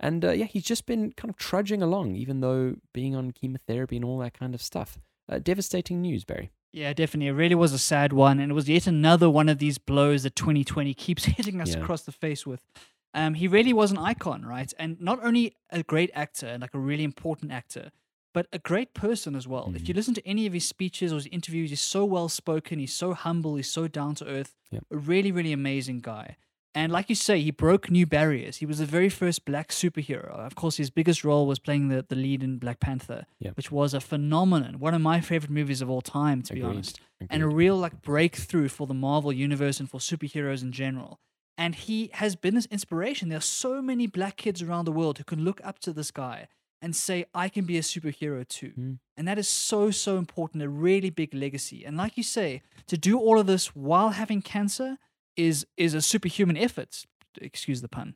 And 0.00 0.24
uh, 0.24 0.32
yeah, 0.32 0.46
he's 0.46 0.64
just 0.64 0.86
been 0.86 1.12
kind 1.12 1.30
of 1.30 1.36
trudging 1.36 1.82
along, 1.82 2.14
even 2.16 2.40
though 2.40 2.76
being 2.92 3.14
on 3.14 3.30
chemotherapy 3.30 3.96
and 3.96 4.04
all 4.04 4.18
that 4.18 4.34
kind 4.38 4.54
of 4.54 4.62
stuff. 4.62 4.98
Uh, 5.28 5.38
devastating 5.38 6.02
news, 6.02 6.24
Barry. 6.24 6.50
Yeah, 6.72 6.92
definitely. 6.92 7.28
It 7.28 7.32
really 7.32 7.54
was 7.54 7.72
a 7.72 7.78
sad 7.78 8.12
one. 8.12 8.40
And 8.40 8.50
it 8.50 8.54
was 8.54 8.68
yet 8.68 8.86
another 8.88 9.30
one 9.30 9.48
of 9.48 9.58
these 9.58 9.78
blows 9.78 10.24
that 10.24 10.34
2020 10.34 10.92
keeps 10.94 11.24
hitting 11.36 11.60
us 11.60 11.74
Yeah. 11.74 11.80
across 11.80 12.02
the 12.02 12.12
face 12.12 12.44
with. 12.46 12.66
Um, 13.14 13.34
he 13.34 13.46
really 13.46 13.72
was 13.72 13.92
an 13.92 13.98
icon, 13.98 14.44
right? 14.44 14.72
And 14.78 15.00
not 15.00 15.22
only 15.24 15.54
a 15.70 15.84
great 15.84 16.10
actor 16.14 16.48
and 16.48 16.60
like 16.60 16.74
a 16.74 16.78
really 16.80 17.04
important 17.04 17.52
actor, 17.52 17.92
but 18.34 18.48
a 18.52 18.58
great 18.58 18.92
person 18.92 19.36
as 19.36 19.46
well. 19.46 19.72
If 19.76 19.86
you 19.86 19.94
listen 19.94 20.14
to 20.14 20.26
any 20.26 20.46
of 20.46 20.52
his 20.52 20.66
speeches 20.66 21.12
or 21.12 21.16
his 21.16 21.28
interviews, 21.28 21.70
he's 21.70 21.80
so 21.80 22.04
well 22.04 22.28
spoken, 22.28 22.80
he's 22.80 22.92
so 22.92 23.14
humble, 23.14 23.54
he's 23.54 23.70
so 23.70 23.86
down 23.86 24.16
to 24.16 24.26
earth. 24.26 24.56
Yep. 24.72 24.84
A 24.90 24.96
really, 24.96 25.30
really 25.30 25.52
amazing 25.52 26.00
guy. 26.00 26.36
And 26.74 26.90
like 26.90 27.08
you 27.08 27.14
say, 27.14 27.40
he 27.40 27.52
broke 27.52 27.88
new 27.88 28.04
barriers. 28.04 28.56
He 28.56 28.66
was 28.66 28.78
the 28.78 28.84
very 28.86 29.08
first 29.08 29.44
black 29.44 29.68
superhero. 29.68 30.30
Of 30.30 30.56
course, 30.56 30.76
his 30.76 30.90
biggest 30.90 31.22
role 31.22 31.46
was 31.46 31.60
playing 31.60 31.88
the, 31.88 32.04
the 32.08 32.16
lead 32.16 32.42
in 32.42 32.58
Black 32.58 32.80
Panther, 32.80 33.26
which 33.54 33.70
was 33.70 33.94
a 33.94 34.00
phenomenon. 34.00 34.80
One 34.80 34.92
of 34.92 35.00
my 35.00 35.20
favorite 35.20 35.52
movies 35.52 35.80
of 35.80 35.88
all 35.88 36.00
time, 36.00 36.42
to 36.42 36.52
be 36.52 36.60
Agreed. 36.60 36.72
honest. 36.72 37.00
And 37.30 37.42
a 37.42 37.48
real 37.48 37.76
like 37.76 38.02
breakthrough 38.02 38.68
for 38.68 38.88
the 38.88 38.94
Marvel 38.94 39.32
universe 39.32 39.78
and 39.78 39.88
for 39.88 40.00
superheroes 40.00 40.62
in 40.62 40.72
general. 40.72 41.20
And 41.56 41.76
he 41.76 42.10
has 42.14 42.34
been 42.34 42.56
this 42.56 42.66
inspiration. 42.66 43.28
There 43.28 43.38
are 43.38 43.40
so 43.40 43.80
many 43.80 44.08
black 44.08 44.36
kids 44.36 44.60
around 44.60 44.86
the 44.86 44.92
world 44.92 45.18
who 45.18 45.24
can 45.24 45.44
look 45.44 45.60
up 45.62 45.78
to 45.80 45.92
this 45.92 46.10
guy 46.10 46.48
and 46.82 46.94
say, 46.94 47.24
I 47.32 47.48
can 47.48 47.64
be 47.64 47.78
a 47.78 47.82
superhero 47.82 48.46
too. 48.46 48.72
Mm. 48.78 48.98
And 49.16 49.28
that 49.28 49.38
is 49.38 49.48
so, 49.48 49.90
so 49.92 50.18
important, 50.18 50.62
a 50.64 50.68
really 50.68 51.10
big 51.10 51.32
legacy. 51.32 51.84
And 51.84 51.96
like 51.96 52.16
you 52.16 52.24
say, 52.24 52.62
to 52.88 52.98
do 52.98 53.18
all 53.18 53.38
of 53.38 53.46
this 53.46 53.74
while 53.76 54.10
having 54.10 54.42
cancer 54.42 54.98
is 55.36 55.66
is 55.76 55.94
a 55.94 56.02
superhuman 56.02 56.56
effort. 56.56 57.04
Excuse 57.40 57.80
the 57.80 57.88
pun. 57.88 58.14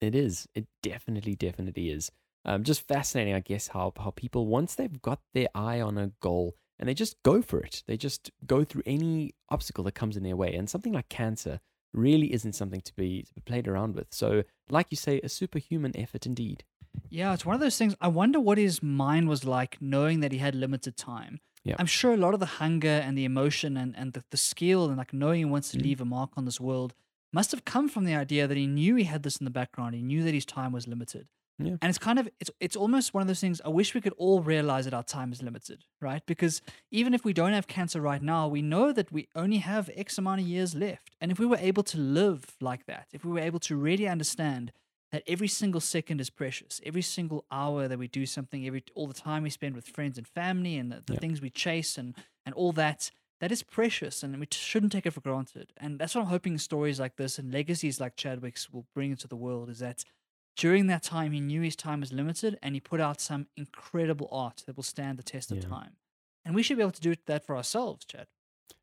It 0.00 0.14
is. 0.14 0.48
It 0.54 0.66
definitely, 0.82 1.36
definitely 1.36 1.90
is. 1.90 2.10
Um, 2.44 2.64
just 2.64 2.86
fascinating, 2.88 3.34
I 3.34 3.40
guess, 3.40 3.68
how 3.68 3.92
how 3.96 4.10
people 4.10 4.46
once 4.46 4.74
they've 4.74 5.00
got 5.02 5.20
their 5.34 5.48
eye 5.54 5.80
on 5.80 5.96
a 5.98 6.12
goal 6.20 6.56
and 6.82 6.88
they 6.88 6.94
just 6.94 7.22
go 7.22 7.42
for 7.42 7.60
it. 7.60 7.84
They 7.86 7.96
just 7.96 8.32
go 8.44 8.64
through 8.64 8.82
any 8.86 9.34
obstacle 9.50 9.84
that 9.84 9.94
comes 9.94 10.16
in 10.16 10.24
their 10.24 10.34
way. 10.34 10.52
And 10.52 10.68
something 10.68 10.92
like 10.92 11.08
cancer 11.08 11.60
really 11.92 12.32
isn't 12.32 12.54
something 12.54 12.80
to 12.80 12.92
be, 12.96 13.22
to 13.22 13.34
be 13.34 13.40
played 13.40 13.68
around 13.68 13.94
with. 13.94 14.08
So, 14.10 14.42
like 14.68 14.88
you 14.90 14.96
say, 14.96 15.20
a 15.22 15.28
superhuman 15.28 15.96
effort 15.96 16.26
indeed. 16.26 16.64
Yeah, 17.08 17.32
it's 17.34 17.46
one 17.46 17.54
of 17.54 17.60
those 17.60 17.78
things. 17.78 17.94
I 18.00 18.08
wonder 18.08 18.40
what 18.40 18.58
his 18.58 18.82
mind 18.82 19.28
was 19.28 19.44
like 19.44 19.76
knowing 19.80 20.20
that 20.20 20.32
he 20.32 20.38
had 20.38 20.56
limited 20.56 20.96
time. 20.96 21.38
Yeah. 21.64 21.76
I'm 21.78 21.86
sure 21.86 22.12
a 22.12 22.16
lot 22.16 22.34
of 22.34 22.40
the 22.40 22.46
hunger 22.46 22.88
and 22.88 23.16
the 23.16 23.24
emotion 23.24 23.76
and, 23.76 23.94
and 23.96 24.12
the, 24.14 24.24
the 24.30 24.36
skill 24.36 24.86
and 24.88 24.96
like 24.96 25.12
knowing 25.12 25.38
he 25.38 25.44
wants 25.44 25.70
to 25.70 25.78
Mm. 25.78 25.82
leave 25.82 26.00
a 26.00 26.04
mark 26.04 26.30
on 26.36 26.44
this 26.44 26.60
world 26.60 26.94
must 27.32 27.50
have 27.52 27.64
come 27.64 27.88
from 27.88 28.04
the 28.04 28.14
idea 28.14 28.46
that 28.46 28.56
he 28.56 28.66
knew 28.66 28.94
he 28.96 29.04
had 29.04 29.22
this 29.22 29.36
in 29.38 29.44
the 29.44 29.50
background. 29.50 29.94
He 29.94 30.02
knew 30.02 30.22
that 30.24 30.34
his 30.34 30.44
time 30.44 30.72
was 30.72 30.86
limited. 30.88 31.28
Yeah. 31.58 31.76
And 31.80 31.88
it's 31.90 31.98
kind 31.98 32.18
of 32.18 32.28
it's 32.40 32.50
it's 32.60 32.74
almost 32.76 33.14
one 33.14 33.20
of 33.22 33.28
those 33.28 33.38
things 33.40 33.60
I 33.64 33.68
wish 33.68 33.94
we 33.94 34.00
could 34.00 34.14
all 34.16 34.40
realize 34.42 34.84
that 34.86 34.94
our 34.94 35.02
time 35.04 35.32
is 35.32 35.42
limited, 35.42 35.84
right? 36.00 36.22
Because 36.26 36.60
even 36.90 37.14
if 37.14 37.24
we 37.24 37.32
don't 37.32 37.52
have 37.52 37.66
cancer 37.68 38.00
right 38.00 38.22
now, 38.22 38.48
we 38.48 38.62
know 38.62 38.92
that 38.92 39.12
we 39.12 39.28
only 39.36 39.58
have 39.58 39.88
X 39.94 40.18
amount 40.18 40.40
of 40.40 40.46
years 40.46 40.74
left. 40.74 41.14
And 41.20 41.30
if 41.30 41.38
we 41.38 41.46
were 41.46 41.58
able 41.58 41.84
to 41.84 41.98
live 41.98 42.56
like 42.60 42.86
that, 42.86 43.06
if 43.12 43.24
we 43.24 43.30
were 43.30 43.38
able 43.50 43.60
to 43.60 43.76
really 43.76 44.08
understand 44.08 44.72
that 45.12 45.22
every 45.26 45.48
single 45.48 45.80
second 45.80 46.20
is 46.20 46.30
precious. 46.30 46.80
Every 46.84 47.02
single 47.02 47.44
hour 47.50 47.86
that 47.86 47.98
we 47.98 48.08
do 48.08 48.26
something, 48.26 48.66
every 48.66 48.82
all 48.94 49.06
the 49.06 49.14
time 49.14 49.42
we 49.42 49.50
spend 49.50 49.74
with 49.76 49.86
friends 49.86 50.18
and 50.18 50.26
family, 50.26 50.76
and 50.76 50.90
the, 50.90 51.02
the 51.06 51.12
Yeah. 51.14 51.20
things 51.20 51.40
we 51.40 51.50
chase, 51.50 51.98
and 51.98 52.16
and 52.44 52.54
all 52.54 52.72
that, 52.72 53.10
that 53.40 53.52
is 53.52 53.62
precious, 53.62 54.22
and 54.22 54.38
we 54.40 54.48
shouldn't 54.50 54.92
take 54.92 55.06
it 55.06 55.12
for 55.12 55.20
granted. 55.20 55.72
And 55.76 55.98
that's 55.98 56.14
what 56.14 56.22
I'm 56.22 56.28
hoping 56.28 56.58
stories 56.58 56.98
like 56.98 57.16
this 57.16 57.38
and 57.38 57.52
legacies 57.52 58.00
like 58.00 58.16
Chadwick's 58.16 58.70
will 58.72 58.86
bring 58.94 59.10
into 59.10 59.28
the 59.28 59.36
world. 59.36 59.68
Is 59.68 59.78
that 59.78 60.04
during 60.56 60.86
that 60.88 61.02
time 61.02 61.32
he 61.32 61.40
knew 61.40 61.60
his 61.62 61.76
time 61.76 62.00
was 62.00 62.12
limited, 62.12 62.58
and 62.62 62.74
he 62.74 62.80
put 62.80 63.00
out 63.00 63.20
some 63.20 63.46
incredible 63.56 64.28
art 64.32 64.64
that 64.66 64.76
will 64.76 64.82
stand 64.82 65.18
the 65.18 65.22
test 65.22 65.52
of 65.52 65.60
time. 65.60 65.96
And 66.44 66.54
we 66.54 66.62
should 66.62 66.76
be 66.78 66.82
able 66.82 66.90
to 66.92 67.00
do 67.00 67.14
that 67.26 67.44
for 67.46 67.56
ourselves, 67.56 68.04
Chad. 68.04 68.26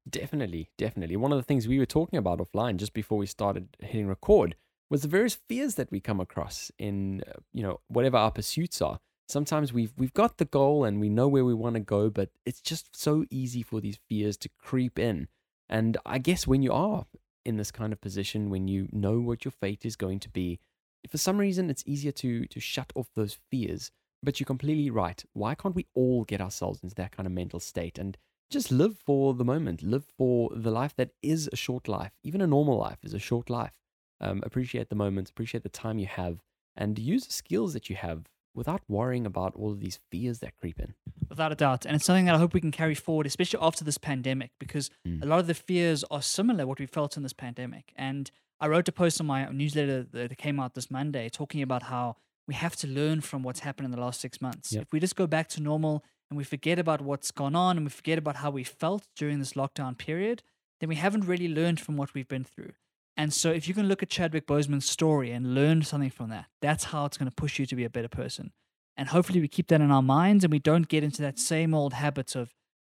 Definitely, 0.09 0.69
definitely. 0.77 1.17
One 1.17 1.31
of 1.31 1.37
the 1.37 1.43
things 1.43 1.67
we 1.67 1.77
were 1.79 1.85
talking 1.85 2.17
about 2.17 2.39
offline 2.39 2.77
just 2.77 2.93
before 2.93 3.17
we 3.17 3.25
started 3.25 3.75
hitting 3.79 4.07
record 4.07 4.55
was 4.89 5.01
the 5.01 5.07
various 5.07 5.35
fears 5.47 5.75
that 5.75 5.91
we 5.91 5.99
come 5.99 6.19
across 6.19 6.71
in, 6.79 7.23
uh, 7.27 7.39
you 7.53 7.63
know, 7.63 7.79
whatever 7.87 8.17
our 8.17 8.31
pursuits 8.31 8.81
are. 8.81 8.99
Sometimes 9.27 9.71
we've 9.71 9.93
we've 9.97 10.13
got 10.13 10.37
the 10.37 10.45
goal 10.45 10.83
and 10.83 10.99
we 10.99 11.09
know 11.09 11.27
where 11.27 11.45
we 11.45 11.53
want 11.53 11.75
to 11.75 11.81
go, 11.81 12.09
but 12.09 12.29
it's 12.45 12.61
just 12.61 12.95
so 12.95 13.25
easy 13.29 13.61
for 13.61 13.79
these 13.79 13.99
fears 14.09 14.37
to 14.37 14.49
creep 14.57 14.97
in. 14.97 15.27
And 15.69 15.97
I 16.05 16.17
guess 16.17 16.47
when 16.47 16.63
you 16.63 16.73
are 16.73 17.05
in 17.45 17.57
this 17.57 17.71
kind 17.71 17.93
of 17.93 18.01
position, 18.01 18.49
when 18.49 18.67
you 18.67 18.89
know 18.91 19.19
what 19.19 19.45
your 19.45 19.51
fate 19.51 19.85
is 19.85 19.95
going 19.95 20.19
to 20.21 20.29
be, 20.29 20.59
for 21.07 21.19
some 21.19 21.37
reason 21.37 21.69
it's 21.69 21.83
easier 21.85 22.11
to 22.13 22.45
to 22.45 22.59
shut 22.59 22.91
off 22.95 23.09
those 23.15 23.37
fears. 23.51 23.91
But 24.21 24.39
you're 24.39 24.45
completely 24.45 24.89
right. 24.89 25.23
Why 25.33 25.55
can't 25.55 25.75
we 25.75 25.87
all 25.93 26.25
get 26.25 26.41
ourselves 26.41 26.81
into 26.83 26.95
that 26.95 27.11
kind 27.11 27.25
of 27.25 27.31
mental 27.31 27.59
state 27.59 27.97
and 27.97 28.17
just 28.49 28.71
live 28.71 28.97
for 28.97 29.33
the 29.33 29.45
moment, 29.45 29.83
live 29.83 30.05
for 30.17 30.49
the 30.53 30.71
life 30.71 30.95
that 30.97 31.11
is 31.21 31.49
a 31.53 31.55
short 31.55 31.87
life. 31.87 32.11
Even 32.23 32.41
a 32.41 32.47
normal 32.47 32.77
life 32.77 32.97
is 33.03 33.13
a 33.13 33.19
short 33.19 33.49
life. 33.49 33.73
Um, 34.21 34.41
appreciate 34.45 34.89
the 34.89 34.95
moments, 34.95 35.29
appreciate 35.31 35.63
the 35.63 35.69
time 35.69 35.97
you 35.99 36.07
have, 36.07 36.39
and 36.75 36.97
use 36.99 37.25
the 37.25 37.33
skills 37.33 37.73
that 37.73 37.89
you 37.89 37.95
have 37.95 38.23
without 38.55 38.81
worrying 38.87 39.25
about 39.25 39.55
all 39.55 39.71
of 39.71 39.79
these 39.79 39.99
fears 40.11 40.39
that 40.39 40.53
creep 40.59 40.79
in. 40.79 40.93
Without 41.29 41.51
a 41.51 41.55
doubt. 41.55 41.85
And 41.85 41.95
it's 41.95 42.05
something 42.05 42.25
that 42.25 42.35
I 42.35 42.39
hope 42.39 42.53
we 42.53 42.59
can 42.61 42.71
carry 42.71 42.95
forward, 42.95 43.27
especially 43.27 43.59
after 43.61 43.83
this 43.83 43.97
pandemic, 43.97 44.51
because 44.59 44.89
Mm. 45.07 45.23
a 45.23 45.25
lot 45.25 45.39
of 45.39 45.47
the 45.47 45.53
fears 45.53 46.03
are 46.11 46.21
similar 46.21 46.65
what 46.67 46.79
we 46.79 46.85
felt 46.85 47.15
in 47.15 47.23
this 47.23 47.33
pandemic. 47.33 47.93
And 47.95 48.29
I 48.59 48.67
wrote 48.67 48.87
a 48.89 48.91
post 48.91 49.21
on 49.21 49.27
my 49.27 49.45
newsletter 49.49 50.03
that 50.03 50.37
came 50.37 50.59
out 50.59 50.73
this 50.73 50.91
Monday 50.91 51.29
talking 51.29 51.61
about 51.61 51.83
how 51.83 52.17
we 52.47 52.55
have 52.55 52.75
to 52.77 52.87
learn 52.87 53.21
from 53.21 53.43
what's 53.43 53.61
happened 53.61 53.85
in 53.85 53.91
the 53.91 54.01
last 54.01 54.19
six 54.19 54.41
months. 54.41 54.73
Yep. 54.73 54.81
If 54.83 54.91
we 54.91 54.99
just 54.99 55.15
go 55.15 55.27
back 55.27 55.47
to 55.49 55.61
normal 55.61 56.03
and 56.29 56.37
we 56.37 56.43
forget 56.43 56.79
about 56.79 56.99
what's 57.01 57.31
gone 57.31 57.55
on 57.55 57.77
and 57.77 57.85
we 57.85 57.89
forget 57.91 58.17
about 58.17 58.37
how 58.37 58.49
we 58.49 58.63
felt 58.63 59.07
during 59.15 59.39
this 59.39 59.53
lockdown 59.53 59.97
period, 59.97 60.41
then 60.79 60.89
we 60.89 60.95
haven't 60.95 61.25
really 61.25 61.47
learned 61.47 61.79
from 61.79 61.95
what 61.95 62.13
we've 62.13 62.27
been 62.27 62.43
through. 62.43 62.73
And 63.19 63.33
so 63.33 63.51
if 63.51 63.67
you 63.67 63.73
can 63.73 63.89
look 63.89 64.01
at 64.01 64.07
Chadwick 64.07 64.47
Boseman's 64.47 64.89
story 64.89 65.31
and 65.31 65.53
learn 65.53 65.81
something 65.81 66.09
from 66.09 66.29
that, 66.29 66.45
that's 66.61 66.85
how 66.85 67.03
it's 67.03 67.17
going 67.17 67.29
to 67.29 67.35
push 67.35 67.59
you 67.59 67.65
to 67.65 67.75
be 67.75 67.83
a 67.83 67.89
better 67.89 68.07
person. 68.07 68.53
And 68.95 69.09
hopefully 69.09 69.41
we 69.41 69.49
keep 69.49 69.67
that 69.67 69.81
in 69.81 69.91
our 69.91 70.01
minds 70.01 70.45
and 70.45 70.53
we 70.53 70.59
don't 70.59 70.87
get 70.87 71.03
into 71.03 71.21
that 71.23 71.37
same 71.37 71.73
old 71.73 71.91
habit 71.91 72.33
of 72.33 72.53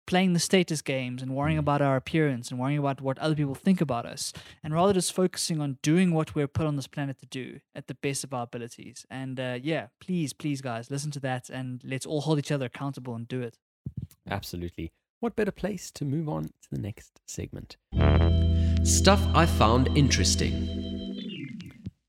playing 0.06 0.34
the 0.34 0.38
status 0.38 0.82
games 0.82 1.22
and 1.22 1.34
worrying 1.34 1.56
about 1.56 1.80
our 1.80 1.96
appearance 1.96 2.50
and 2.50 2.60
worrying 2.60 2.78
about 2.78 3.00
what 3.00 3.18
other 3.18 3.34
people 3.34 3.54
think 3.54 3.80
about 3.80 4.04
us 4.04 4.30
and 4.62 4.74
rather 4.74 4.92
just 4.92 5.14
focusing 5.14 5.58
on 5.58 5.78
doing 5.82 6.12
what 6.12 6.34
we're 6.34 6.46
put 6.46 6.66
on 6.66 6.76
this 6.76 6.86
planet 6.86 7.18
to 7.20 7.26
do 7.26 7.60
at 7.74 7.86
the 7.86 7.94
best 7.94 8.22
of 8.22 8.34
our 8.34 8.42
abilities. 8.42 9.06
And 9.10 9.40
uh, 9.40 9.58
yeah, 9.62 9.86
please, 10.00 10.34
please, 10.34 10.60
guys, 10.60 10.90
listen 10.90 11.10
to 11.12 11.20
that 11.20 11.48
and 11.48 11.80
let's 11.82 12.04
all 12.04 12.20
hold 12.20 12.38
each 12.38 12.52
other 12.52 12.66
accountable 12.66 13.14
and 13.14 13.26
do 13.26 13.40
it. 13.40 13.56
Absolutely. 14.28 14.92
What 15.20 15.36
better 15.36 15.52
place 15.52 15.90
to 15.90 16.06
move 16.06 16.30
on 16.30 16.44
to 16.44 16.70
the 16.72 16.78
next 16.78 17.20
segment? 17.26 17.76
Stuff 18.84 19.20
I 19.34 19.44
found 19.44 19.94
interesting. 19.94 20.66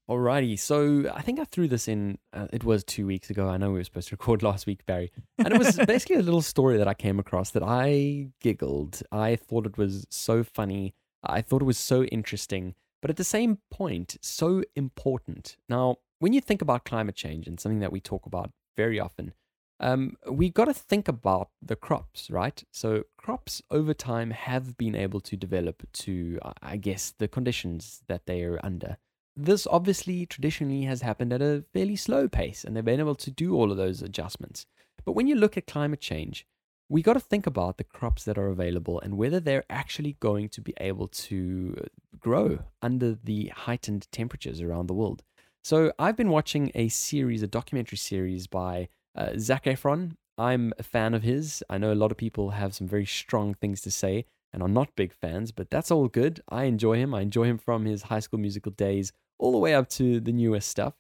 Alrighty, 0.10 0.58
so 0.58 1.12
I 1.14 1.22
think 1.22 1.38
I 1.38 1.44
threw 1.44 1.68
this 1.68 1.90
in. 1.90 2.20
Uh, 2.32 2.48
it 2.54 2.64
was 2.64 2.86
two 2.86 3.06
weeks 3.06 3.30
ago. 3.30 3.50
I 3.50 3.58
know 3.58 3.72
we 3.72 3.80
were 3.80 3.84
supposed 3.84 4.08
to 4.08 4.14
record 4.14 4.42
last 4.50 4.66
week, 4.66 4.86
Barry, 4.86 5.12
and 5.38 5.50
it 5.54 5.58
was 5.58 5.76
basically 5.88 6.16
a 6.16 6.22
little 6.22 6.42
story 6.42 6.78
that 6.78 6.88
I 6.88 6.94
came 6.94 7.20
across 7.20 7.52
that 7.52 7.64
I 7.64 8.30
giggled. 8.40 9.04
I 9.12 9.36
thought 9.36 9.66
it 9.66 9.78
was 9.78 10.08
so 10.10 10.42
funny. 10.46 10.96
I 11.22 11.42
thought 11.42 11.62
it 11.62 11.66
was 11.66 11.78
so 11.78 12.04
interesting, 12.06 12.76
but 13.02 13.10
at 13.10 13.18
the 13.18 13.26
same 13.26 13.58
point, 13.70 14.16
so 14.22 14.64
important. 14.78 15.58
Now, 15.68 15.98
when 16.20 16.32
you 16.32 16.40
think 16.40 16.62
about 16.62 16.86
climate 16.86 17.16
change 17.16 17.46
and 17.46 17.60
something 17.60 17.80
that 17.80 17.92
we 17.92 18.00
talk 18.00 18.26
about 18.26 18.52
very 18.78 19.02
often, 19.02 19.34
um, 19.82 20.16
we 20.30 20.50
got 20.50 20.66
to 20.66 20.74
think 20.74 21.08
about 21.08 21.50
the 21.62 21.76
crops, 21.76 22.30
right? 22.30 22.64
So 22.72 23.04
crops 23.18 23.62
over 23.70 23.94
time 23.94 24.32
have 24.32 24.78
been 24.78 24.96
able 24.96 25.20
to 25.22 25.36
develop 25.36 25.84
to, 25.94 26.40
I- 26.44 26.54
I 26.74 26.78
guess, 26.78 27.14
the 27.18 27.28
conditions 27.28 28.04
that 28.08 28.26
they 28.26 28.44
are 28.44 28.60
under. 28.64 28.98
This 29.36 29.66
obviously 29.66 30.26
traditionally 30.26 30.84
has 30.84 31.02
happened 31.02 31.34
at 31.34 31.42
a 31.42 31.64
fairly 31.74 31.96
slow 31.96 32.28
pace, 32.28 32.64
and 32.64 32.76
they've 32.76 32.86
been 32.86 33.00
able 33.00 33.16
to 33.16 33.32
do 33.32 33.56
all 33.56 33.72
of 33.72 33.78
those 33.78 34.02
adjustments. 34.02 34.66
But 35.04 35.14
when 35.14 35.28
you 35.28 35.36
look 35.36 35.58
at 35.58 35.68
climate 35.68 36.02
change, 36.02 36.46
we 36.90 37.02
got 37.02 37.14
to 37.14 37.22
think 37.22 37.48
about 37.48 37.78
the 37.78 37.86
crops 37.86 38.26
that 38.26 38.38
are 38.38 38.50
available 38.50 39.00
and 39.00 39.18
whether 39.18 39.40
they're 39.40 39.64
actually 39.70 40.18
going 40.20 40.50
to 40.50 40.62
be 40.62 40.74
able 40.78 41.08
to 41.08 41.76
uh, 41.80 41.86
grow 42.20 42.60
under 42.82 43.18
the 43.24 43.48
heightened 43.56 44.08
temperatures 44.12 44.62
around 44.62 44.88
the 44.88 44.94
world. 44.94 45.24
So 45.64 45.94
I've 45.98 46.18
been 46.18 46.30
watching 46.30 46.70
a 46.76 46.90
series, 46.90 47.42
a 47.42 47.48
documentary 47.48 47.98
series 47.98 48.48
by 48.48 48.90
uh, 49.16 49.32
Zac 49.38 49.66
Efron. 49.66 50.14
I'm 50.38 50.74
a 50.80 50.84
fan 50.84 51.14
of 51.14 51.24
his. 51.24 51.64
I 51.70 51.78
know 51.78 51.94
a 51.94 51.96
lot 51.96 52.12
of 52.12 52.18
people 52.18 52.52
have 52.52 52.74
some 52.74 52.88
very 52.88 53.06
strong 53.06 53.54
things 53.54 53.82
to 53.82 53.92
say 53.92 54.26
and 54.54 54.64
are 54.64 54.70
not 54.70 54.96
big 54.96 55.14
fans, 55.14 55.52
but 55.52 55.70
that's 55.70 55.92
all 55.92 56.08
good. 56.08 56.42
I 56.50 56.64
enjoy 56.64 56.98
him. 56.98 57.14
I 57.14 57.22
enjoy 57.22 57.46
him 57.46 57.58
from 57.58 57.86
his 57.86 58.04
high 58.04 58.20
school 58.20 58.40
musical 58.40 58.72
days 58.72 59.12
all 59.38 59.52
the 59.52 59.58
way 59.58 59.74
up 59.74 59.90
to 59.90 60.20
the 60.20 60.32
newest 60.32 60.70
stuff. 60.70 60.94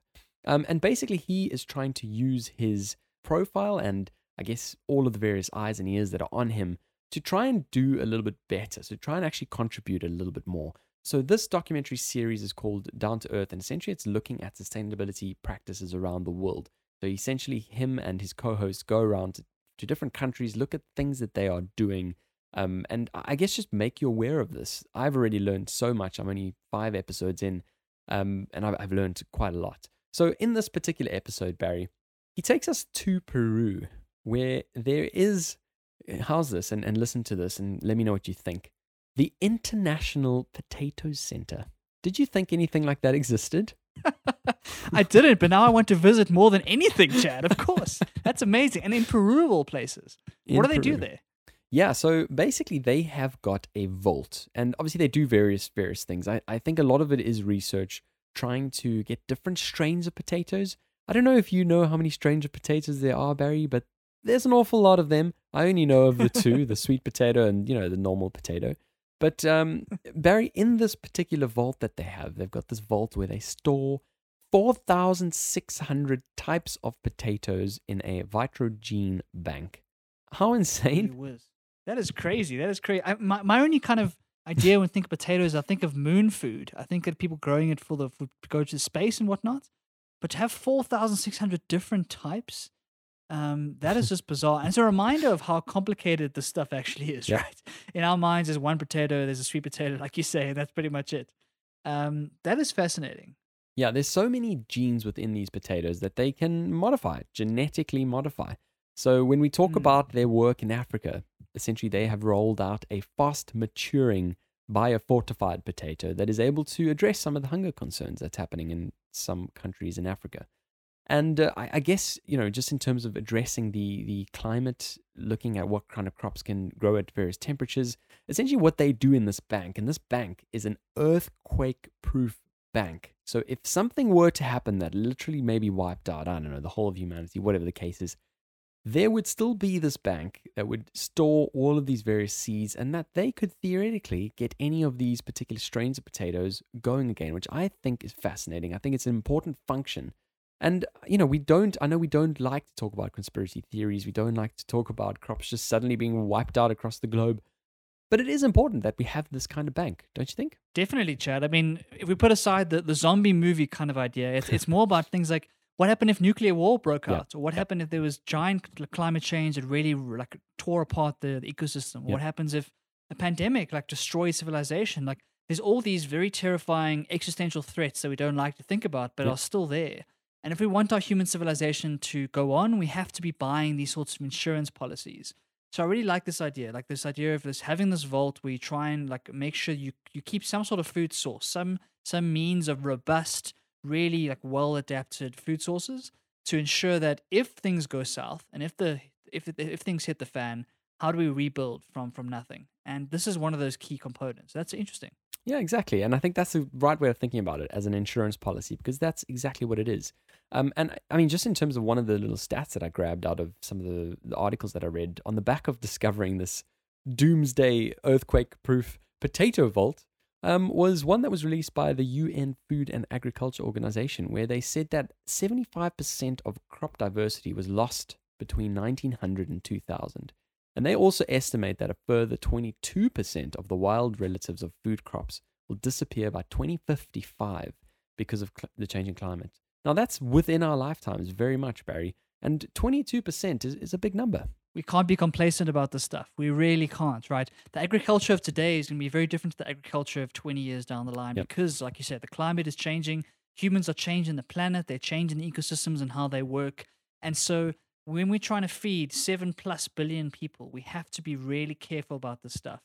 Um, 0.46 0.66
and 0.68 0.82
basically, 0.82 1.18
he 1.18 1.46
is 1.46 1.66
trying 1.66 1.94
to 1.94 2.08
use 2.08 2.52
his 2.58 2.96
profile 3.24 3.78
and 3.78 4.12
I 4.38 4.44
guess 4.44 4.76
all 4.88 5.06
of 5.06 5.14
the 5.14 5.20
various 5.20 5.50
eyes 5.54 5.80
and 5.80 5.88
ears 5.88 6.12
that 6.12 6.22
are 6.22 6.30
on 6.32 6.50
him 6.50 6.78
to 7.12 7.20
try 7.20 7.46
and 7.46 7.70
do 7.72 8.02
a 8.02 8.06
little 8.06 8.24
bit 8.24 8.38
better. 8.50 8.82
So 8.82 8.96
try 8.96 9.18
and 9.18 9.26
actually 9.26 9.50
contribute 9.52 10.04
a 10.04 10.08
little 10.08 10.34
bit 10.34 10.48
more. 10.48 10.74
So 11.04 11.22
this 11.22 11.48
documentary 11.48 11.98
series 11.98 12.44
is 12.44 12.54
called 12.54 12.88
Down 12.98 13.20
to 13.20 13.32
Earth, 13.32 13.52
and 13.52 13.62
essentially 13.62 13.92
it's 13.92 14.08
looking 14.08 14.42
at 14.42 14.56
sustainability 14.56 15.36
practices 15.44 15.94
around 15.94 16.24
the 16.24 16.32
world. 16.32 16.70
So 17.02 17.08
essentially, 17.08 17.60
him 17.60 17.98
and 17.98 18.22
his 18.22 18.32
co-host 18.34 18.86
go 18.86 19.00
around 19.00 19.36
to, 19.36 19.46
to 19.80 19.86
different 19.88 20.14
countries, 20.14 20.56
look 20.56 20.76
at 20.76 20.82
things 20.96 21.20
that 21.20 21.34
they 21.34 21.48
are 21.48 21.64
doing, 21.76 22.16
um, 22.54 22.86
and 22.90 23.10
I 23.16 23.36
guess 23.36 23.56
just 23.56 23.74
make 23.74 24.02
you 24.02 24.08
aware 24.08 24.40
of 24.40 24.52
this. 24.52 24.84
I've 24.94 25.16
already 25.16 25.40
learned 25.40 25.70
so 25.70 25.94
much. 25.94 26.20
I'm 26.20 26.30
only 26.30 26.54
five 26.70 26.94
episodes 26.94 27.42
in, 27.42 27.64
um, 28.08 28.48
and 28.54 28.66
I've, 28.66 28.76
I've 28.80 28.92
learned 28.92 29.22
quite 29.32 29.56
a 29.56 29.60
lot. 29.60 29.88
So 30.14 30.36
in 30.40 30.54
this 30.54 30.70
particular 30.70 31.12
episode, 31.14 31.58
Barry, 31.58 31.90
he 32.36 32.42
takes 32.42 32.68
us 32.68 32.86
to 32.94 33.22
Peru, 33.22 33.88
where 34.24 34.64
there 34.76 35.10
is, 35.14 35.58
how's 36.22 36.52
this? 36.52 36.72
And, 36.72 36.84
and 36.84 36.98
listen 36.98 37.24
to 37.26 37.36
this 37.36 37.58
and 37.58 37.82
let 37.82 37.98
me 37.98 38.04
know 38.04 38.12
what 38.12 38.28
you 38.28 38.34
think. 38.34 38.70
The 39.16 39.34
International 39.42 40.48
Potato 40.54 41.14
Center. 41.14 41.66
Did 42.04 42.20
you 42.20 42.26
think 42.26 42.52
anything 42.52 42.84
like 42.84 43.02
that 43.02 43.16
existed? 43.16 43.74
I 44.94 45.04
didn't, 45.04 45.40
but 45.40 45.50
now 45.50 45.64
I 45.64 45.70
want 45.70 45.88
to 45.90 45.96
visit 45.96 46.30
more 46.30 46.52
than 46.52 46.62
anything, 46.64 47.12
Chad. 47.12 47.46
Of 47.46 47.58
course. 47.58 48.00
That's 48.24 48.42
amazing. 48.42 48.84
And 48.84 48.94
in 48.94 49.06
Peru, 49.06 49.46
of 49.46 49.52
all 49.52 49.66
places. 49.66 50.18
what 50.48 50.58
In 50.58 50.62
do 50.64 50.68
they 50.68 50.78
do 50.78 50.98
there? 50.98 51.20
Yeah, 51.70 51.94
so 51.94 52.28
basically 52.28 52.80
they 52.80 53.04
have 53.04 53.42
got 53.42 53.68
a 53.76 53.86
vault, 53.86 54.50
and 54.54 54.76
obviously 54.78 55.00
they 55.00 55.08
do 55.08 55.26
various 55.26 55.70
various 55.70 56.04
things. 56.04 56.28
I, 56.28 56.42
I 56.46 56.60
think 56.60 56.80
a 56.80 56.84
lot 56.84 57.00
of 57.00 57.14
it 57.14 57.22
is 57.22 57.44
research 57.44 58.04
trying 58.36 58.72
to 58.72 59.04
get 59.04 59.26
different 59.28 59.58
strains 59.58 60.06
of 60.06 60.14
potatoes. 60.14 60.76
I 61.08 61.14
don't 61.14 61.24
know 61.24 61.38
if 61.38 61.54
you 61.54 61.64
know 61.64 61.86
how 61.86 61.96
many 61.96 62.10
strains 62.10 62.44
of 62.44 62.52
potatoes 62.52 63.00
there 63.00 63.16
are, 63.16 63.34
Barry, 63.34 63.68
but 63.68 63.86
there's 64.24 64.46
an 64.46 64.54
awful 64.54 64.82
lot 64.82 65.00
of 65.00 65.10
them. 65.10 65.34
I 65.54 65.68
only 65.68 65.86
know 65.86 66.04
of 66.04 66.18
the 66.18 66.30
two, 66.30 66.66
the 66.66 66.76
sweet 66.86 67.06
potato 67.06 67.46
and 67.48 67.68
you 67.68 67.76
know 67.80 67.88
the 67.88 67.98
normal 67.98 68.30
potato. 68.30 68.76
But 69.22 69.46
um, 69.46 69.86
Barry, 70.16 70.52
in 70.56 70.78
this 70.78 70.96
particular 70.96 71.46
vault 71.46 71.80
that 71.80 71.96
they 71.96 72.04
have, 72.04 72.36
they've 72.36 72.50
got 72.50 72.70
this 72.70 72.80
vault 72.80 73.16
where 73.16 73.28
they 73.28 73.38
store 73.38 74.02
4,600 74.52 76.24
types 76.36 76.78
of 76.84 76.96
potatoes 77.04 77.80
in 77.88 78.02
a 78.04 78.24
vitro 78.24 78.70
gene 78.70 79.22
bank. 79.32 79.84
How 80.34 80.54
insane! 80.54 81.16
That 81.86 82.00
is 82.00 82.10
crazy. 82.10 82.58
That 82.58 82.70
is 82.70 82.80
crazy. 82.80 83.04
I, 83.06 83.16
my, 83.20 83.44
my 83.44 83.62
only 83.62 83.80
kind 83.80 84.00
of 84.00 84.18
idea 84.48 84.80
when 84.80 84.86
I 84.86 84.92
think 84.92 85.06
of 85.06 85.12
potatoes, 85.12 85.54
I 85.54 85.62
think 85.62 85.84
of 85.84 85.96
moon 85.96 86.32
food. 86.32 86.72
I 86.76 86.84
think 86.84 87.06
that 87.06 87.20
people 87.20 87.38
growing 87.38 87.70
it 87.70 87.80
for 87.80 87.96
the 87.96 88.10
for, 88.10 88.28
go 88.50 88.64
to 88.64 88.80
space 88.80 89.20
and 89.20 89.30
whatnot. 89.30 89.70
But 90.20 90.32
to 90.32 90.38
have 90.38 90.52
4,600 90.52 91.62
different 91.68 92.10
types, 92.10 92.72
um, 93.32 93.76
that 93.80 93.96
is 93.98 94.10
just 94.10 94.28
bizarre. 94.28 94.60
And 94.60 94.68
it's 94.68 94.78
a 94.78 94.84
reminder 94.84 95.30
of 95.30 95.42
how 95.42 95.62
complicated 95.62 96.34
this 96.36 96.46
stuff 96.46 96.74
actually 96.74 97.14
is, 97.16 97.28
Yeah. 97.30 97.38
right? 97.38 97.62
In 97.94 98.04
our 98.04 98.18
minds, 98.18 98.48
there's 98.48 98.60
one 98.60 98.78
potato, 98.78 99.26
there's 99.26 99.40
a 99.40 99.44
sweet 99.44 99.64
potato, 99.64 99.96
like 100.00 100.18
you 100.18 100.24
say, 100.24 100.50
and 100.50 100.56
that's 100.58 100.72
pretty 100.72 100.90
much 100.90 101.14
it. 101.14 101.30
Um, 101.86 102.32
that 102.44 102.60
is 102.60 102.72
fascinating. 102.72 103.36
Yeah, 103.76 103.90
there's 103.92 104.10
so 104.10 104.30
many 104.30 104.66
genes 104.68 105.06
within 105.06 105.34
these 105.34 105.50
potatoes 105.50 106.02
that 106.02 106.16
they 106.18 106.32
can 106.32 106.74
modify, 106.74 107.22
genetically 107.34 108.06
modify. 108.06 108.54
So 108.96 109.24
when 109.24 109.40
we 109.40 109.50
talk 109.50 109.72
Hmm. 109.72 109.78
about 109.78 110.12
their 110.12 110.28
work 110.28 110.62
in 110.62 110.70
Africa, 110.72 111.24
essentially 111.56 111.90
they 111.90 112.08
have 112.08 112.24
rolled 112.26 112.60
out 112.60 112.84
a 112.92 113.00
fast 113.02 113.56
maturing 113.56 114.36
biofortified 114.70 115.64
potato 115.66 116.14
that 116.14 116.30
is 116.30 116.40
able 116.40 116.64
to 116.66 116.90
address 116.90 117.20
some 117.20 117.36
of 117.36 117.42
the 117.42 117.48
hunger 117.50 117.72
concerns 117.72 118.20
that's 118.20 118.38
happening 118.38 118.72
in 118.72 118.92
some 119.12 119.50
countries 119.56 119.98
in 119.98 120.06
Africa. 120.06 120.48
And 121.12 121.42
uh, 121.42 121.52
I, 121.58 121.70
I 121.74 121.80
guess 121.82 122.18
you 122.26 122.38
know, 122.38 122.50
just 122.50 122.72
in 122.72 122.80
terms 122.80 123.04
of 123.04 123.18
addressing 123.18 123.74
the 123.74 124.04
the 124.04 124.28
climate, 124.32 124.98
looking 125.18 125.58
at 125.58 125.68
what 125.68 125.90
kind 125.90 126.08
of 126.08 126.16
crops 126.16 126.42
can 126.42 126.70
grow 126.78 126.96
at 126.96 127.12
various 127.12 127.36
temperatures, 127.36 127.98
essentially 128.30 128.56
what 128.56 128.78
they 128.78 128.94
do 128.94 129.12
in 129.12 129.26
this 129.26 129.42
bank, 129.42 129.78
and 129.78 129.90
this 129.90 129.98
bank 129.98 130.46
is 130.54 130.66
an 130.66 130.78
earthquake-proof 130.98 132.40
bank. 132.74 133.14
So 133.26 133.44
if 133.46 133.60
something 133.64 134.08
were 134.10 134.32
to 134.32 134.46
happen 134.46 134.80
that 134.80 134.96
literally 134.96 135.42
maybe 135.42 135.70
wiped 135.70 136.08
out, 136.08 136.30
I 136.30 136.40
don't 136.40 136.52
know, 136.52 136.62
the 136.62 136.70
whole 136.70 136.88
of 136.88 136.98
humanity, 136.98 137.40
whatever 137.40 137.66
the 137.66 137.74
case 137.74 138.02
is, 138.02 138.16
there 138.86 139.12
would 139.12 139.28
still 139.28 139.54
be 139.54 139.80
this 139.80 139.98
bank 139.98 140.42
that 140.56 140.68
would 140.68 140.90
store 140.94 141.50
all 141.54 141.78
of 141.78 141.88
these 141.88 142.04
various 142.04 142.34
seeds 142.34 142.74
and 142.74 142.96
that 142.96 143.08
they 143.16 143.34
could 143.34 143.52
theoretically 143.62 144.32
get 144.38 144.56
any 144.62 144.82
of 144.82 144.98
these 144.98 145.20
particular 145.20 145.60
strains 145.60 145.98
of 145.98 146.06
potatoes 146.06 146.64
going 146.82 147.10
again, 147.10 147.34
which 147.34 147.48
I 147.52 147.70
think 147.84 148.04
is 148.06 148.14
fascinating. 148.14 148.74
I 148.74 148.78
think 148.78 148.96
it's 148.96 149.06
an 149.06 149.16
important 149.16 149.58
function. 149.68 150.14
And, 150.64 150.86
you 151.08 151.18
know, 151.18 151.26
we 151.26 151.40
don't, 151.40 151.76
I 151.82 151.88
know 151.88 151.98
we 151.98 152.08
don't 152.08 152.40
like 152.40 152.66
to 152.68 152.76
talk 152.76 152.94
about 152.94 153.14
conspiracy 153.14 153.64
theories. 153.72 154.06
We 154.06 154.12
don't 154.12 154.36
like 154.36 154.56
to 154.58 154.66
talk 154.68 154.90
about 154.92 155.20
crops 155.20 155.50
just 155.50 155.68
suddenly 155.68 155.96
being 155.96 156.28
wiped 156.28 156.56
out 156.58 156.70
across 156.70 157.00
the 157.00 157.08
globe. 157.08 157.42
But 158.12 158.20
it 158.20 158.28
is 158.30 158.44
important 158.44 158.84
that 158.84 158.96
we 159.00 159.06
have 159.06 159.28
this 159.32 159.48
kind 159.48 159.68
of 159.68 159.74
bank, 159.74 160.06
don't 160.14 160.30
you 160.30 160.36
think? 160.36 160.60
Definitely, 160.76 161.16
Chad. 161.16 161.44
I 161.44 161.48
mean, 161.48 161.84
if 161.98 162.08
we 162.08 162.14
put 162.14 162.32
aside 162.32 162.70
the, 162.70 162.82
the 162.82 162.94
zombie 162.94 163.34
movie 163.34 163.66
kind 163.68 163.90
of 163.90 163.98
idea, 163.98 164.34
it's, 164.34 164.50
it's 164.50 164.68
more 164.68 164.84
about 164.84 165.08
things 165.08 165.32
like 165.32 165.48
what 165.78 165.90
happened 165.90 166.12
if 166.12 166.22
nuclear 166.22 166.54
war 166.54 166.78
broke 166.78 167.08
Yeah. 167.08 167.16
out, 167.16 167.34
or 167.34 167.42
what 167.42 167.54
happened 167.56 167.82
if 167.82 167.90
there 167.90 168.02
was 168.02 168.20
giant 168.20 168.92
climate 168.92 169.24
change 169.24 169.56
that 169.56 169.64
really 169.66 169.96
like 169.96 170.38
tore 170.60 170.82
apart 170.84 171.16
the, 171.22 171.40
the 171.40 171.52
ecosystem, 171.52 172.04
Yeah. 172.06 172.12
what 172.12 172.22
happens 172.22 172.54
if 172.54 172.70
a 173.10 173.16
pandemic 173.16 173.74
like 173.74 173.88
destroys 173.88 174.38
civilization. 174.38 175.06
Like, 175.06 175.20
there's 175.48 175.60
all 175.60 175.82
these 175.82 176.06
very 176.06 176.30
terrifying 176.30 177.08
existential 177.10 177.62
threats 177.64 178.02
that 178.04 178.10
we 178.10 178.16
don't 178.16 178.36
like 178.36 178.56
to 178.58 178.64
think 178.64 178.86
about, 178.86 179.16
but 179.16 179.26
Yeah. 179.26 179.34
are 179.34 179.38
still 179.38 179.66
there. 179.68 180.04
And 180.44 180.52
if 180.52 180.60
we 180.60 180.68
want 180.68 180.92
our 180.92 181.00
human 181.00 181.26
civilization 181.26 182.00
to 182.00 182.28
go 182.30 182.52
on, 182.52 182.80
we 182.80 182.88
have 182.88 183.12
to 183.14 183.22
be 183.22 183.32
buying 183.32 183.78
these 183.78 183.92
sorts 183.92 184.16
of 184.16 184.22
insurance 184.22 184.70
policies. 184.70 185.34
So 185.72 185.84
I 185.84 185.86
really 185.86 186.04
like 186.04 186.26
this 186.26 186.42
idea, 186.42 186.72
like 186.72 186.88
this 186.88 187.06
idea 187.06 187.34
of 187.34 187.44
this 187.44 187.62
having 187.62 187.92
this 187.92 188.04
vault 188.04 188.40
where 188.42 188.52
you 188.52 188.58
try 188.58 188.90
and 188.90 189.10
like 189.10 189.34
make 189.34 189.56
sure 189.56 189.74
you 189.74 189.94
you 190.12 190.22
keep 190.22 190.44
some 190.44 190.66
sort 190.66 190.80
of 190.80 190.88
food 190.88 191.14
source, 191.14 191.46
some 191.46 191.80
some 192.04 192.34
means 192.34 192.68
of 192.68 192.86
robust, 192.86 193.54
really 193.84 194.28
like 194.28 194.40
well 194.42 194.76
adapted 194.76 195.40
food 195.40 195.62
sources 195.62 196.12
to 196.46 196.58
ensure 196.58 197.00
that 197.00 197.22
if 197.32 197.50
things 197.50 197.88
go 197.88 198.04
south 198.04 198.46
and 198.52 198.62
if 198.64 198.76
the 198.76 199.00
if 199.32 199.48
if 199.58 199.80
things 199.80 200.06
hit 200.06 200.20
the 200.20 200.26
fan, 200.26 200.66
how 201.00 201.12
do 201.12 201.18
we 201.18 201.30
rebuild 201.30 201.86
from 201.94 202.12
from 202.12 202.28
nothing? 202.28 202.68
And 202.86 203.10
this 203.10 203.26
is 203.26 203.38
one 203.38 203.54
of 203.54 203.60
those 203.62 203.78
key 203.78 203.98
components. 203.98 204.52
That's 204.52 204.74
interesting. 204.74 205.12
Yeah, 205.46 205.58
exactly. 205.58 206.04
And 206.04 206.14
I 206.14 206.20
think 206.20 206.36
that's 206.36 206.54
the 206.54 206.70
right 206.74 207.00
way 207.00 207.10
of 207.10 207.18
thinking 207.18 207.40
about 207.40 207.62
it 207.62 207.72
as 207.72 207.86
an 207.86 207.94
insurance 207.94 208.38
policy 208.38 208.76
because 208.76 209.00
that's 209.00 209.26
exactly 209.28 209.66
what 209.66 209.80
it 209.80 209.88
is. 209.88 210.14
Um, 210.52 210.72
and 210.78 210.96
I- 211.10 211.18
mean, 211.18 211.30
just 211.30 211.46
in 211.48 211.56
terms 211.56 211.76
of 211.76 211.84
one 211.84 211.98
of 211.98 212.06
the 212.06 212.20
little 212.20 212.36
stats 212.36 212.74
that 212.74 212.84
I 212.84 212.90
grabbed 212.90 213.26
out 213.26 213.40
of 213.40 213.54
some 213.62 213.80
of 213.80 213.86
the, 213.86 214.18
the 214.24 214.36
articles 214.36 214.74
that 214.74 214.84
I 214.84 214.88
read 214.88 215.20
on 215.26 215.36
the 215.36 215.42
back 215.42 215.68
of 215.68 215.82
discovering 215.82 216.38
this 216.38 216.64
doomsday 217.08 217.94
earthquake 218.04 218.62
proof 218.62 219.00
potato 219.20 219.70
vault 219.70 220.06
um, 220.44 220.70
was 220.70 221.06
one 221.06 221.22
that 221.22 221.32
was 221.32 221.46
released 221.46 221.74
by 221.74 221.94
the 221.94 222.04
UN 222.06 222.56
Food 222.70 222.90
and 222.90 223.06
Agriculture 223.12 223.64
Organization, 223.64 224.30
where 224.30 224.48
they 224.48 224.62
said 224.62 224.90
that 224.90 225.14
75% 225.28 226.42
of 226.46 226.58
crop 226.70 226.98
diversity 226.98 227.54
was 227.54 227.68
lost 227.68 228.18
between 228.40 228.74
1900 228.74 229.50
and 229.50 229.64
2000. 229.64 230.34
And 230.76 230.86
they 230.86 230.96
also 230.96 231.26
estimate 231.28 231.78
that 231.80 231.90
a 231.90 231.96
further 232.08 232.38
22% 232.38 233.56
of 233.56 233.68
the 233.68 233.76
wild 233.76 234.22
relatives 234.22 234.64
of 234.64 234.72
food 234.84 235.04
crops 235.04 235.42
will 235.68 235.76
disappear 235.76 236.32
by 236.32 236.44
2055 236.50 237.74
because 238.18 238.42
of 238.42 238.52
cl- 238.58 238.70
the 238.78 238.88
changing 238.88 239.16
climate. 239.16 239.52
Now, 239.84 239.94
that's 239.94 240.22
within 240.22 240.64
our 240.64 240.78
lifetimes, 240.78 241.30
very 241.30 241.58
much, 241.58 241.86
Barry. 241.86 242.16
And 242.42 242.66
22% 242.76 243.66
is, 243.66 243.76
is 243.76 243.94
a 243.94 243.98
big 243.98 244.16
number. 244.16 244.48
We 244.74 244.82
can't 244.84 245.08
be 245.08 245.16
complacent 245.16 245.70
about 245.70 245.92
this 245.92 246.04
stuff. 246.04 246.32
We 246.38 246.50
really 246.50 246.88
can't, 246.88 247.30
right? 247.30 247.50
The 247.74 247.82
agriculture 247.82 248.34
of 248.34 248.42
today 248.42 248.80
is 248.80 248.88
going 248.88 248.98
to 249.00 249.04
be 249.04 249.10
very 249.10 249.28
different 249.28 249.52
to 249.54 249.58
the 249.58 249.70
agriculture 249.70 250.24
of 250.24 250.32
20 250.34 250.62
years 250.62 250.86
down 250.86 251.06
the 251.06 251.12
line 251.12 251.36
Yep. 251.36 251.48
because, 251.50 251.82
like 251.82 252.00
you 252.00 252.04
said, 252.06 252.22
the 252.22 252.28
climate 252.28 252.68
is 252.68 252.76
changing. 252.76 253.26
Humans 253.56 253.90
are 253.90 253.94
changing 253.94 254.38
the 254.38 254.44
planet, 254.44 254.88
they're 254.88 254.98
changing 254.98 255.40
the 255.40 255.52
ecosystems 255.52 256.02
and 256.02 256.14
how 256.14 256.28
they 256.30 256.42
work. 256.42 256.86
And 257.22 257.36
so, 257.36 257.74
when 258.06 258.30
we're 258.30 258.40
trying 258.40 258.64
to 258.64 258.68
feed 258.68 259.14
seven 259.14 259.54
plus 259.54 259.88
billion 259.88 260.32
people, 260.32 260.70
we 260.72 260.82
have 260.82 261.10
to 261.12 261.22
be 261.22 261.36
really 261.36 261.76
careful 261.76 262.18
about 262.18 262.42
this 262.42 262.54
stuff. 262.54 262.82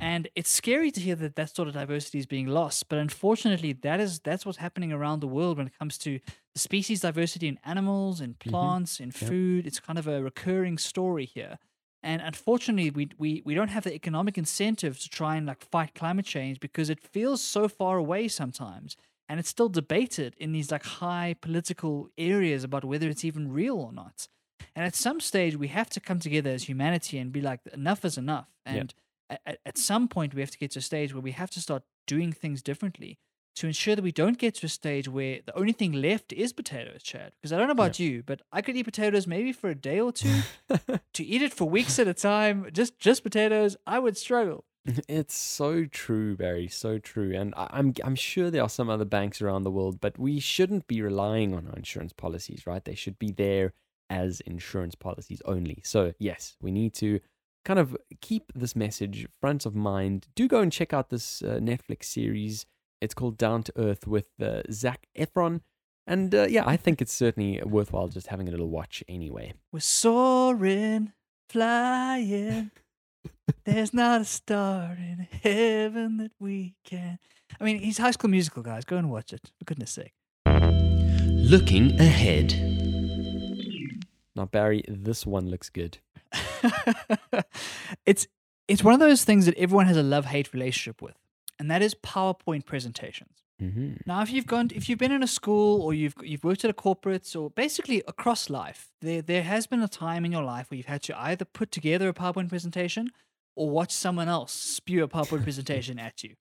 And 0.00 0.28
it's 0.36 0.50
scary 0.50 0.92
to 0.92 1.00
hear 1.00 1.16
that 1.16 1.34
that 1.34 1.54
sort 1.54 1.66
of 1.66 1.74
diversity 1.74 2.18
is 2.18 2.26
being 2.26 2.46
lost, 2.46 2.88
but 2.88 2.98
unfortunately, 2.98 3.72
that 3.72 3.98
is 3.98 4.20
that's 4.20 4.46
what's 4.46 4.58
happening 4.58 4.92
around 4.92 5.20
the 5.20 5.26
world 5.26 5.58
when 5.58 5.66
it 5.66 5.76
comes 5.76 5.98
to 5.98 6.20
the 6.54 6.60
species 6.60 7.00
diversity 7.00 7.48
in 7.48 7.58
animals, 7.64 8.20
in 8.20 8.34
mm-hmm. 8.34 8.50
plants, 8.50 9.00
in 9.00 9.08
Yep. 9.08 9.14
food. 9.14 9.66
It's 9.66 9.80
kind 9.80 9.98
of 9.98 10.06
a 10.06 10.22
recurring 10.22 10.78
story 10.78 11.24
here. 11.26 11.58
And 12.00 12.22
unfortunately, 12.22 12.90
we, 12.90 13.08
we, 13.18 13.42
we 13.44 13.54
don't 13.56 13.68
have 13.70 13.82
the 13.82 13.94
economic 13.94 14.38
incentive 14.38 15.00
to 15.00 15.08
try 15.08 15.34
and 15.34 15.46
like 15.46 15.64
fight 15.64 15.94
climate 15.94 16.26
change 16.26 16.60
because 16.60 16.90
it 16.90 17.00
feels 17.00 17.42
so 17.42 17.66
far 17.66 17.98
away 17.98 18.28
sometimes. 18.28 18.96
And 19.28 19.40
it's 19.40 19.48
still 19.48 19.68
debated 19.68 20.36
in 20.38 20.52
these 20.52 20.70
like 20.70 20.84
high 20.84 21.34
political 21.40 22.08
areas 22.16 22.62
about 22.62 22.84
whether 22.84 23.08
it's 23.08 23.24
even 23.24 23.52
real 23.52 23.76
or 23.76 23.92
not. 23.92 24.28
And 24.74 24.84
at 24.84 24.94
some 24.94 25.20
stage, 25.20 25.56
we 25.56 25.68
have 25.68 25.90
to 25.90 26.00
come 26.00 26.18
together 26.20 26.50
as 26.50 26.64
humanity 26.64 27.18
and 27.18 27.32
be 27.32 27.40
like, 27.40 27.60
enough 27.72 28.04
is 28.04 28.16
enough. 28.18 28.48
And 28.66 28.94
at, 29.30 29.40
at- 29.46 29.60
at 29.66 29.78
some 29.78 30.08
point, 30.08 30.34
we 30.34 30.40
have 30.40 30.50
to 30.50 30.58
get 30.58 30.70
to 30.72 30.78
a 30.78 30.82
stage 30.82 31.12
where 31.14 31.20
we 31.22 31.32
have 31.32 31.50
to 31.50 31.60
start 31.60 31.82
doing 32.06 32.32
things 32.32 32.62
differently 32.62 33.18
to 33.56 33.66
ensure 33.66 33.96
that 33.96 34.02
we 34.02 34.12
don't 34.12 34.38
get 34.38 34.54
to 34.54 34.66
a 34.66 34.68
stage 34.68 35.08
where 35.08 35.40
the 35.44 35.56
only 35.58 35.72
thing 35.72 35.90
left 35.92 36.32
is 36.32 36.52
potatoes, 36.52 37.02
Chad. 37.02 37.32
Because 37.40 37.52
I 37.52 37.58
don't 37.58 37.66
know 37.66 37.72
about 37.72 37.98
you, 37.98 38.22
but 38.24 38.40
I 38.52 38.62
could 38.62 38.76
eat 38.76 38.84
potatoes 38.84 39.26
maybe 39.26 39.52
for 39.52 39.68
a 39.68 39.74
day 39.74 39.98
or 40.00 40.12
two. 40.12 40.42
to 41.12 41.24
eat 41.24 41.42
it 41.42 41.52
for 41.52 41.68
weeks 41.68 41.98
at 41.98 42.06
a 42.06 42.14
time, 42.14 42.66
just 42.72 42.98
just 43.00 43.22
potatoes, 43.24 43.76
I 43.86 43.98
would 43.98 44.16
struggle. 44.16 44.64
It's 45.08 45.36
so 45.36 45.84
true, 45.86 46.36
Barry. 46.36 46.68
So 46.68 46.98
true. 46.98 47.34
And 47.36 47.52
I- 47.56 47.66
I'm 47.70 47.92
I'm 48.04 48.14
sure 48.14 48.48
there 48.50 48.62
are 48.62 48.68
some 48.68 48.88
other 48.88 49.04
banks 49.04 49.42
around 49.42 49.64
the 49.64 49.72
world, 49.72 50.00
but 50.00 50.18
we 50.18 50.38
shouldn't 50.40 50.86
be 50.86 51.02
relying 51.02 51.52
on 51.52 51.66
our 51.66 51.74
insurance 51.76 52.12
policies, 52.12 52.64
right? 52.66 52.84
They 52.84 52.94
should 52.94 53.18
be 53.18 53.32
there 53.32 53.72
as 54.10 54.40
insurance 54.40 54.94
policies 54.94 55.42
only. 55.44 55.80
So 55.84 56.12
yes, 56.18 56.56
we 56.60 56.70
need 56.70 56.94
to 56.94 57.20
kind 57.64 57.78
of 57.78 57.96
keep 58.20 58.52
this 58.54 58.74
message 58.74 59.26
front 59.40 59.66
of 59.66 59.74
mind. 59.74 60.26
Do 60.34 60.48
go 60.48 60.60
and 60.60 60.72
check 60.72 60.92
out 60.92 61.10
this 61.10 61.42
uh, 61.42 61.58
Netflix 61.60 62.04
series. 62.04 62.66
It's 63.00 63.14
called 63.14 63.36
Down 63.36 63.62
to 63.64 63.72
Earth 63.76 64.06
with 64.06 64.26
uh, 64.42 64.62
Zac 64.70 65.06
Efron. 65.16 65.60
And 66.06 66.34
uh, 66.34 66.46
yeah, 66.48 66.64
I 66.66 66.76
think 66.76 67.02
it's 67.02 67.12
certainly 67.12 67.60
worthwhile 67.64 68.08
just 68.08 68.28
having 68.28 68.48
a 68.48 68.50
little 68.50 68.70
watch 68.70 69.04
anyway. 69.06 69.52
We're 69.70 69.80
soaring, 69.80 71.12
flying. 71.50 72.70
There's 73.64 73.92
not 73.92 74.22
a 74.22 74.24
star 74.24 74.96
in 74.98 75.28
heaven 75.42 76.16
that 76.16 76.32
we 76.40 76.74
can. 76.84 77.18
I 77.60 77.64
mean, 77.64 77.80
he's 77.80 77.98
High 77.98 78.12
School 78.12 78.30
Musical, 78.30 78.62
guys. 78.62 78.84
Go 78.84 78.96
and 78.96 79.10
watch 79.10 79.34
it, 79.34 79.50
for 79.58 79.64
goodness 79.66 79.90
sake. 79.90 80.12
Looking 80.46 81.98
ahead. 82.00 82.77
Now, 84.38 84.46
Barry, 84.46 84.84
this 84.86 85.26
one 85.26 85.50
looks 85.50 85.68
good. 85.68 85.98
it's 88.06 88.28
it's 88.68 88.84
one 88.84 88.94
of 88.94 89.00
those 89.00 89.24
things 89.24 89.46
that 89.46 89.58
everyone 89.58 89.86
has 89.86 89.96
a 89.96 90.02
love 90.02 90.26
hate 90.26 90.52
relationship 90.52 91.02
with, 91.02 91.16
and 91.58 91.68
that 91.70 91.82
is 91.82 91.94
PowerPoint 91.96 92.64
presentations. 92.64 93.42
hmm 93.58 93.94
Now, 94.06 94.22
if 94.22 94.30
you've 94.30 94.46
gone, 94.46 94.70
if 94.72 94.88
you've 94.88 94.98
been 95.00 95.10
in 95.10 95.24
a 95.24 95.26
school 95.26 95.82
or 95.82 95.92
you've 95.92 96.14
you've 96.22 96.44
worked 96.44 96.64
at 96.64 96.70
a 96.70 96.74
corporate 96.74 97.34
or 97.34 97.50
basically 97.50 98.02
across 98.06 98.48
life, 98.48 98.92
there 99.00 99.22
there 99.22 99.42
has 99.42 99.66
been 99.66 99.82
a 99.82 99.88
time 99.88 100.24
in 100.24 100.30
your 100.30 100.44
life 100.44 100.70
where 100.70 100.76
you've 100.76 100.86
had 100.86 101.02
to 101.04 101.20
either 101.20 101.44
put 101.44 101.72
together 101.72 102.08
a 102.08 102.14
PowerPoint 102.14 102.48
presentation 102.48 103.08
or 103.56 103.68
watch 103.68 103.90
someone 103.90 104.28
else 104.28 104.52
spew 104.52 105.02
a 105.02 105.08
PowerPoint 105.08 105.42
presentation 105.42 105.98
at 106.08 106.22
you. 106.22 106.36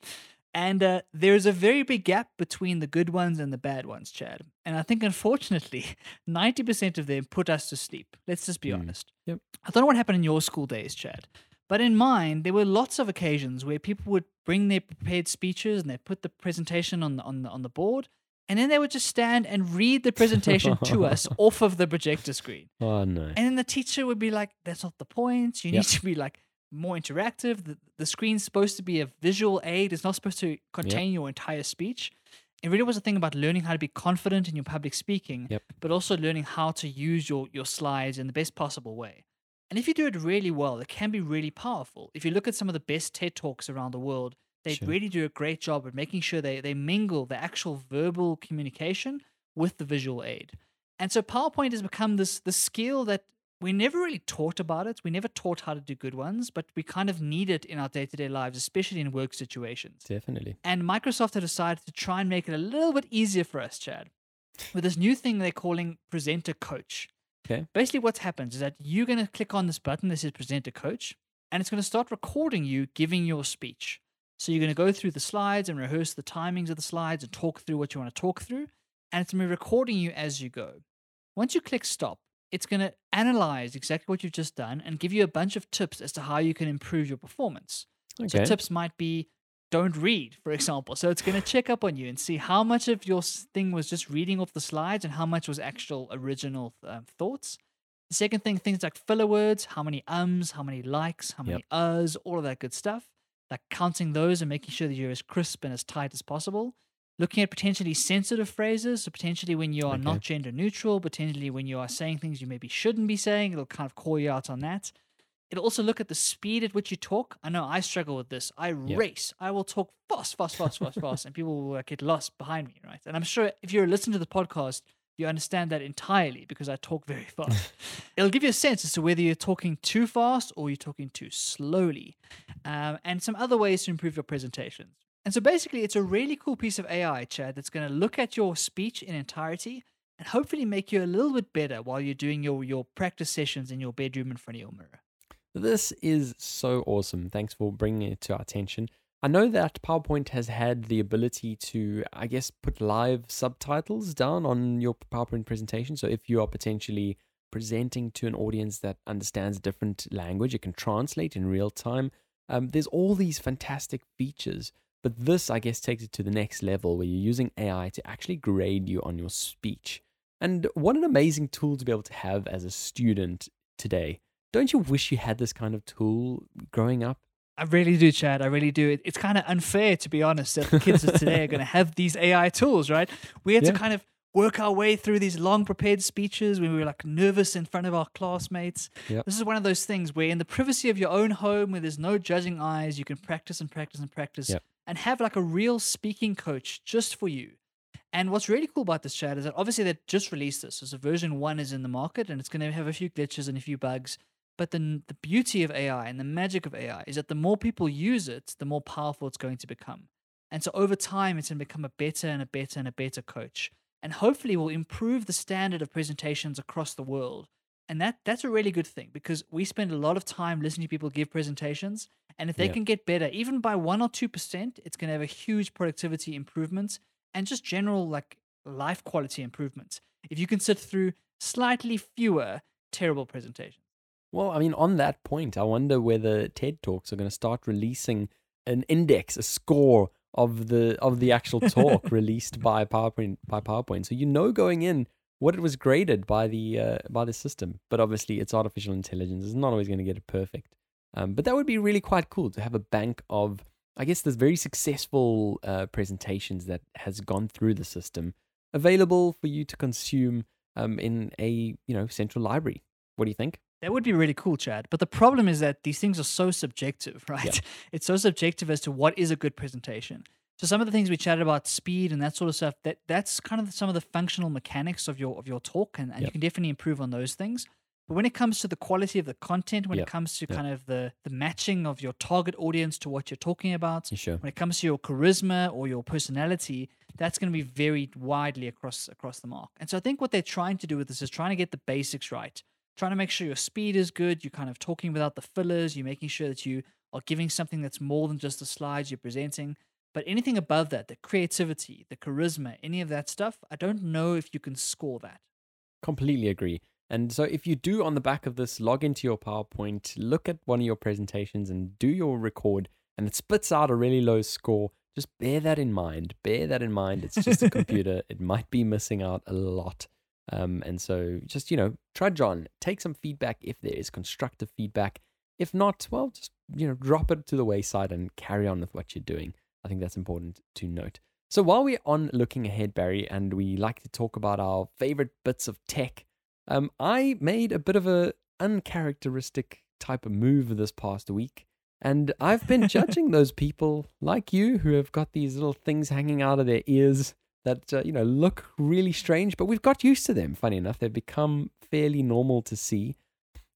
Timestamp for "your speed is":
293.46-294.10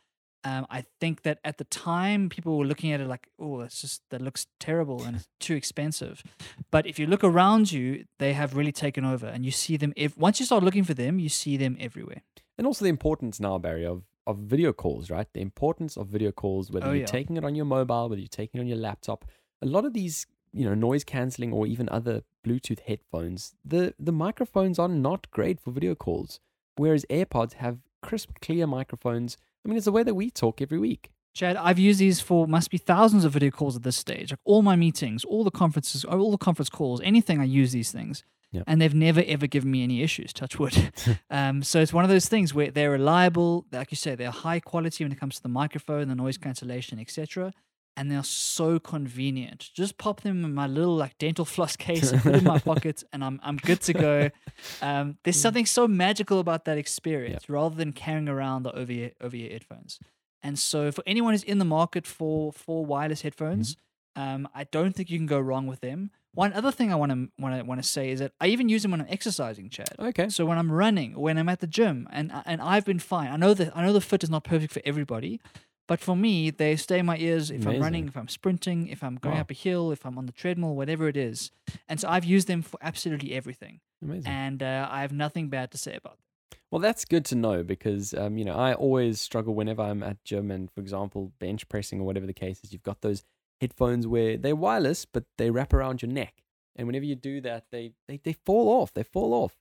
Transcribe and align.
um, 0.44 0.66
I 0.70 0.84
think 1.00 1.22
that 1.22 1.38
at 1.44 1.58
the 1.58 1.64
time 1.64 2.28
people 2.28 2.58
were 2.58 2.64
looking 2.64 2.92
at 2.92 3.00
it 3.00 3.06
like, 3.06 3.28
oh, 3.38 3.60
it's 3.60 3.80
just 3.80 4.02
that 4.10 4.20
looks 4.20 4.46
terrible 4.58 5.04
and 5.04 5.16
it's 5.16 5.28
too 5.38 5.54
expensive. 5.54 6.22
But 6.70 6.86
if 6.86 6.98
you 6.98 7.06
look 7.06 7.22
around 7.22 7.70
you, 7.70 8.04
they 8.18 8.32
have 8.32 8.56
really 8.56 8.72
taken 8.72 9.04
over, 9.04 9.26
and 9.26 9.44
you 9.44 9.50
see 9.50 9.76
them. 9.76 9.92
If 9.96 10.16
once 10.18 10.40
you 10.40 10.46
start 10.46 10.64
looking 10.64 10.84
for 10.84 10.94
them, 10.94 11.18
you 11.18 11.28
see 11.28 11.56
them 11.56 11.76
everywhere. 11.78 12.22
And 12.58 12.66
also 12.66 12.84
the 12.84 12.88
importance 12.90 13.40
now, 13.40 13.58
Barry, 13.58 13.86
of, 13.86 14.02
of 14.26 14.38
video 14.38 14.72
calls, 14.72 15.10
right? 15.10 15.26
The 15.32 15.40
importance 15.40 15.96
of 15.96 16.08
video 16.08 16.32
calls, 16.32 16.70
whether 16.70 16.86
Oh, 16.86 16.90
you're 16.90 17.00
yeah. 17.00 17.06
taking 17.06 17.36
it 17.36 17.44
on 17.44 17.54
your 17.54 17.64
mobile, 17.64 18.08
whether 18.08 18.20
you're 18.20 18.28
taking 18.28 18.58
it 18.58 18.62
on 18.62 18.68
your 18.68 18.78
laptop. 18.78 19.24
A 19.62 19.66
lot 19.66 19.84
of 19.84 19.92
these, 19.94 20.26
you 20.52 20.64
know, 20.64 20.74
noise 20.74 21.04
cancelling 21.04 21.52
or 21.52 21.66
even 21.66 21.88
other 21.88 22.22
Bluetooth 22.44 22.80
headphones, 22.80 23.54
the, 23.64 23.94
the 23.98 24.12
microphones 24.12 24.78
are 24.78 24.88
not 24.88 25.30
great 25.30 25.60
for 25.60 25.70
video 25.70 25.94
calls. 25.94 26.40
Whereas 26.76 27.06
AirPods 27.08 27.54
have 27.54 27.78
crisp, 28.02 28.30
clear 28.40 28.66
microphones. 28.66 29.36
I 29.64 29.68
mean, 29.68 29.76
it's 29.76 29.84
the 29.84 29.92
way 29.92 30.02
that 30.02 30.14
we 30.14 30.30
talk 30.30 30.60
every 30.60 30.78
week. 30.78 31.10
Chad, 31.34 31.56
I've 31.56 31.78
used 31.78 31.98
these 31.98 32.20
for 32.20 32.46
must 32.46 32.70
be 32.70 32.76
thousands 32.76 33.24
of 33.24 33.32
video 33.32 33.50
calls 33.50 33.74
at 33.76 33.82
this 33.82 33.96
stage. 33.96 34.30
Like 34.30 34.40
all 34.44 34.62
my 34.62 34.76
meetings, 34.76 35.24
all 35.24 35.44
the 35.44 35.50
conferences, 35.50 36.04
all 36.04 36.30
the 36.30 36.36
conference 36.36 36.68
calls, 36.68 37.00
anything 37.02 37.40
I 37.40 37.44
use 37.44 37.72
these 37.72 37.90
things. 37.90 38.24
Yep. 38.50 38.64
And 38.66 38.82
they've 38.82 38.94
never 38.94 39.22
ever 39.26 39.46
given 39.46 39.70
me 39.70 39.82
any 39.82 40.02
issues, 40.02 40.32
touch 40.34 40.58
wood. 40.58 40.92
um, 41.30 41.62
so 41.62 41.80
it's 41.80 41.92
one 41.92 42.04
of 42.04 42.10
those 42.10 42.28
things 42.28 42.52
where 42.52 42.70
they're 42.70 42.90
reliable, 42.90 43.64
like 43.72 43.90
you 43.90 43.96
say, 43.96 44.14
they're 44.14 44.30
high 44.30 44.60
quality 44.60 45.04
when 45.04 45.12
it 45.12 45.18
comes 45.18 45.36
to 45.36 45.42
the 45.42 45.48
microphone, 45.48 46.08
the 46.08 46.14
noise 46.14 46.36
cancellation, 46.36 46.98
etc. 46.98 47.52
And 47.96 48.10
they're 48.10 48.22
so 48.22 48.78
convenient. 48.78 49.70
Just 49.74 49.98
pop 49.98 50.22
them 50.22 50.44
in 50.44 50.54
my 50.54 50.66
little 50.66 50.96
like 50.96 51.18
dental 51.18 51.44
floss 51.44 51.76
case 51.88 52.10
and 52.10 52.22
put 52.26 52.36
in 52.36 52.44
my 52.44 52.58
pocket, 52.58 53.04
and 53.12 53.22
I'm 53.22 53.40
I'm 53.42 53.56
good 53.56 53.80
to 53.82 53.92
go. 53.92 54.30
Um, 54.80 55.18
there's 55.24 55.40
something 55.40 55.66
so 55.66 55.88
magical 55.88 56.38
about 56.38 56.64
that 56.66 56.78
experience, 56.78 57.48
rather 57.48 57.74
than 57.74 57.92
carrying 57.92 58.28
around 58.28 58.62
the 58.62 58.72
over 58.76 58.92
ear 58.92 59.12
over 59.20 59.34
ear 59.34 59.50
headphones. 59.50 59.98
And 60.42 60.58
so, 60.58 60.90
for 60.92 61.02
anyone 61.06 61.34
who's 61.34 61.42
in 61.42 61.58
the 61.58 61.64
market 61.64 62.06
for 62.06 62.52
for 62.52 62.84
wireless 62.84 63.22
headphones, 63.22 63.76
um, 64.16 64.48
I 64.54 64.64
don't 64.64 64.94
think 64.94 65.10
you 65.10 65.18
can 65.18 65.26
go 65.26 65.40
wrong 65.40 65.66
with 65.66 65.80
them. 65.80 66.10
One 66.34 66.52
other 66.54 66.72
thing 66.72 66.92
I 66.92 66.96
want 66.96 67.12
to 67.12 67.28
want 67.38 67.58
to 67.58 67.62
want 67.64 67.82
to 67.82 67.88
say 67.88 68.10
is 68.10 68.20
that 68.20 68.32
I 68.40 68.48
even 68.48 68.68
use 68.68 68.82
them 68.82 68.90
when 68.92 69.02
I'm 69.02 69.06
exercising, 69.10 69.68
Chad. 69.68 69.94
Okay. 69.98 70.28
So 70.28 70.46
when 70.46 70.58
I'm 70.58 70.72
running, 70.72 71.18
when 71.18 71.38
I'm 71.38 71.48
at 71.48 71.60
the 71.60 71.66
gym, 71.66 72.08
and 72.10 72.32
and 72.46 72.60
I've 72.60 72.84
been 72.84 72.98
fine. 72.98 73.28
I 73.28 73.36
know 73.36 73.54
that 73.54 73.76
I 73.76 73.84
know 73.84 73.92
the 73.92 74.00
fit 74.00 74.22
is 74.24 74.30
not 74.30 74.44
perfect 74.44 74.72
for 74.72 74.82
everybody, 74.84 75.40
but 75.86 76.00
for 76.00 76.16
me, 76.16 76.50
they 76.50 76.76
stay 76.76 76.98
in 77.00 77.06
my 77.06 77.16
ears 77.18 77.50
if 77.50 77.66
I'm 77.66 77.78
running, 77.80 78.06
if 78.08 78.16
I'm 78.16 78.28
sprinting, 78.28 78.86
if 78.88 79.02
I'm 79.02 79.16
going 79.16 79.34
Wow. 79.36 79.40
up 79.42 79.50
a 79.50 79.54
hill, 79.54 79.90
if 79.92 80.06
I'm 80.06 80.16
on 80.18 80.26
the 80.26 80.32
treadmill, 80.32 80.74
whatever 80.74 81.08
it 81.08 81.16
is. 81.16 81.50
And 81.88 82.00
so 82.00 82.08
I've 82.08 82.24
used 82.24 82.48
them 82.48 82.62
for 82.62 82.78
absolutely 82.80 83.34
everything, 83.34 83.80
Amazing. 84.02 84.32
and 84.32 84.62
uh, 84.62 84.88
I 84.90 85.00
have 85.02 85.12
nothing 85.12 85.48
bad 85.48 85.70
to 85.72 85.78
say 85.78 85.94
about 85.94 86.18
them. 86.18 86.58
Well, 86.70 86.80
that's 86.80 87.04
good 87.04 87.24
to 87.26 87.34
know 87.34 87.62
because 87.62 88.14
um, 88.14 88.38
you 88.38 88.44
know 88.44 88.54
I 88.54 88.72
always 88.74 89.20
struggle 89.20 89.54
whenever 89.54 89.82
I'm 89.82 90.02
at 90.02 90.24
gym 90.24 90.50
and, 90.50 90.70
for 90.70 90.80
example, 90.80 91.32
bench 91.38 91.68
pressing 91.68 92.00
or 92.00 92.04
whatever 92.04 92.26
the 92.26 92.32
case 92.32 92.60
is. 92.64 92.72
You've 92.72 92.82
got 92.82 93.02
those 93.02 93.24
headphones 93.60 94.06
where 94.06 94.36
they're 94.38 94.56
wireless, 94.56 95.04
but 95.04 95.24
they 95.36 95.50
wrap 95.50 95.72
around 95.74 96.00
your 96.02 96.10
neck, 96.10 96.42
and 96.74 96.86
whenever 96.86 97.04
you 97.04 97.14
do 97.14 97.40
that, 97.42 97.66
they 97.70 97.92
they, 98.08 98.18
they 98.22 98.32
fall 98.32 98.68
off. 98.80 98.94
They 98.94 99.02
fall 99.02 99.34
off. 99.34 99.58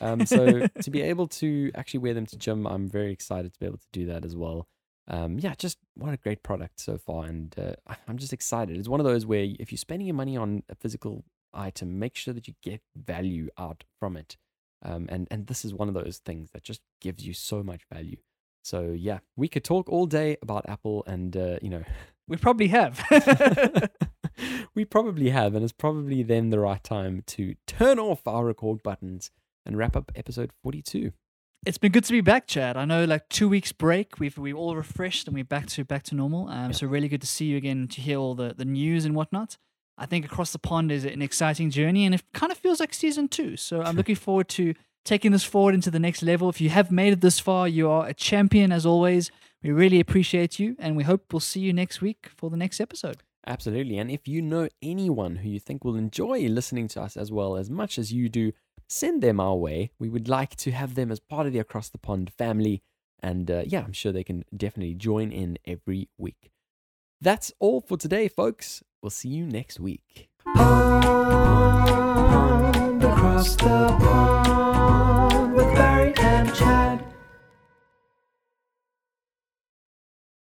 Um, 0.00 0.24
so 0.24 0.62
to 0.82 0.90
be 0.90 1.02
able 1.02 1.26
to 1.28 1.70
actually 1.74 1.98
wear 2.00 2.14
them 2.14 2.26
to 2.26 2.36
gym, 2.36 2.66
I'm 2.66 2.88
very 2.88 3.12
excited 3.12 3.52
to 3.54 3.58
be 3.58 3.66
able 3.66 3.78
to 3.78 3.88
do 3.92 4.06
that 4.06 4.24
as 4.24 4.36
well. 4.36 4.68
Um, 5.08 5.38
yeah, 5.38 5.54
just 5.56 5.78
what 5.94 6.14
a 6.14 6.16
great 6.16 6.42
product 6.42 6.80
so 6.80 6.96
far, 6.96 7.24
and 7.24 7.54
uh, 7.58 7.94
I'm 8.08 8.18
just 8.18 8.32
excited. 8.32 8.76
It's 8.76 8.88
one 8.88 9.00
of 9.00 9.06
those 9.06 9.26
where 9.26 9.46
if 9.58 9.72
you're 9.72 9.78
spending 9.78 10.06
your 10.06 10.14
money 10.14 10.36
on 10.36 10.62
a 10.68 10.74
physical 10.74 11.24
item, 11.52 11.98
make 11.98 12.16
sure 12.16 12.32
that 12.34 12.46
you 12.46 12.54
get 12.62 12.80
value 12.96 13.48
out 13.58 13.84
from 13.98 14.16
it. 14.16 14.36
Um, 14.84 15.06
and 15.08 15.28
and 15.30 15.46
this 15.46 15.64
is 15.64 15.74
one 15.74 15.88
of 15.88 15.94
those 15.94 16.20
things 16.24 16.50
that 16.52 16.62
just 16.62 16.80
gives 17.00 17.26
you 17.26 17.34
so 17.34 17.62
much 17.62 17.82
value. 17.92 18.18
So 18.64 18.94
yeah, 18.96 19.18
we 19.36 19.48
could 19.48 19.64
talk 19.64 19.88
all 19.88 20.06
day 20.06 20.36
about 20.40 20.68
Apple, 20.68 21.02
and 21.06 21.36
uh, 21.36 21.58
you 21.60 21.68
know, 21.68 21.82
We 22.28 22.36
probably 22.36 22.68
have. 22.68 23.02
we 24.74 24.84
probably 24.84 25.30
have, 25.30 25.54
and 25.54 25.64
it's 25.64 25.72
probably 25.72 26.22
then 26.22 26.50
the 26.50 26.60
right 26.60 26.82
time 26.82 27.22
to 27.26 27.56
turn 27.66 27.98
off 27.98 28.26
our 28.26 28.44
record 28.44 28.82
buttons 28.82 29.30
and 29.66 29.76
wrap 29.76 29.96
up 29.96 30.12
episode 30.14 30.52
forty-two. 30.62 31.12
It's 31.64 31.78
been 31.78 31.92
good 31.92 32.04
to 32.04 32.12
be 32.12 32.20
back, 32.20 32.48
Chad. 32.48 32.76
I 32.76 32.84
know, 32.84 33.04
like 33.04 33.28
two 33.28 33.48
weeks 33.48 33.70
break, 33.70 34.18
we've 34.18 34.36
we 34.36 34.52
all 34.52 34.74
refreshed 34.74 35.28
and 35.28 35.34
we're 35.34 35.44
back 35.44 35.66
to 35.68 35.84
back 35.84 36.02
to 36.04 36.14
normal. 36.16 36.48
Um, 36.48 36.66
Yeah. 36.66 36.72
so 36.72 36.86
really 36.88 37.06
good 37.08 37.20
to 37.20 37.26
see 37.26 37.44
you 37.46 37.56
again 37.56 37.86
to 37.88 38.00
hear 38.00 38.18
all 38.18 38.34
the 38.34 38.52
the 38.56 38.64
news 38.64 39.04
and 39.04 39.14
whatnot. 39.14 39.56
I 39.96 40.06
think 40.06 40.24
across 40.24 40.50
the 40.50 40.58
pond 40.58 40.90
is 40.90 41.04
an 41.04 41.22
exciting 41.22 41.70
journey, 41.70 42.04
and 42.04 42.14
it 42.16 42.22
kind 42.34 42.50
of 42.50 42.58
feels 42.58 42.80
like 42.80 42.92
season 42.92 43.28
two. 43.28 43.56
So 43.56 43.80
I'm 43.82 43.94
looking 43.94 44.16
forward 44.16 44.48
to 44.50 44.74
taking 45.04 45.30
this 45.30 45.44
forward 45.44 45.74
into 45.74 45.90
the 45.90 46.00
next 46.00 46.22
level. 46.22 46.48
If 46.48 46.60
you 46.60 46.70
have 46.70 46.90
made 46.90 47.12
it 47.12 47.20
this 47.20 47.38
far, 47.38 47.68
you 47.68 47.88
are 47.88 48.08
a 48.08 48.14
champion 48.14 48.72
as 48.72 48.84
always. 48.84 49.30
We 49.62 49.70
really 49.70 50.00
appreciate 50.00 50.58
you, 50.58 50.74
and 50.80 50.96
we 50.96 51.04
hope 51.04 51.32
we'll 51.32 51.38
see 51.40 51.60
you 51.60 51.72
next 51.72 52.00
week 52.00 52.28
for 52.36 52.50
the 52.50 52.56
next 52.56 52.80
episode. 52.80 53.18
Absolutely. 53.46 53.98
And 53.98 54.10
if 54.10 54.26
you 54.26 54.42
know 54.42 54.68
anyone 54.82 55.36
who 55.36 55.48
you 55.48 55.60
think 55.60 55.84
will 55.84 55.96
enjoy 55.96 56.40
listening 56.48 56.88
to 56.88 57.02
us 57.02 57.16
as 57.16 57.30
well 57.30 57.56
as 57.56 57.70
much 57.70 57.98
as 57.98 58.12
you 58.12 58.28
do, 58.28 58.52
send 58.92 59.22
them 59.22 59.40
our 59.40 59.56
way. 59.56 59.90
We 59.98 60.08
would 60.08 60.28
like 60.28 60.54
to 60.56 60.70
have 60.70 60.94
them 60.94 61.10
as 61.10 61.18
part 61.18 61.46
of 61.46 61.52
the 61.52 61.58
Across 61.58 61.88
the 61.90 61.98
Pond 61.98 62.30
family. 62.32 62.82
And 63.20 63.50
uh, 63.50 63.62
yeah, 63.66 63.82
I'm 63.84 63.92
sure 63.92 64.12
they 64.12 64.24
can 64.24 64.44
definitely 64.56 64.94
join 64.94 65.32
in 65.32 65.58
every 65.64 66.08
week. 66.18 66.50
That's 67.20 67.52
all 67.58 67.80
for 67.80 67.96
today, 67.96 68.28
folks. 68.28 68.82
We'll 69.00 69.10
see 69.10 69.30
you 69.30 69.46
next 69.46 69.80
week. 69.80 70.28
Pond 70.54 71.04
across 73.02 73.56
the 73.56 73.96
pond 73.98 75.54
with 75.54 75.74
Barry 75.74 76.12
and 76.18 76.54
Chad. 76.54 76.91